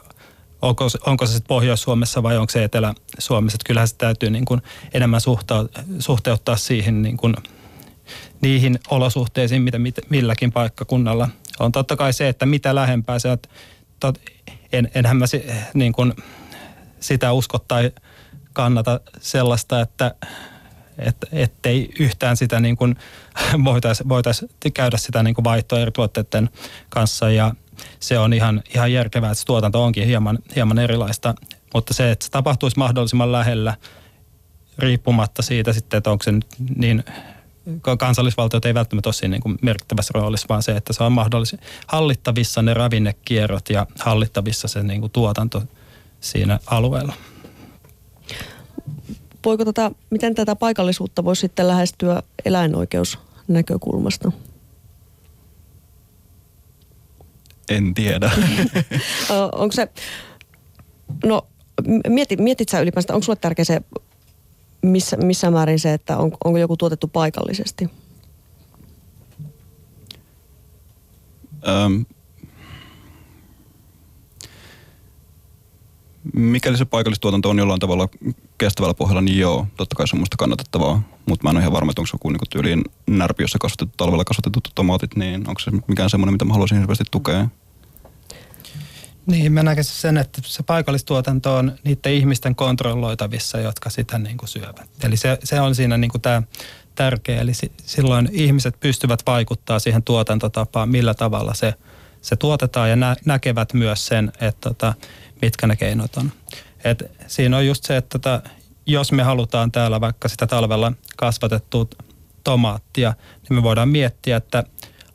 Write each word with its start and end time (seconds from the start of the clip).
onko, 0.68 0.88
onko 1.06 1.26
se 1.26 1.32
sitten 1.32 1.48
Pohjois-Suomessa 1.48 2.22
vai 2.22 2.36
onko 2.36 2.50
se 2.50 2.64
Etelä-Suomessa. 2.64 3.58
Kyllähän 3.66 3.88
se 3.88 3.96
täytyy 3.96 4.30
niin 4.30 4.44
kuin 4.44 4.62
enemmän 4.94 5.20
suhta, 5.20 5.66
suhteuttaa 5.98 6.56
siihen 6.56 7.02
niin 7.02 7.16
kuin, 7.16 7.34
niihin 8.40 8.78
olosuhteisiin, 8.90 9.62
mitä 9.62 9.78
milläkin 10.08 10.52
paikkakunnalla 10.52 11.28
on 11.58 11.72
totta 11.72 11.96
kai 11.96 12.12
se, 12.12 12.28
että 12.28 12.46
mitä 12.46 12.74
lähempää 12.74 13.18
se 13.18 13.28
on. 13.30 14.14
En, 14.72 14.90
enhän 14.94 15.16
mä 15.16 15.26
si, 15.26 15.46
niin 15.74 15.92
kuin 15.92 16.12
sitä 17.00 17.32
usko 17.32 17.58
tai 17.58 17.92
kannata 18.52 19.00
sellaista, 19.20 19.80
että 19.80 20.14
et, 20.98 21.16
ettei 21.32 21.90
yhtään 21.98 22.36
sitä 22.36 22.60
niin 22.60 22.76
voitaisiin 23.64 24.08
voitais 24.08 24.44
käydä 24.74 24.96
sitä 24.96 25.22
niin 25.22 25.34
vaihtoa 25.44 25.80
eri 25.80 25.92
tuotteiden 25.92 26.50
kanssa 26.88 27.30
ja 27.30 27.54
se 28.00 28.18
on 28.18 28.32
ihan, 28.32 28.62
ihan 28.74 28.92
järkevää, 28.92 29.30
että 29.30 29.40
se 29.40 29.46
tuotanto 29.46 29.84
onkin 29.84 30.06
hieman, 30.06 30.38
hieman 30.56 30.78
erilaista, 30.78 31.34
mutta 31.74 31.94
se, 31.94 32.10
että 32.10 32.24
se 32.24 32.30
tapahtuisi 32.30 32.78
mahdollisimman 32.78 33.32
lähellä 33.32 33.74
riippumatta 34.78 35.42
siitä 35.42 35.72
sitten, 35.72 35.98
että 35.98 36.10
onko 36.10 36.22
se 36.22 36.32
niin 36.76 37.04
kansallisvaltiot 37.98 38.64
ei 38.64 38.74
välttämättä 38.74 39.08
ole 39.08 39.14
siinä 39.14 39.32
niin 39.32 39.42
kuin 39.42 39.58
merkittävässä 39.62 40.12
roolissa, 40.14 40.46
vaan 40.48 40.62
se, 40.62 40.76
että 40.76 40.92
se 40.92 41.04
on 41.04 41.12
mahdollisesti 41.12 41.66
hallittavissa 41.86 42.62
ne 42.62 42.74
ravinnekierrot 42.74 43.70
ja 43.70 43.86
hallittavissa 43.98 44.68
se 44.68 44.82
niin 44.82 45.00
kuin 45.00 45.12
tuotanto 45.12 45.62
siinä 46.20 46.58
alueella. 46.66 47.12
Voiko 49.44 49.64
tätä, 49.64 49.90
miten 50.10 50.34
tätä 50.34 50.56
paikallisuutta 50.56 51.24
voisi 51.24 51.40
sitten 51.40 51.68
lähestyä 51.68 52.22
eläinoikeusnäkökulmasta? 52.44 54.32
En 57.68 57.94
tiedä. 57.94 58.30
Onko 59.52 59.72
se, 59.72 59.88
no 61.24 61.46
mieti, 62.08 62.36
mietit 62.36 62.68
sä 62.68 62.80
ylipäänsä, 62.80 63.14
onko 63.14 63.24
sulle 63.24 63.38
tärkeä 63.40 63.64
se, 63.64 63.80
missä, 64.82 65.16
missä 65.16 65.50
määrin 65.50 65.78
se, 65.78 65.92
että 65.92 66.16
on, 66.16 66.32
onko 66.44 66.58
joku 66.58 66.76
tuotettu 66.76 67.08
paikallisesti? 67.08 67.90
Öm, 71.68 72.04
mikäli 76.34 76.76
se 76.76 76.84
paikallistuotanto 76.84 77.50
on 77.50 77.58
jollain 77.58 77.80
tavalla 77.80 78.08
kestävällä 78.58 78.94
pohjalla, 78.94 79.20
niin 79.20 79.38
joo, 79.38 79.66
totta 79.76 79.96
kai 79.96 80.08
se 80.08 80.16
on 80.16 80.20
musta 80.20 80.36
kannatettavaa. 80.36 81.02
Mutta 81.26 81.42
mä 81.42 81.50
en 81.50 81.56
ole 81.56 81.62
ihan 81.62 81.72
varma, 81.72 81.90
että 81.90 82.00
onko 82.00 82.06
se 82.06 82.14
joku 82.14 82.30
niin 82.30 82.40
tyyliin 82.50 82.84
närpiössä 83.06 83.58
kasvatettu, 83.60 83.94
talvella 83.96 84.24
kasvatetut 84.24 84.72
tomaatit, 84.74 85.16
niin 85.16 85.48
onko 85.48 85.58
se 85.58 85.70
mikään 85.88 86.10
semmoinen, 86.10 86.34
mitä 86.34 86.44
mä 86.44 86.52
haluaisin 86.52 86.78
hirveästi 86.78 87.04
tukea. 87.10 87.48
Niin, 89.26 89.52
mä 89.52 89.62
näkisin 89.62 90.00
sen, 90.00 90.16
että 90.16 90.40
se 90.44 90.62
paikallistuotanto 90.62 91.56
on 91.56 91.72
niiden 91.84 92.12
ihmisten 92.12 92.54
kontrolloitavissa, 92.54 93.60
jotka 93.60 93.90
sitä 93.90 94.18
niin 94.18 94.36
kuin 94.36 94.48
syövät. 94.48 94.90
Eli 95.02 95.16
se, 95.16 95.38
se 95.44 95.60
on 95.60 95.74
siinä 95.74 95.96
niin 95.96 96.10
kuin 96.10 96.22
tämä 96.22 96.42
tärkeä. 96.94 97.40
Eli 97.40 97.52
silloin 97.76 98.28
ihmiset 98.32 98.80
pystyvät 98.80 99.22
vaikuttaa 99.26 99.78
siihen 99.78 100.02
tuotantotapaan, 100.02 100.88
millä 100.88 101.14
tavalla 101.14 101.54
se, 101.54 101.74
se 102.22 102.36
tuotetaan 102.36 102.90
ja 102.90 102.96
nä, 102.96 103.16
näkevät 103.24 103.72
myös 103.72 104.06
sen, 104.06 104.32
että 104.40 104.68
tota, 104.68 104.94
mitkä 105.42 105.66
ne 105.66 105.76
keinot 105.76 106.16
on. 106.16 106.32
Et 106.84 107.10
siinä 107.26 107.56
on 107.56 107.66
just 107.66 107.84
se, 107.84 107.96
että 107.96 108.18
tota, 108.18 108.42
jos 108.86 109.12
me 109.12 109.22
halutaan 109.22 109.72
täällä 109.72 110.00
vaikka 110.00 110.28
sitä 110.28 110.46
talvella 110.46 110.92
kasvatettua 111.16 111.86
tomaattia, 112.44 113.14
niin 113.48 113.58
me 113.58 113.62
voidaan 113.62 113.88
miettiä, 113.88 114.36
että 114.36 114.64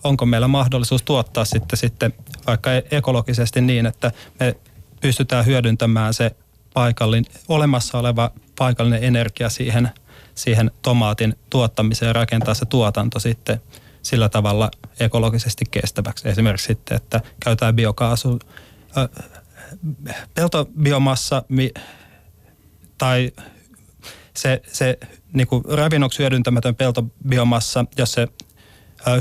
onko 0.04 0.26
meillä 0.26 0.48
mahdollisuus 0.48 1.04
tuottaa 1.04 1.46
sitten, 1.46 1.78
sitten 1.78 2.14
vaikka 2.48 2.70
ekologisesti 2.92 3.62
niin, 3.62 3.86
että 3.86 4.12
me 4.40 4.56
pystytään 5.02 5.46
hyödyntämään 5.46 6.14
se 6.14 6.36
paikallin, 6.74 7.26
olemassa 7.48 8.00
oleva 8.00 8.32
paikallinen 8.58 9.04
energia 9.04 9.50
siihen, 9.50 9.92
siihen 10.36 10.72
tomaatin 10.82 11.36
tuottamiseen 11.50 12.08
ja 12.08 12.14
rakentaa 12.14 12.54
se 12.54 12.66
tuotanto 12.66 13.20
sitten 13.20 13.62
sillä 14.02 14.30
tavalla 14.30 14.72
ekologisesti 15.00 15.66
kestäväksi. 15.72 16.30
Esimerkiksi 16.30 16.68
sitten, 16.68 16.98
että 16.98 17.22
käytetään 17.40 17.76
biokaasu, 17.76 18.40
peltobiomassa 20.34 21.44
tai 22.98 23.32
se, 24.36 24.62
se 24.68 24.98
niin 25.34 25.48
kuin 25.48 25.64
ravinnoksi 25.68 26.20
hyödyntämätön 26.20 26.76
peltobiomassa, 26.76 27.86
jos 27.98 28.12
se 28.12 28.28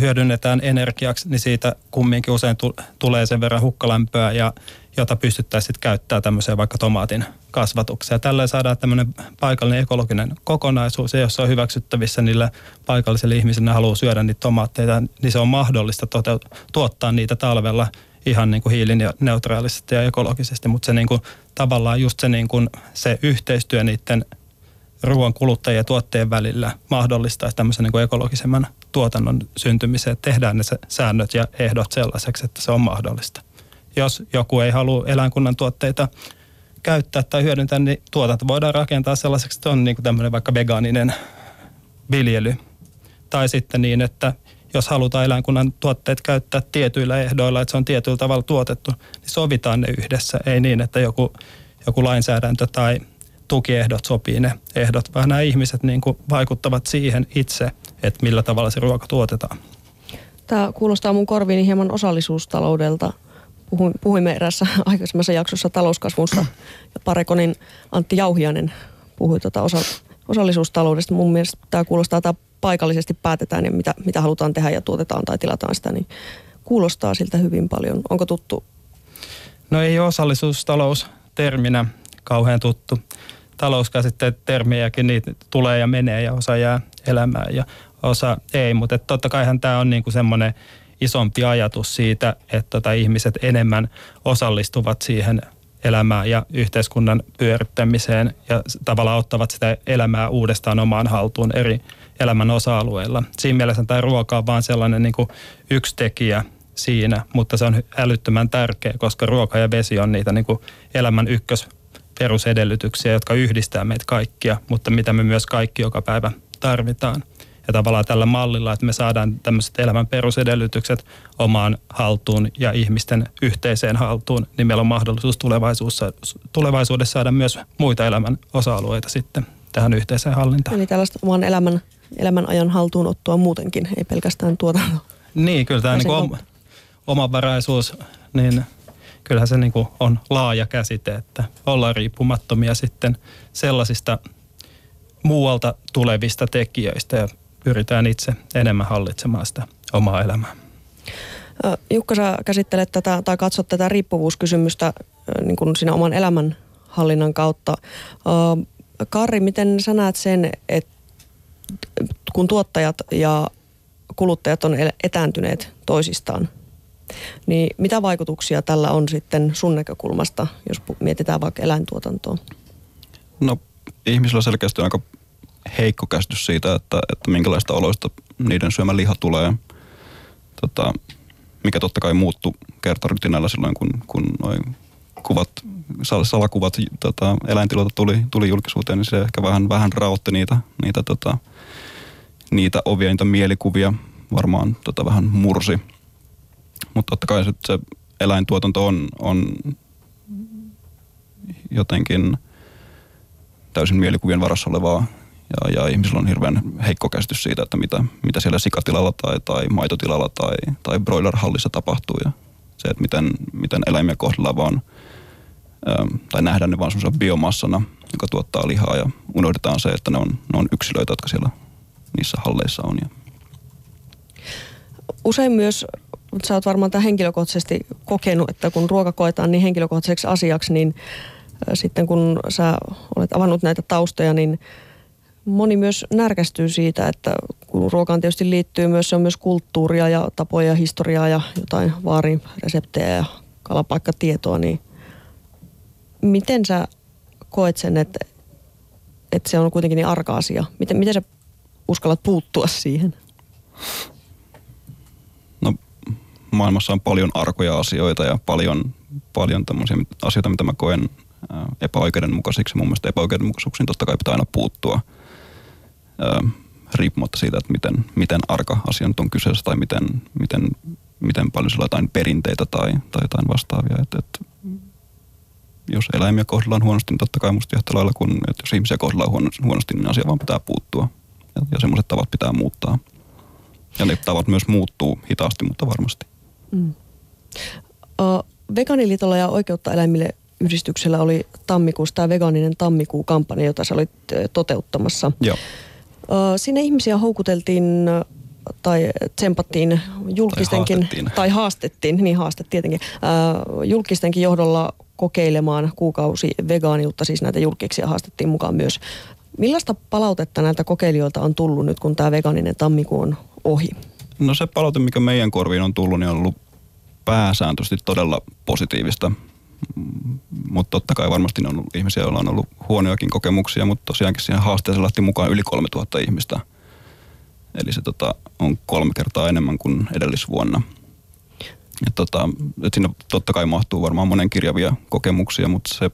hyödynnetään 0.01 0.61
energiaksi, 0.63 1.29
niin 1.29 1.41
siitä 1.41 1.77
kumminkin 1.91 2.35
usein 2.35 2.57
tulee 2.99 3.27
sen 3.27 3.41
verran 3.41 3.61
hukkalämpöä, 3.61 4.33
ja, 4.33 4.53
jota 4.97 5.17
pystyttäisiin 5.17 5.77
käyttämään 5.81 6.23
tämmöiseen 6.23 6.59
vaikka 6.59 6.79
tomaatin 6.79 7.25
kasvatukseen. 7.51 8.21
Tällä 8.21 8.47
saadaan 8.47 8.79
tämmöinen 8.79 9.15
paikallinen 9.41 9.83
ekologinen 9.83 10.35
kokonaisuus, 10.45 11.15
ja 11.15 11.21
jos 11.21 11.35
se 11.35 11.43
on 11.43 11.49
hyväksyttävissä 11.49 12.23
niille 12.23 12.51
paikallisille 12.87 13.37
ihmisille, 13.37 13.71
ne 13.71 13.75
haluaa 13.75 13.95
syödä 13.95 14.23
niitä 14.23 14.41
tomaatteita, 14.41 15.03
niin 15.23 15.33
se 15.33 15.39
on 15.39 15.49
mahdollista 15.49 16.07
toteut- 16.07 16.55
tuottaa 16.73 17.13
niitä 17.13 17.37
talvella 17.37 17.87
ihan 18.27 18.51
niin 18.51 18.63
kuin 18.63 18.75
hiilineutraalisesti 18.75 19.95
ja 19.95 20.03
ekologisesti, 20.03 20.69
mutta 20.69 20.87
se 20.87 20.93
niin 20.93 21.07
kuin, 21.07 21.21
tavallaan 21.55 22.01
just 22.01 22.21
se, 22.21 22.29
niin 22.29 22.49
kuin, 22.49 22.71
se 22.95 23.19
yhteistyö 23.23 23.85
niiden 23.85 24.25
ruoan 25.03 25.35
kuluttajien 25.35 25.77
ja 25.77 25.85
tuotteen 25.85 26.31
välillä 26.31 26.73
mahdollistaisi 26.91 27.57
tämmöisen 27.57 27.83
niin 27.83 27.93
kuin 27.93 28.05
ekologisemman 28.05 28.67
tuotannon 28.93 29.41
syntymiseen, 29.57 30.13
että 30.13 30.31
tehdään 30.31 30.57
ne 30.57 30.63
säännöt 30.89 31.35
ja 31.35 31.49
ehdot 31.59 31.93
sellaiseksi, 31.93 32.45
että 32.45 32.63
se 32.63 32.73
on 32.73 32.81
mahdollista. 32.81 33.43
Jos 33.97 34.23
joku 34.33 34.61
ei 34.61 34.71
halua 34.71 35.07
eläinkunnan 35.07 35.57
tuotteita 35.57 36.09
käyttää 36.83 37.23
tai 37.23 37.43
hyödyntää, 37.43 37.79
niin 37.79 38.03
tuotanto 38.11 38.49
voidaan 38.49 38.75
rakentaa 38.75 39.17
sellaiseksi, 39.17 39.59
että 39.59 39.71
on 39.71 39.85
niin 39.85 39.97
kuin 39.97 40.05
tämmöinen 40.05 40.33
vaikka 40.33 40.55
vegaaninen 40.55 41.15
viljely. 42.11 42.55
Tai 43.31 43.49
sitten 43.49 43.83
niin, 43.83 44.01
että 44.01 44.33
jos 44.75 44.89
halutaan 44.89 45.25
eläinkunnan 45.25 45.73
tuotteet 45.73 46.21
käyttää 46.21 46.63
tietyillä 46.73 47.23
ehdoilla, 47.23 47.61
että 47.61 47.71
se 47.71 47.77
on 47.77 47.85
tietyllä 47.85 48.17
tavalla 48.17 48.43
tuotettu, 48.43 48.91
niin 48.91 49.31
sovitaan 49.31 49.81
ne 49.81 49.89
yhdessä. 49.99 50.39
Ei 50.47 50.61
niin, 50.61 50.81
että 50.81 51.01
joku, 51.01 51.33
joku 51.87 52.05
lainsäädäntö 52.05 52.67
tai 52.73 53.01
tukiehdot 53.49 54.05
sopii 54.05 54.41
ne 54.41 54.53
ehdot, 54.75 55.15
vaan 55.15 55.29
nämä 55.29 55.41
ihmiset 55.41 55.83
niin 55.83 56.01
kuin 56.01 56.17
vaikuttavat 56.31 56.87
siihen 56.87 57.27
itse, 57.35 57.71
että 58.03 58.23
millä 58.23 58.43
tavalla 58.43 58.71
se 58.71 58.81
ruoka 58.81 59.07
tuotetaan. 59.07 59.59
Tämä 60.47 60.73
kuulostaa 60.73 61.13
mun 61.13 61.27
korviini 61.27 61.67
hieman 61.67 61.93
osallisuustaloudelta. 61.93 63.13
Puhuimme 64.01 64.33
erässä 64.33 64.67
aikaisemmassa 64.87 65.33
jaksossa 65.33 65.71
talouskasvussa 65.71 66.45
ja 66.95 67.01
Parekonin 67.05 67.55
Antti 67.93 68.17
Jauhianen 68.17 68.73
puhui 69.21 69.41
tuota 69.41 69.63
osa, 69.63 69.79
osallisuustaloudesta. 70.29 71.15
Mun 71.15 71.33
mielestä 71.33 71.59
tämä 71.71 71.85
kuulostaa, 71.85 72.21
tämä 72.21 72.35
paikallisesti 72.61 73.15
päätetään 73.15 73.65
ja 73.65 73.71
mitä, 73.71 73.95
mitä 74.05 74.21
halutaan 74.21 74.53
tehdä 74.53 74.71
ja 74.71 74.81
tuotetaan 74.81 75.23
tai 75.25 75.39
tilataan 75.39 75.75
sitä, 75.75 75.93
niin 75.93 76.07
kuulostaa 76.65 77.15
siltä 77.15 77.39
hyvin 77.39 77.69
paljon. 77.69 78.01
Onko 78.11 78.27
tuttu? 78.27 78.65
No 79.71 79.83
ei 79.83 79.99
osallisuustalous 79.99 81.07
terminä 81.35 81.85
kauhean 82.25 82.61
tuttu. 82.61 82.99
Talouskäsitteet 83.57 84.45
termejäkin 84.45 85.07
niitä 85.07 85.33
tulee 85.51 85.79
ja 85.79 85.87
menee 85.87 86.23
ja 86.23 86.33
osa 86.33 86.57
jää 86.57 86.81
elämään 87.07 87.55
ja 87.55 87.65
osa 88.03 88.37
ei, 88.55 88.75
mutta 88.75 88.99
totta 88.99 89.29
kaihan 89.29 89.61
tämä 89.61 89.79
on 89.79 89.91
niinku 89.91 90.11
semmoinen 90.11 90.55
isompi 91.01 91.45
ajatus 91.45 91.95
siitä, 91.95 92.37
että 92.53 92.71
tota 92.71 92.93
ihmiset 92.93 93.39
enemmän 93.43 93.89
osallistuvat 94.25 95.03
siihen 95.03 95.43
elämään 95.85 96.31
ja 96.31 96.47
yhteiskunnan 96.53 97.23
pyörittämiseen 97.39 98.35
ja 98.49 98.63
tavallaan 98.85 99.19
ottavat 99.19 99.51
sitä 99.51 99.77
elämää 99.87 100.29
uudestaan 100.29 100.79
omaan 100.79 101.07
haltuun 101.07 101.57
eri 101.57 101.81
elämän 102.21 102.51
osa-alueilla. 102.51 103.23
Siinä 103.39 103.57
mielessä 103.57 103.85
tämä 103.85 104.01
ruoka 104.01 104.39
on 104.39 104.47
vaan 104.47 104.63
sellainen 104.63 105.03
niin 105.03 105.13
kuin 105.13 105.29
yksi 105.71 105.97
tekijä 105.97 106.45
siinä, 106.75 107.25
mutta 107.35 107.57
se 107.57 107.65
on 107.65 107.83
älyttömän 107.97 108.51
tärkeä, 108.51 108.95
koska 108.99 109.27
ruoka 109.27 109.59
ja 109.59 109.71
vesi 109.71 109.99
on 109.99 110.13
niitä 110.13 110.33
niin 110.33 110.45
kuin 110.45 110.59
elämän 110.95 111.29
ykkös 111.29 111.69
perusedellytyksiä, 112.19 113.13
jotka 113.13 113.35
yhdistää 113.35 113.85
meitä 113.85 114.05
kaikkia, 114.07 114.57
mutta 114.69 114.91
mitä 114.91 115.13
me 115.13 115.23
myös 115.23 115.47
kaikki 115.47 115.83
joka 115.83 116.03
päivä 116.03 116.33
tarvitaan. 116.61 117.23
Ja 117.67 117.73
tavallaan 117.73 118.05
tällä 118.05 118.27
mallilla, 118.27 118.73
että 118.73 118.87
me 118.87 118.93
saadaan 118.93 119.41
tämmöiset 119.41 119.79
elämän 119.79 120.07
perusedellytykset 120.07 121.05
omaan 121.39 121.79
haltuun 121.89 122.49
ja 122.59 122.73
ihmisten 122.73 123.27
yhteiseen 123.43 123.97
haltuun, 123.97 124.47
niin 124.57 124.67
meillä 124.67 124.81
on 124.81 124.87
mahdollisuus 124.87 125.37
tulevaisuudessa, 125.37 126.13
tulevaisuudessa 126.53 127.13
saada 127.13 127.33
myös 127.33 127.59
muita 127.79 128.07
elämän 128.07 128.39
osa-alueita 128.53 129.09
sitten 129.09 129.47
tähän 129.73 129.93
yhteiseen 129.93 130.35
hallintaan. 130.35 130.77
Eli 130.77 130.87
tällaista 130.87 131.19
oman 131.23 131.45
elämän, 131.45 131.81
elämän 132.17 132.49
ajan 132.49 132.71
haltuunottoa 132.71 133.37
muutenkin, 133.37 133.89
ei 133.97 134.05
pelkästään 134.05 134.57
tuotanto. 134.57 134.97
Niin, 135.35 135.67
kyllä 135.67 135.81
tämä 135.81 135.97
niin 135.97 136.11
oma, 136.11 136.39
omavaraisuus, 137.07 137.97
niin 138.33 138.65
kyllähän 139.25 139.49
se 139.49 139.59
niin 139.59 139.73
on 140.01 140.19
laaja 140.31 140.67
käsite, 140.67 141.15
että 141.15 141.45
ollaan 141.67 141.97
riippumattomia 141.97 142.75
sitten 142.75 143.17
sellaisista 143.53 144.19
muualta 145.23 145.75
tulevista 145.93 146.47
tekijöistä 146.47 147.17
ja 147.17 147.29
pyritään 147.65 148.07
itse 148.07 148.33
enemmän 148.55 148.87
hallitsemaan 148.87 149.47
sitä 149.47 149.63
omaa 149.93 150.23
elämää. 150.23 150.57
Jukka, 151.91 152.15
sä 152.15 152.39
käsittelet 152.45 152.93
tätä 152.93 153.23
tai 153.25 153.37
katsot 153.37 153.69
tätä 153.69 153.89
riippuvuuskysymystä 153.89 154.93
niin 155.43 155.57
kuin 155.57 155.77
siinä 155.77 155.95
oman 155.95 156.13
elämänhallinnan 156.13 157.35
kautta. 157.35 157.75
Karri, 159.09 159.41
miten 159.41 159.81
sä 159.81 159.95
näet 159.95 160.17
sen, 160.17 160.51
että 160.69 161.00
kun 162.33 162.49
tuottajat 162.49 162.97
ja 163.11 163.47
kuluttajat 164.17 164.65
on 164.65 164.77
etääntyneet 165.03 165.73
toisistaan, 165.87 166.49
Niin 167.47 167.71
mitä 167.79 168.03
vaikutuksia 168.03 168.63
tällä 168.63 168.91
on 168.91 169.09
sitten 169.09 169.51
sun 169.55 169.75
näkökulmasta, 169.75 170.47
jos 170.69 170.83
mietitään 171.01 171.41
vaikka 171.41 171.63
eläintuotantoa? 171.63 172.39
No 173.41 173.59
ihmisillä 174.07 174.43
selkeästi 174.43 174.81
on 174.81 174.85
aika 174.85 175.01
heikko 175.79 176.07
käsitys 176.07 176.47
siitä, 176.47 176.75
että, 176.75 177.01
että 177.13 177.31
minkälaista 177.31 177.75
oloista 177.75 178.11
niiden 178.39 178.73
syömä 178.73 178.97
liha 178.97 179.15
tulee. 179.21 179.53
Tota, 180.61 180.93
mikä 181.65 181.81
totta 181.81 182.01
kai 182.01 182.15
muuttuu 182.15 182.57
kertarytinällä 182.83 183.49
silloin, 183.49 183.75
kun, 183.75 183.91
kun 184.07 184.25
noin 184.43 184.77
kuvat, 185.23 185.51
sal- 186.03 186.25
salakuvat 186.25 186.77
tota, 187.01 187.37
eläintiloilta 187.49 187.95
tuli, 187.95 188.19
tuli 188.31 188.49
julkisuuteen, 188.49 188.99
niin 188.99 189.05
se 189.05 189.21
ehkä 189.21 189.43
vähän, 189.43 189.69
vähän 189.69 189.93
raotti 189.93 190.33
niitä, 190.33 190.57
niitä, 190.83 191.03
tota, 191.03 191.39
niitä 192.51 192.83
ovia, 192.85 193.09
niitä 193.09 193.25
mielikuvia 193.25 193.93
varmaan 194.35 194.77
tota, 194.85 195.05
vähän 195.05 195.25
mursi. 195.25 195.81
Mutta 196.95 197.11
totta 197.11 197.27
kai 197.27 197.45
se, 197.45 197.53
se 197.67 197.79
eläintuotanto 198.21 198.87
on, 198.87 199.09
on 199.19 199.47
jotenkin 201.71 202.39
täysin 203.73 203.97
mielikuvien 203.97 204.41
varassa 204.41 204.71
olevaa 204.71 205.07
ja, 205.51 205.83
ja 205.83 205.89
ihmisillä 205.89 206.21
on 206.21 206.27
hirveän 206.27 206.63
heikko 206.87 207.09
käsitys 207.09 207.43
siitä, 207.43 207.63
että 207.63 207.77
mitä, 207.77 208.05
mitä 208.23 208.41
siellä 208.41 208.59
sikatilalla 208.59 209.13
tai, 209.23 209.41
tai 209.45 209.67
maitotilalla 209.67 210.29
tai, 210.29 210.75
tai 210.83 210.99
broilerhallissa 210.99 211.69
tapahtuu 211.71 212.17
ja 212.25 212.31
se, 212.77 212.89
että 212.89 213.03
miten, 213.03 213.31
miten 213.53 213.83
eläimiä 213.87 214.17
kohdellaan 214.17 214.57
vaan 214.57 214.83
ähm, 215.89 216.09
tai 216.31 216.43
nähdään 216.43 216.71
ne 216.71 216.79
vaan 216.79 216.91
semmoisena 216.91 217.19
biomassana, 217.19 217.83
joka 218.13 218.27
tuottaa 218.31 218.69
lihaa 218.69 218.97
ja 218.97 219.11
unohdetaan 219.35 219.81
se, 219.81 219.89
että 219.89 220.11
ne 220.11 220.19
on, 220.19 220.29
ne 220.53 220.59
on 220.59 220.69
yksilöitä, 220.73 221.13
jotka 221.13 221.29
siellä 221.29 221.51
niissä 222.17 222.39
halleissa 222.45 222.83
on. 222.87 222.99
Usein 225.25 225.53
myös, 225.53 225.87
sä 226.45 226.55
oot 226.55 226.67
varmaan 226.67 226.91
tämän 226.91 227.05
henkilökohtaisesti 227.05 227.87
kokenut, 228.05 228.51
että 228.51 228.71
kun 228.71 228.91
ruoka 228.91 229.13
koetaan 229.13 229.51
niin 229.51 229.63
henkilökohtaiseksi 229.63 230.27
asiaksi, 230.27 230.73
niin 230.73 230.95
äh, 230.99 231.75
sitten 231.75 232.07
kun 232.07 232.41
sä 232.49 232.79
olet 233.17 233.33
avannut 233.33 233.63
näitä 233.63 233.83
taustoja, 233.83 234.35
niin 234.35 234.61
moni 235.45 235.77
myös 235.77 236.07
närkästyy 236.15 236.69
siitä, 236.69 237.09
että 237.09 237.35
kun 237.67 237.93
ruokaan 237.93 238.21
tietysti 238.21 238.51
liittyy 238.51 238.87
myös, 238.87 239.09
se 239.09 239.17
on 239.17 239.23
myös 239.23 239.37
kulttuuria 239.37 240.09
ja 240.09 240.29
tapoja 240.37 240.69
ja 240.69 240.75
historiaa 240.75 241.29
ja 241.29 241.41
jotain 241.61 241.93
vaarireseptejä 242.05 243.09
ja 243.09 243.25
kalapaikkatietoa, 243.63 244.59
niin 244.59 244.81
miten 246.23 246.65
sä 246.65 246.89
koet 247.49 247.77
sen, 247.77 247.97
että, 247.97 248.19
että 249.33 249.51
se 249.51 249.59
on 249.59 249.71
kuitenkin 249.71 249.97
niin 249.97 250.07
arka 250.07 250.37
asia? 250.37 250.65
Miten, 250.79 250.97
miten 250.97 251.15
sä 251.15 251.23
uskallat 251.91 252.23
puuttua 252.23 252.67
siihen? 252.67 253.15
no, 255.61 255.75
maailmassa 256.51 256.93
on 256.93 257.01
paljon 257.01 257.31
arkoja 257.35 257.79
asioita 257.79 258.25
ja 258.25 258.39
paljon, 258.47 258.95
paljon 259.33 259.67
tämmöisiä 259.67 259.97
asioita, 260.23 260.49
mitä 260.49 260.65
mä 260.65 260.73
koen 260.77 261.11
ää, 261.51 261.67
epäoikeudenmukaisiksi. 261.81 262.77
Mun 262.77 262.87
mielestä 262.87 263.09
epäoikeudenmukaisuuksiin 263.09 263.87
totta 263.87 264.07
kai 264.07 264.17
pitää 264.17 264.33
aina 264.33 264.47
puuttua 264.53 265.01
ää, 266.19 266.41
riippumatta 266.95 267.39
siitä, 267.39 267.59
että 267.59 267.73
miten, 267.73 268.05
miten 268.15 268.41
arka 268.49 268.77
asia 268.89 269.09
on 269.19 269.31
kyseessä 269.31 269.65
tai 269.65 269.77
miten, 269.77 270.23
miten, 270.41 270.69
miten 271.21 271.51
paljon 271.51 271.71
sillä 271.71 271.83
on 271.83 271.85
jotain 271.85 272.09
perinteitä 272.09 272.67
tai, 272.67 272.93
tai 272.93 273.23
jotain 273.23 273.49
vastaavia. 273.49 273.97
Et, 274.03 274.15
et, 274.15 274.47
jos 275.89 276.05
eläimiä 276.13 276.45
kohdellaan 276.45 276.85
huonosti, 276.85 277.13
niin 277.13 277.19
totta 277.19 277.41
kai 277.41 277.53
musta 277.53 277.77
lailla 277.95 278.13
kuin, 278.15 278.31
että 278.33 278.63
jos 278.63 278.73
ihmisiä 278.73 278.99
kohdellaan 278.99 279.31
huono- 279.31 279.65
huonosti, 279.65 279.95
niin 279.95 280.11
asia 280.11 280.25
vaan 280.27 280.39
pitää 280.39 280.61
puuttua. 280.61 281.09
Ja, 281.55 281.63
ja 281.73 281.81
semmoiset 281.81 282.09
tavat 282.09 282.31
pitää 282.31 282.53
muuttaa. 282.53 282.99
Ja 283.99 284.07
ne 284.07 284.17
tavat 284.17 284.49
myös 284.49 284.69
muuttuu 284.69 285.19
hitaasti, 285.31 285.65
mutta 285.65 285.87
varmasti. 285.87 286.27
Mm. 286.71 286.95
Uh, 288.21 288.45
Vegaaniliitolla 288.75 289.37
ja 289.37 289.49
Oikeutta 289.49 289.93
eläimille 289.93 290.35
yhdistyksellä 290.61 291.23
oli 291.23 291.47
tammikuussa 291.67 292.15
tämä 292.15 292.29
vegaaninen 292.29 292.73
tammikuu-kampanja, 292.79 293.65
jota 293.65 293.85
sä 293.85 293.95
olit 293.95 294.11
toteuttamassa. 294.53 295.33
Joo. 295.41 295.57
Uh, 296.23 296.37
sinne 296.57 296.81
ihmisiä 296.81 297.19
houkuteltiin 297.19 298.11
tai 298.83 299.11
tsempattiin 299.37 300.01
julkistenkin, 300.37 300.97
haastettiin. 300.97 301.31
tai 301.35 301.49
haastettiin, 301.49 302.17
niin 302.17 302.37
haaste 302.37 302.65
tietenkin, 302.71 303.01
uh, 303.03 303.83
julkistenkin 303.83 304.43
johdolla 304.43 304.93
kokeilemaan 305.17 305.93
kuukausi 305.97 306.51
vegaaniutta, 306.69 307.25
siis 307.25 307.43
näitä 307.43 307.59
julkiksia 307.59 308.07
haastettiin 308.07 308.49
mukaan 308.49 308.75
myös. 308.75 309.01
Millaista 309.61 309.95
palautetta 310.11 310.63
näiltä 310.63 310.85
kokeilijoilta 310.85 311.41
on 311.41 311.55
tullut 311.55 311.87
nyt, 311.87 312.01
kun 312.01 312.17
tämä 312.17 312.31
vegaaninen 312.31 312.77
tammikuu 312.77 313.21
on 313.21 313.37
ohi? 313.65 313.89
No 314.39 314.55
se 314.55 314.67
palaute, 314.67 314.99
mikä 314.99 315.21
meidän 315.21 315.51
korviin 315.51 315.83
on 315.83 315.95
tullut, 315.95 316.21
niin 316.21 316.29
on 316.29 316.37
ollut 316.37 316.55
pääsääntöisesti 317.25 318.05
todella 318.05 318.41
positiivista. 318.67 319.33
Mutta 320.71 320.91
totta 320.91 321.15
kai 321.15 321.31
varmasti 321.31 321.63
on 321.67 321.73
ollut 321.73 321.97
ihmisiä, 321.97 322.23
joilla 322.23 322.39
on 322.39 322.49
ollut 322.49 322.67
huonojakin 322.89 323.31
kokemuksia, 323.31 323.87
mutta 323.87 324.03
tosiaankin 324.05 324.45
siihen 324.45 324.63
haasteeseen 324.63 325.03
lähti 325.03 325.21
mukaan 325.21 325.51
yli 325.51 325.63
3000 325.63 326.19
ihmistä. 326.19 326.61
Eli 327.83 327.93
se 327.93 328.03
tota, 328.03 328.35
on 328.59 328.79
kolme 328.87 329.13
kertaa 329.17 329.49
enemmän 329.49 329.79
kuin 329.79 330.09
edellisvuonna. 330.17 330.83
Ja 332.07 332.13
tota, 332.15 332.49
et 332.83 332.95
siinä 332.95 333.09
totta 333.31 333.53
kai 333.53 333.67
mahtuu 333.67 334.03
varmaan 334.03 334.29
monen 334.29 334.51
kirjavia 334.51 334.97
kokemuksia, 335.09 335.69
mutta 335.69 335.95
se, 335.95 336.11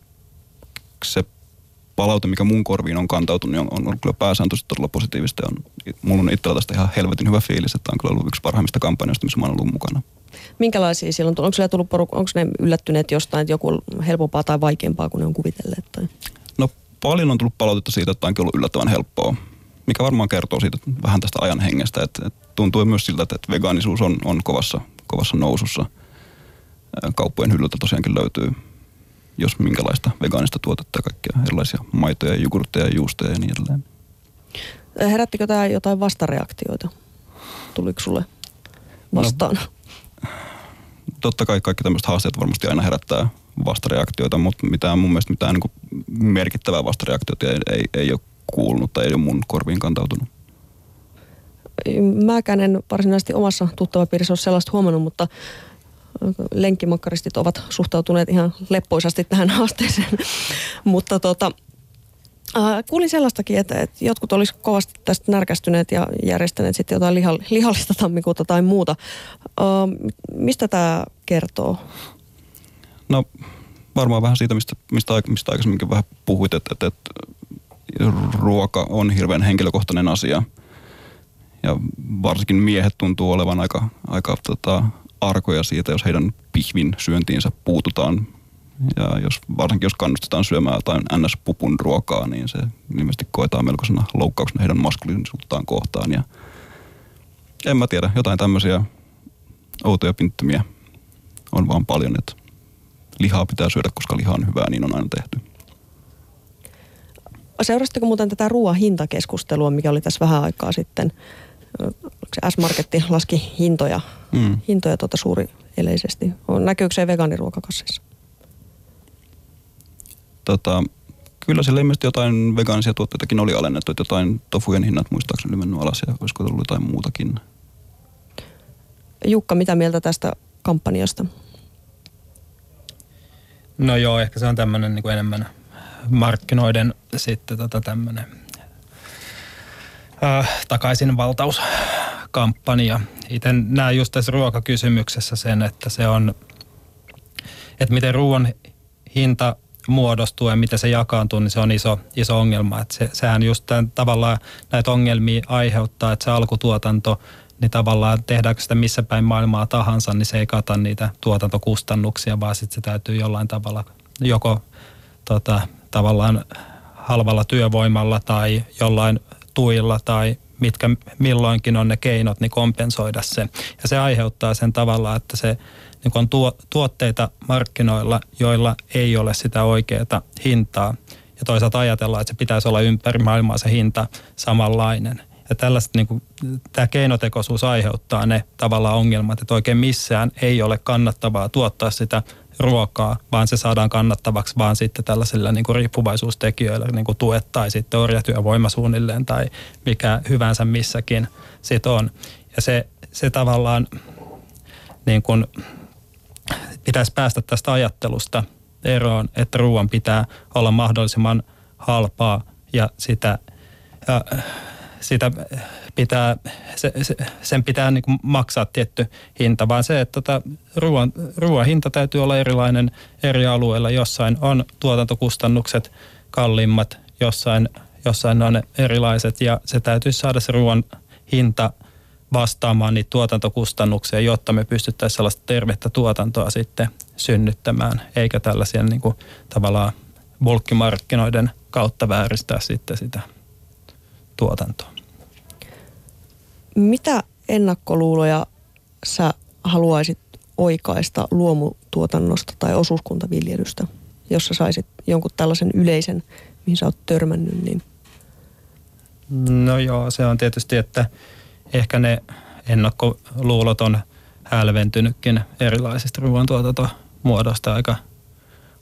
se 1.05 1.25
palaute, 1.97 2.29
mikä 2.29 2.45
mun 2.45 2.65
korviin 2.65 2.97
on 2.97 3.09
kantautunut, 3.09 3.53
niin 3.53 3.61
on, 3.61 3.69
on 3.71 3.87
ollut 3.87 4.01
kyllä 4.03 4.17
pääsääntöisesti 4.19 4.69
todella 4.69 4.89
positiivista. 4.89 5.43
Ja 5.43 5.49
on, 5.51 5.65
mulla 6.03 6.23
on 6.23 6.33
itsellä 6.33 6.55
tästä 6.55 6.75
ihan 6.75 6.91
helvetin 6.97 7.29
hyvä 7.29 7.41
fiilis, 7.41 7.75
että 7.75 7.93
on 7.93 7.99
kyllä 7.99 8.13
ollut 8.13 8.27
yksi 8.27 8.41
parhaimmista 8.43 8.79
kampanjoista, 8.79 9.27
missä 9.27 9.41
mä 9.41 9.47
oon 9.47 9.57
ollut 9.61 9.73
mukana. 9.73 10.03
Minkälaisia 10.59 11.13
siellä 11.13 11.29
on 11.29 11.35
tullut? 11.35 11.47
Onko 11.47 11.55
siellä 11.55 11.69
tullut 11.69 11.93
onko 11.93 12.31
ne 12.35 12.47
yllättyneet 12.59 13.11
jostain, 13.11 13.41
että 13.41 13.53
joku 13.53 13.69
on 13.69 14.03
helpompaa 14.07 14.45
tai 14.45 14.61
vaikeampaa 14.61 15.09
kuin 15.09 15.21
ne 15.21 15.27
on 15.27 15.35
kuvitelleet? 15.35 15.85
Tai? 15.93 16.09
No 16.59 16.71
paljon 17.03 17.31
on 17.31 17.39
tullut 17.39 17.59
palautetta 17.59 17.91
siitä, 17.91 18.11
että 18.11 18.27
onkin 18.27 18.43
ollut 18.43 18.55
yllättävän 18.55 18.89
helppoa, 18.89 19.35
mikä 19.87 20.05
varmaan 20.05 20.29
kertoo 20.29 20.61
siitä 20.61 20.79
vähän 21.03 21.21
tästä 21.21 21.39
ajan 21.41 21.61
hengestä. 21.61 22.03
Että, 22.03 22.27
että 22.27 22.49
tuntuu 22.55 22.85
myös 22.85 23.07
siltä, 23.07 23.23
että, 23.23 23.35
että 23.35 23.53
vegaanisuus 23.53 24.03
on, 24.03 24.17
on 24.25 24.41
kovassa, 24.45 24.81
kovassa 25.07 25.37
nousussa. 25.37 25.85
Kauppojen 27.17 27.53
hyllyltä 27.53 27.77
tosiaankin 27.81 28.15
löytyy 28.15 28.53
jos 29.39 29.59
minkälaista 29.59 30.11
vegaanista 30.23 30.59
tuotetta 30.63 30.99
ja 30.99 31.03
kaikkia 31.03 31.43
erilaisia 31.47 31.81
maitoja, 31.93 32.35
jogurtteja, 32.35 32.95
juustoja 32.95 33.31
ja 33.31 33.39
niin 33.39 33.53
edelleen. 33.53 33.85
Herättikö 35.11 35.47
tämä 35.47 35.67
jotain 35.67 36.01
vastareaktioita? 36.01 36.89
Tuliko 37.75 38.01
sulle 38.01 38.25
vastaan? 39.15 39.55
No. 39.55 39.61
Totta 41.21 41.47
kai 41.47 41.61
kaikki 41.61 41.83
tämmöiset 41.83 42.07
haasteet 42.07 42.39
varmasti 42.39 42.67
aina 42.67 42.83
herättää 42.83 43.29
vastareaktioita, 43.65 44.39
mutta 44.39 44.67
mitään, 44.67 44.99
mun 44.99 45.11
mielestä 45.11 45.33
mitään 45.33 45.55
niin 45.55 46.33
merkittävää 46.33 46.85
vastareaktiota 46.85 47.47
ei, 47.47 47.59
ei, 47.71 47.85
ei 47.95 48.13
ole 48.13 48.21
kuulunut 48.47 48.93
tai 48.93 49.05
ei 49.05 49.13
ole 49.15 49.23
mun 49.23 49.41
korviin 49.47 49.79
kantautunut. 49.79 50.29
Mäkään 52.25 52.61
en 52.61 52.83
varsinaisesti 52.91 53.35
omassa 53.35 53.69
tuttavapiirissä 53.77 54.33
ole 54.33 54.39
sellaista 54.39 54.73
huomannut, 54.73 55.03
mutta 55.03 55.29
lenkkimakkaristit 56.55 57.37
ovat 57.37 57.63
suhtautuneet 57.69 58.29
ihan 58.29 58.55
leppoisasti 58.69 59.25
tähän 59.25 59.51
haasteeseen. 59.51 60.19
Mutta 60.85 61.21
tota, 61.21 61.51
äh, 62.57 62.85
kuulin 62.91 63.11
sellaistakin, 63.11 63.59
että, 63.59 63.75
että 63.81 64.05
jotkut 64.05 64.33
olisi 64.33 64.55
kovasti 64.63 65.01
tästä 65.05 65.33
närkästyneet 65.33 65.93
ja 65.93 66.07
järjestäneet 66.23 66.77
sitten 66.77 66.97
jotain 66.97 67.15
liha, 67.15 67.39
lihallista 67.51 67.95
tammikuuta 67.95 68.45
tai 68.45 68.63
muuta. 68.63 68.97
Äh, 69.61 69.67
mistä 70.35 70.69
tämä 70.69 71.05
kertoo? 71.27 71.79
No 73.09 73.25
varmaan 73.97 74.23
vähän 74.23 74.37
siitä, 74.37 74.55
mistä, 74.55 74.77
mistä, 74.93 75.23
mistä 75.29 75.53
aikaisemminkin 75.53 75.91
vähän 75.91 76.05
puhuit, 76.25 76.55
että, 76.55 76.71
että, 76.73 76.87
että 76.87 77.11
ruoka 78.39 78.87
on 78.91 79.11
hirveän 79.11 79.43
henkilökohtainen 79.43 80.09
asia. 80.09 80.43
Ja 81.63 81.77
varsinkin 82.23 82.57
miehet 82.57 82.95
tuntuu 82.99 83.33
olevan 83.33 83.61
aika, 83.61 83.89
aika 84.09 84.37
tota, 84.47 84.83
arkoja 85.21 85.63
siitä, 85.63 85.93
jos 85.93 86.05
heidän 86.05 86.33
pihvin 86.53 86.95
syöntiinsä 86.99 87.53
puututaan. 87.65 88.27
Ja 88.97 89.19
jos, 89.19 89.41
varsinkin 89.57 89.87
jos 89.87 89.95
kannustetaan 89.95 90.45
syömään 90.45 90.77
jotain 90.77 91.03
NS-pupun 91.03 91.77
ruokaa, 91.81 92.27
niin 92.27 92.49
se 92.49 92.59
ilmeisesti 92.99 93.29
koetaan 93.31 93.65
melkoisena 93.65 94.05
loukkauksena 94.15 94.61
heidän 94.61 94.81
maskuliinisuuttaan 94.81 95.67
kohtaan. 95.67 96.13
Ja 96.13 96.23
en 97.67 97.77
mä 97.77 97.87
tiedä, 97.87 98.11
jotain 98.15 98.39
tämmöisiä 98.39 98.85
outoja 99.85 100.15
pinttymiä 100.15 100.65
on 101.53 101.69
vaan 101.69 101.87
paljon, 101.87 102.15
että 102.19 102.33
lihaa 103.19 103.47
pitää 103.47 103.69
syödä, 103.71 103.89
koska 103.95 104.17
liha 104.17 104.33
on 104.33 104.47
hyvää, 104.47 104.71
niin 104.71 104.85
on 104.85 104.95
aina 104.95 105.09
tehty. 105.15 105.41
Seurasitteko 107.63 108.07
muuten 108.07 108.29
tätä 108.29 108.49
ruoan 108.49 108.77
hintakeskustelua, 108.77 109.71
mikä 109.71 109.91
oli 109.91 110.01
tässä 110.01 110.25
vähän 110.25 110.43
aikaa 110.43 110.73
sitten? 110.73 111.13
Se 112.35 112.51
S-Marketti 112.51 113.05
laski 113.09 113.53
hintoja, 113.59 114.01
mm. 114.33 114.59
hintoja 114.69 114.97
tuota 114.97 115.17
suuri 115.17 115.51
eleisesti. 115.77 116.31
Näkyykö 116.59 116.95
se 116.95 117.07
vegaaniruokakasseissa? 117.07 118.03
Tota, 120.45 120.83
kyllä 121.47 121.63
siellä 121.63 121.81
ilmeisesti 121.81 122.07
jotain 122.07 122.57
vegaanisia 122.57 122.95
tuotteitakin 122.95 123.41
oli 123.41 123.55
alennettu, 123.55 123.93
että 123.93 124.01
jotain 124.01 124.43
tofujen 124.51 124.83
hinnat 124.85 125.07
muistaakseni 125.11 125.51
oli 125.51 125.57
mennyt 125.57 125.81
alas 125.81 126.03
ja 126.07 126.15
olisiko 126.21 126.45
tullut 126.45 126.67
jotain 126.71 126.91
muutakin. 126.91 127.41
Jukka, 129.25 129.55
mitä 129.55 129.75
mieltä 129.75 130.01
tästä 130.01 130.33
kampanjasta? 130.63 131.25
No 133.79 133.97
joo, 133.97 134.21
ehkä 134.21 134.41
se 134.41 134.47
on 134.47 134.57
tämmöinen 134.57 134.95
niin 134.95 135.11
enemmän 135.11 135.47
markkinoiden 136.09 136.95
sitten 137.17 137.59
tota 137.59 137.81
tämmöinen 137.81 138.27
äh, 140.25 140.49
takaisin 140.69 141.17
valtauskampanja. 141.17 143.01
Itse 143.29 143.53
näen 143.53 143.97
just 143.97 144.13
tässä 144.13 144.33
ruokakysymyksessä 144.33 145.37
sen, 145.37 145.63
että 145.63 145.91
se 145.91 146.09
on, 146.09 146.35
että 147.81 147.95
miten 147.95 148.15
ruoan 148.15 148.49
hinta 149.15 149.57
muodostuu 149.89 150.49
ja 150.49 150.57
miten 150.57 150.79
se 150.79 150.89
jakaantuu, 150.89 151.41
niin 151.41 151.51
se 151.51 151.61
on 151.61 151.73
iso, 151.73 152.01
iso 152.17 152.41
ongelma. 152.41 152.81
Että 152.81 152.95
se, 152.95 153.11
sehän 153.13 153.43
just 153.43 153.67
tämän, 153.67 153.91
tavallaan 153.91 154.39
näitä 154.73 154.91
ongelmia 154.91 155.43
aiheuttaa, 155.47 156.13
että 156.13 156.25
se 156.25 156.31
alkutuotanto, 156.31 157.21
niin 157.61 157.71
tavallaan 157.71 158.25
tehdäänkö 158.25 158.63
sitä 158.63 158.75
missä 158.75 159.03
päin 159.03 159.25
maailmaa 159.25 159.67
tahansa, 159.67 160.13
niin 160.15 160.27
se 160.27 160.39
ei 160.39 160.47
kata 160.47 160.77
niitä 160.77 161.11
tuotantokustannuksia, 161.21 162.41
vaan 162.41 162.55
sitten 162.55 162.75
se 162.75 162.81
täytyy 162.81 163.17
jollain 163.17 163.49
tavalla 163.49 163.85
joko 164.21 164.63
tota, 165.25 165.61
tavallaan 165.91 166.45
halvalla 166.95 167.45
työvoimalla 167.45 168.21
tai 168.21 168.65
jollain 168.81 169.21
tuilla 169.57 169.99
tai 170.05 170.37
mitkä 170.61 170.91
milloinkin 171.19 171.77
on 171.77 171.89
ne 171.89 171.97
keinot, 171.97 172.41
niin 172.41 172.51
kompensoida 172.51 173.23
se. 173.23 173.41
Ja 173.83 173.89
se 173.89 173.99
aiheuttaa 173.99 174.55
sen 174.55 174.73
tavalla, 174.73 175.17
että 175.17 175.37
se 175.37 175.59
niin 176.05 176.13
on 176.15 176.29
tuo, 176.29 176.57
tuotteita 176.71 177.31
markkinoilla, 177.49 178.21
joilla 178.41 178.75
ei 178.95 179.17
ole 179.17 179.35
sitä 179.35 179.63
oikeaa 179.63 180.23
hintaa. 180.45 180.95
Ja 181.11 181.45
toisaalta 181.47 181.79
ajatellaan, 181.79 182.21
että 182.21 182.33
se 182.33 182.37
pitäisi 182.37 182.69
olla 182.69 182.81
ympäri 182.81 183.19
maailmaa 183.19 183.59
se 183.59 183.71
hinta 183.71 184.07
samanlainen. 184.37 185.23
Ja 185.49 185.55
tällaista, 185.55 185.99
niin 185.99 186.07
kuin, 186.07 186.23
tämä 186.73 186.87
keinotekoisuus 186.87 187.65
aiheuttaa 187.65 188.27
ne 188.27 188.45
tavallaan 188.57 188.97
ongelmat, 188.97 189.41
että 189.41 189.55
oikein 189.55 189.77
missään 189.77 190.31
ei 190.43 190.63
ole 190.63 190.79
kannattavaa 190.79 191.49
tuottaa 191.49 191.91
sitä 191.91 192.23
ruokaa, 192.59 193.17
vaan 193.33 193.49
se 193.49 193.57
saadaan 193.57 193.89
kannattavaksi 193.89 194.55
vaan 194.59 194.77
sitten 194.77 195.05
tällaisilla 195.05 195.53
niin 195.53 195.65
kuin 195.65 195.77
riippuvaisuustekijöillä, 195.77 196.87
niin 196.93 197.05
kuin 197.05 197.19
tuet 197.19 197.53
tai 197.53 197.71
sitten 197.71 198.01
orjatyövoima 198.01 198.69
suunnilleen 198.69 199.27
tai 199.27 199.47
mikä 199.87 200.21
hyvänsä 200.29 200.65
missäkin 200.65 201.29
sit 201.63 201.87
on. 201.87 202.11
Ja 202.57 202.63
se, 202.63 202.87
se 203.13 203.31
tavallaan 203.31 203.87
niin 205.07 205.23
kuin 205.23 205.47
pitäisi 206.85 207.13
päästä 207.13 207.43
tästä 207.43 207.73
ajattelusta 207.73 208.45
eroon, 208.85 209.29
että 209.37 209.59
ruoan 209.59 209.89
pitää 209.89 210.25
olla 210.55 210.71
mahdollisimman 210.71 211.43
halpaa 211.77 212.43
ja 212.73 212.91
sitä, 212.99 213.39
ja 214.09 214.25
sitä 215.01 215.31
pitää, 215.95 216.37
se, 216.77 216.93
se, 217.03 217.17
sen 217.43 217.65
pitää 217.65 217.91
niin 217.91 218.05
maksaa 218.23 218.67
tietty 218.67 219.07
hinta, 219.39 219.69
vaan 219.69 219.85
se, 219.85 220.01
että 220.01 220.13
tota, 220.13 220.43
ruoan, 220.77 221.13
ruoan 221.37 221.67
hinta 221.67 221.91
täytyy 221.91 222.23
olla 222.23 222.39
erilainen 222.39 222.91
eri 223.23 223.47
alueilla. 223.47 223.91
Jossain 223.91 224.39
on 224.41 224.65
tuotantokustannukset 224.81 225.93
kalliimmat, 226.31 226.99
jossain, 227.21 227.69
jossain 228.05 228.43
on 228.43 228.63
erilaiset 228.79 229.41
ja 229.41 229.61
se 229.65 229.81
täytyy 229.81 230.13
saada 230.13 230.41
se 230.41 230.53
ruoan 230.53 230.85
hinta 231.33 231.73
vastaamaan 232.33 232.95
niitä 232.95 233.11
tuotantokustannuksia, 233.11 234.21
jotta 234.21 234.53
me 234.53 234.65
pystyttäisiin 234.65 235.17
sellaista 235.17 235.43
tervettä 235.47 235.91
tuotantoa 235.91 236.51
sitten 236.51 236.89
synnyttämään, 237.17 238.03
eikä 238.17 238.41
tällaisia 238.41 238.83
niin 238.83 239.01
kuin, 239.01 239.15
tavallaan 239.49 239.93
bulkkimarkkinoiden 240.45 241.51
kautta 241.71 242.09
vääristää 242.09 242.61
sitten 242.61 242.97
sitä 242.97 243.36
tuotantoa. 244.37 244.89
Mitä 246.77 247.23
ennakkoluuloja 247.49 248.47
sä 249.07 249.35
haluaisit 249.65 250.19
oikaista 250.57 251.29
luomutuotannosta 251.31 252.53
tai 252.59 252.75
osuuskuntaviljelystä, 252.75 253.87
jos 254.31 254.47
sä 254.47 254.55
saisit 254.55 254.87
jonkun 255.07 255.31
tällaisen 255.37 255.71
yleisen, 255.75 256.23
mihin 256.67 256.77
sä 256.77 256.87
oot 256.87 257.07
törmännyt? 257.07 257.63
Niin... 257.63 257.83
No 259.65 259.79
joo, 259.79 260.11
se 260.11 260.27
on 260.27 260.39
tietysti, 260.39 260.77
että 260.77 261.07
ehkä 261.73 261.99
ne 261.99 262.23
ennakkoluulot 262.69 263.81
on 263.81 263.99
hälventynytkin 264.45 265.41
erilaisista 265.61 266.23
ruoantuotantomuodosta 266.23 267.75
aika, 267.75 267.97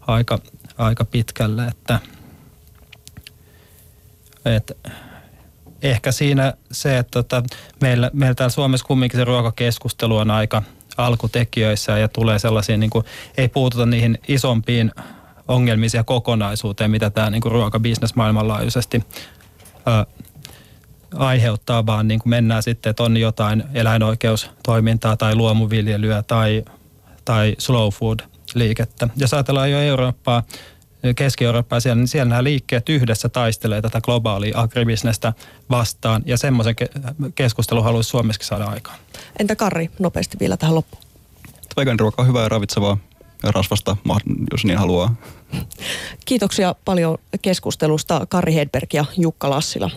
aika, 0.01 0.39
aika 0.79 1.05
pitkälle, 1.05 1.67
että, 1.67 1.99
että 4.45 4.75
ehkä 5.85 6.13
siinä 6.13 6.55
se, 6.73 6.99
että 6.99 7.11
tota, 7.11 7.43
meillä, 7.81 8.11
meillä 8.13 8.35
täällä 8.35 8.53
Suomessa 8.53 8.87
kumminkin 8.87 9.21
se 9.21 9.25
ruokakeskustelu 9.25 10.17
on 10.17 10.31
aika 10.31 10.63
alkutekijöissä 10.97 11.99
ja 11.99 12.09
tulee 12.09 12.39
sellaisia, 12.39 12.77
niin 12.77 12.91
kuin, 12.91 13.05
ei 13.37 13.49
puututa 13.49 13.87
niihin 13.87 14.19
isompiin 14.29 14.91
ongelmisia 15.49 16.05
kokonaisuuteen, 16.05 16.91
mitä 16.91 17.11
tämä 17.11 17.31
niin 17.31 17.43
ruokabisnes 17.45 18.15
maailmanlaajuisesti 18.15 19.05
ö, 19.89 20.07
aiheuttaa, 21.15 21.87
vaan 21.87 22.09
niin 22.09 22.21
kuin 22.21 22.31
mennään 22.31 22.63
sitten, 22.63 22.91
että 22.91 23.03
on 23.03 23.17
jotain 23.17 23.65
eläinoikeustoimintaa 23.75 25.17
tai 25.17 25.35
luomuviljelyä 25.35 26.23
tai, 26.23 26.65
tai 27.25 27.55
slow 27.59 27.89
food 27.89 28.21
liikettä. 28.55 29.09
Jos 29.17 29.35
ajatellaan 29.35 29.71
jo 29.71 29.79
Eurooppaa, 29.79 30.43
Keski-Eurooppaa 31.17 31.81
siellä, 31.81 32.01
niin 32.01 32.09
siellä 32.09 32.29
nämä 32.29 32.45
liikkeet 32.45 32.89
yhdessä 32.89 33.29
taistelee 33.29 33.83
tätä 33.83 34.01
globaalia 34.01 34.61
agribisnestä 34.61 35.33
vastaan 35.71 36.23
ja 36.27 36.39
semmoisen 36.39 36.75
keskustelun 37.35 37.85
haluaisi 37.85 38.11
Suomessakin 38.11 38.47
saada 38.47 38.65
aikaan. 38.65 38.99
Entä 39.39 39.57
Karri, 39.57 39.91
nopeasti 39.99 40.37
vielä 40.41 40.57
tähän 40.57 40.75
loppuun? 40.75 41.03
Vegan 41.77 42.01
ruoka 42.01 42.23
on 42.23 42.29
hyvää 42.29 42.43
ja 42.43 42.49
ravitsevaa 42.49 42.97
ja 43.43 43.53
rasvasta, 43.53 43.97
jos 44.53 44.65
niin 44.65 44.79
haluaa. 44.79 45.15
Kiitoksia 46.25 46.75
paljon 46.85 47.19
keskustelusta 47.43 48.27
Kari 48.29 48.55
Hedberg 48.55 48.95
ja 48.95 49.05
Jukka 49.17 49.51
Lassila. 49.51 49.91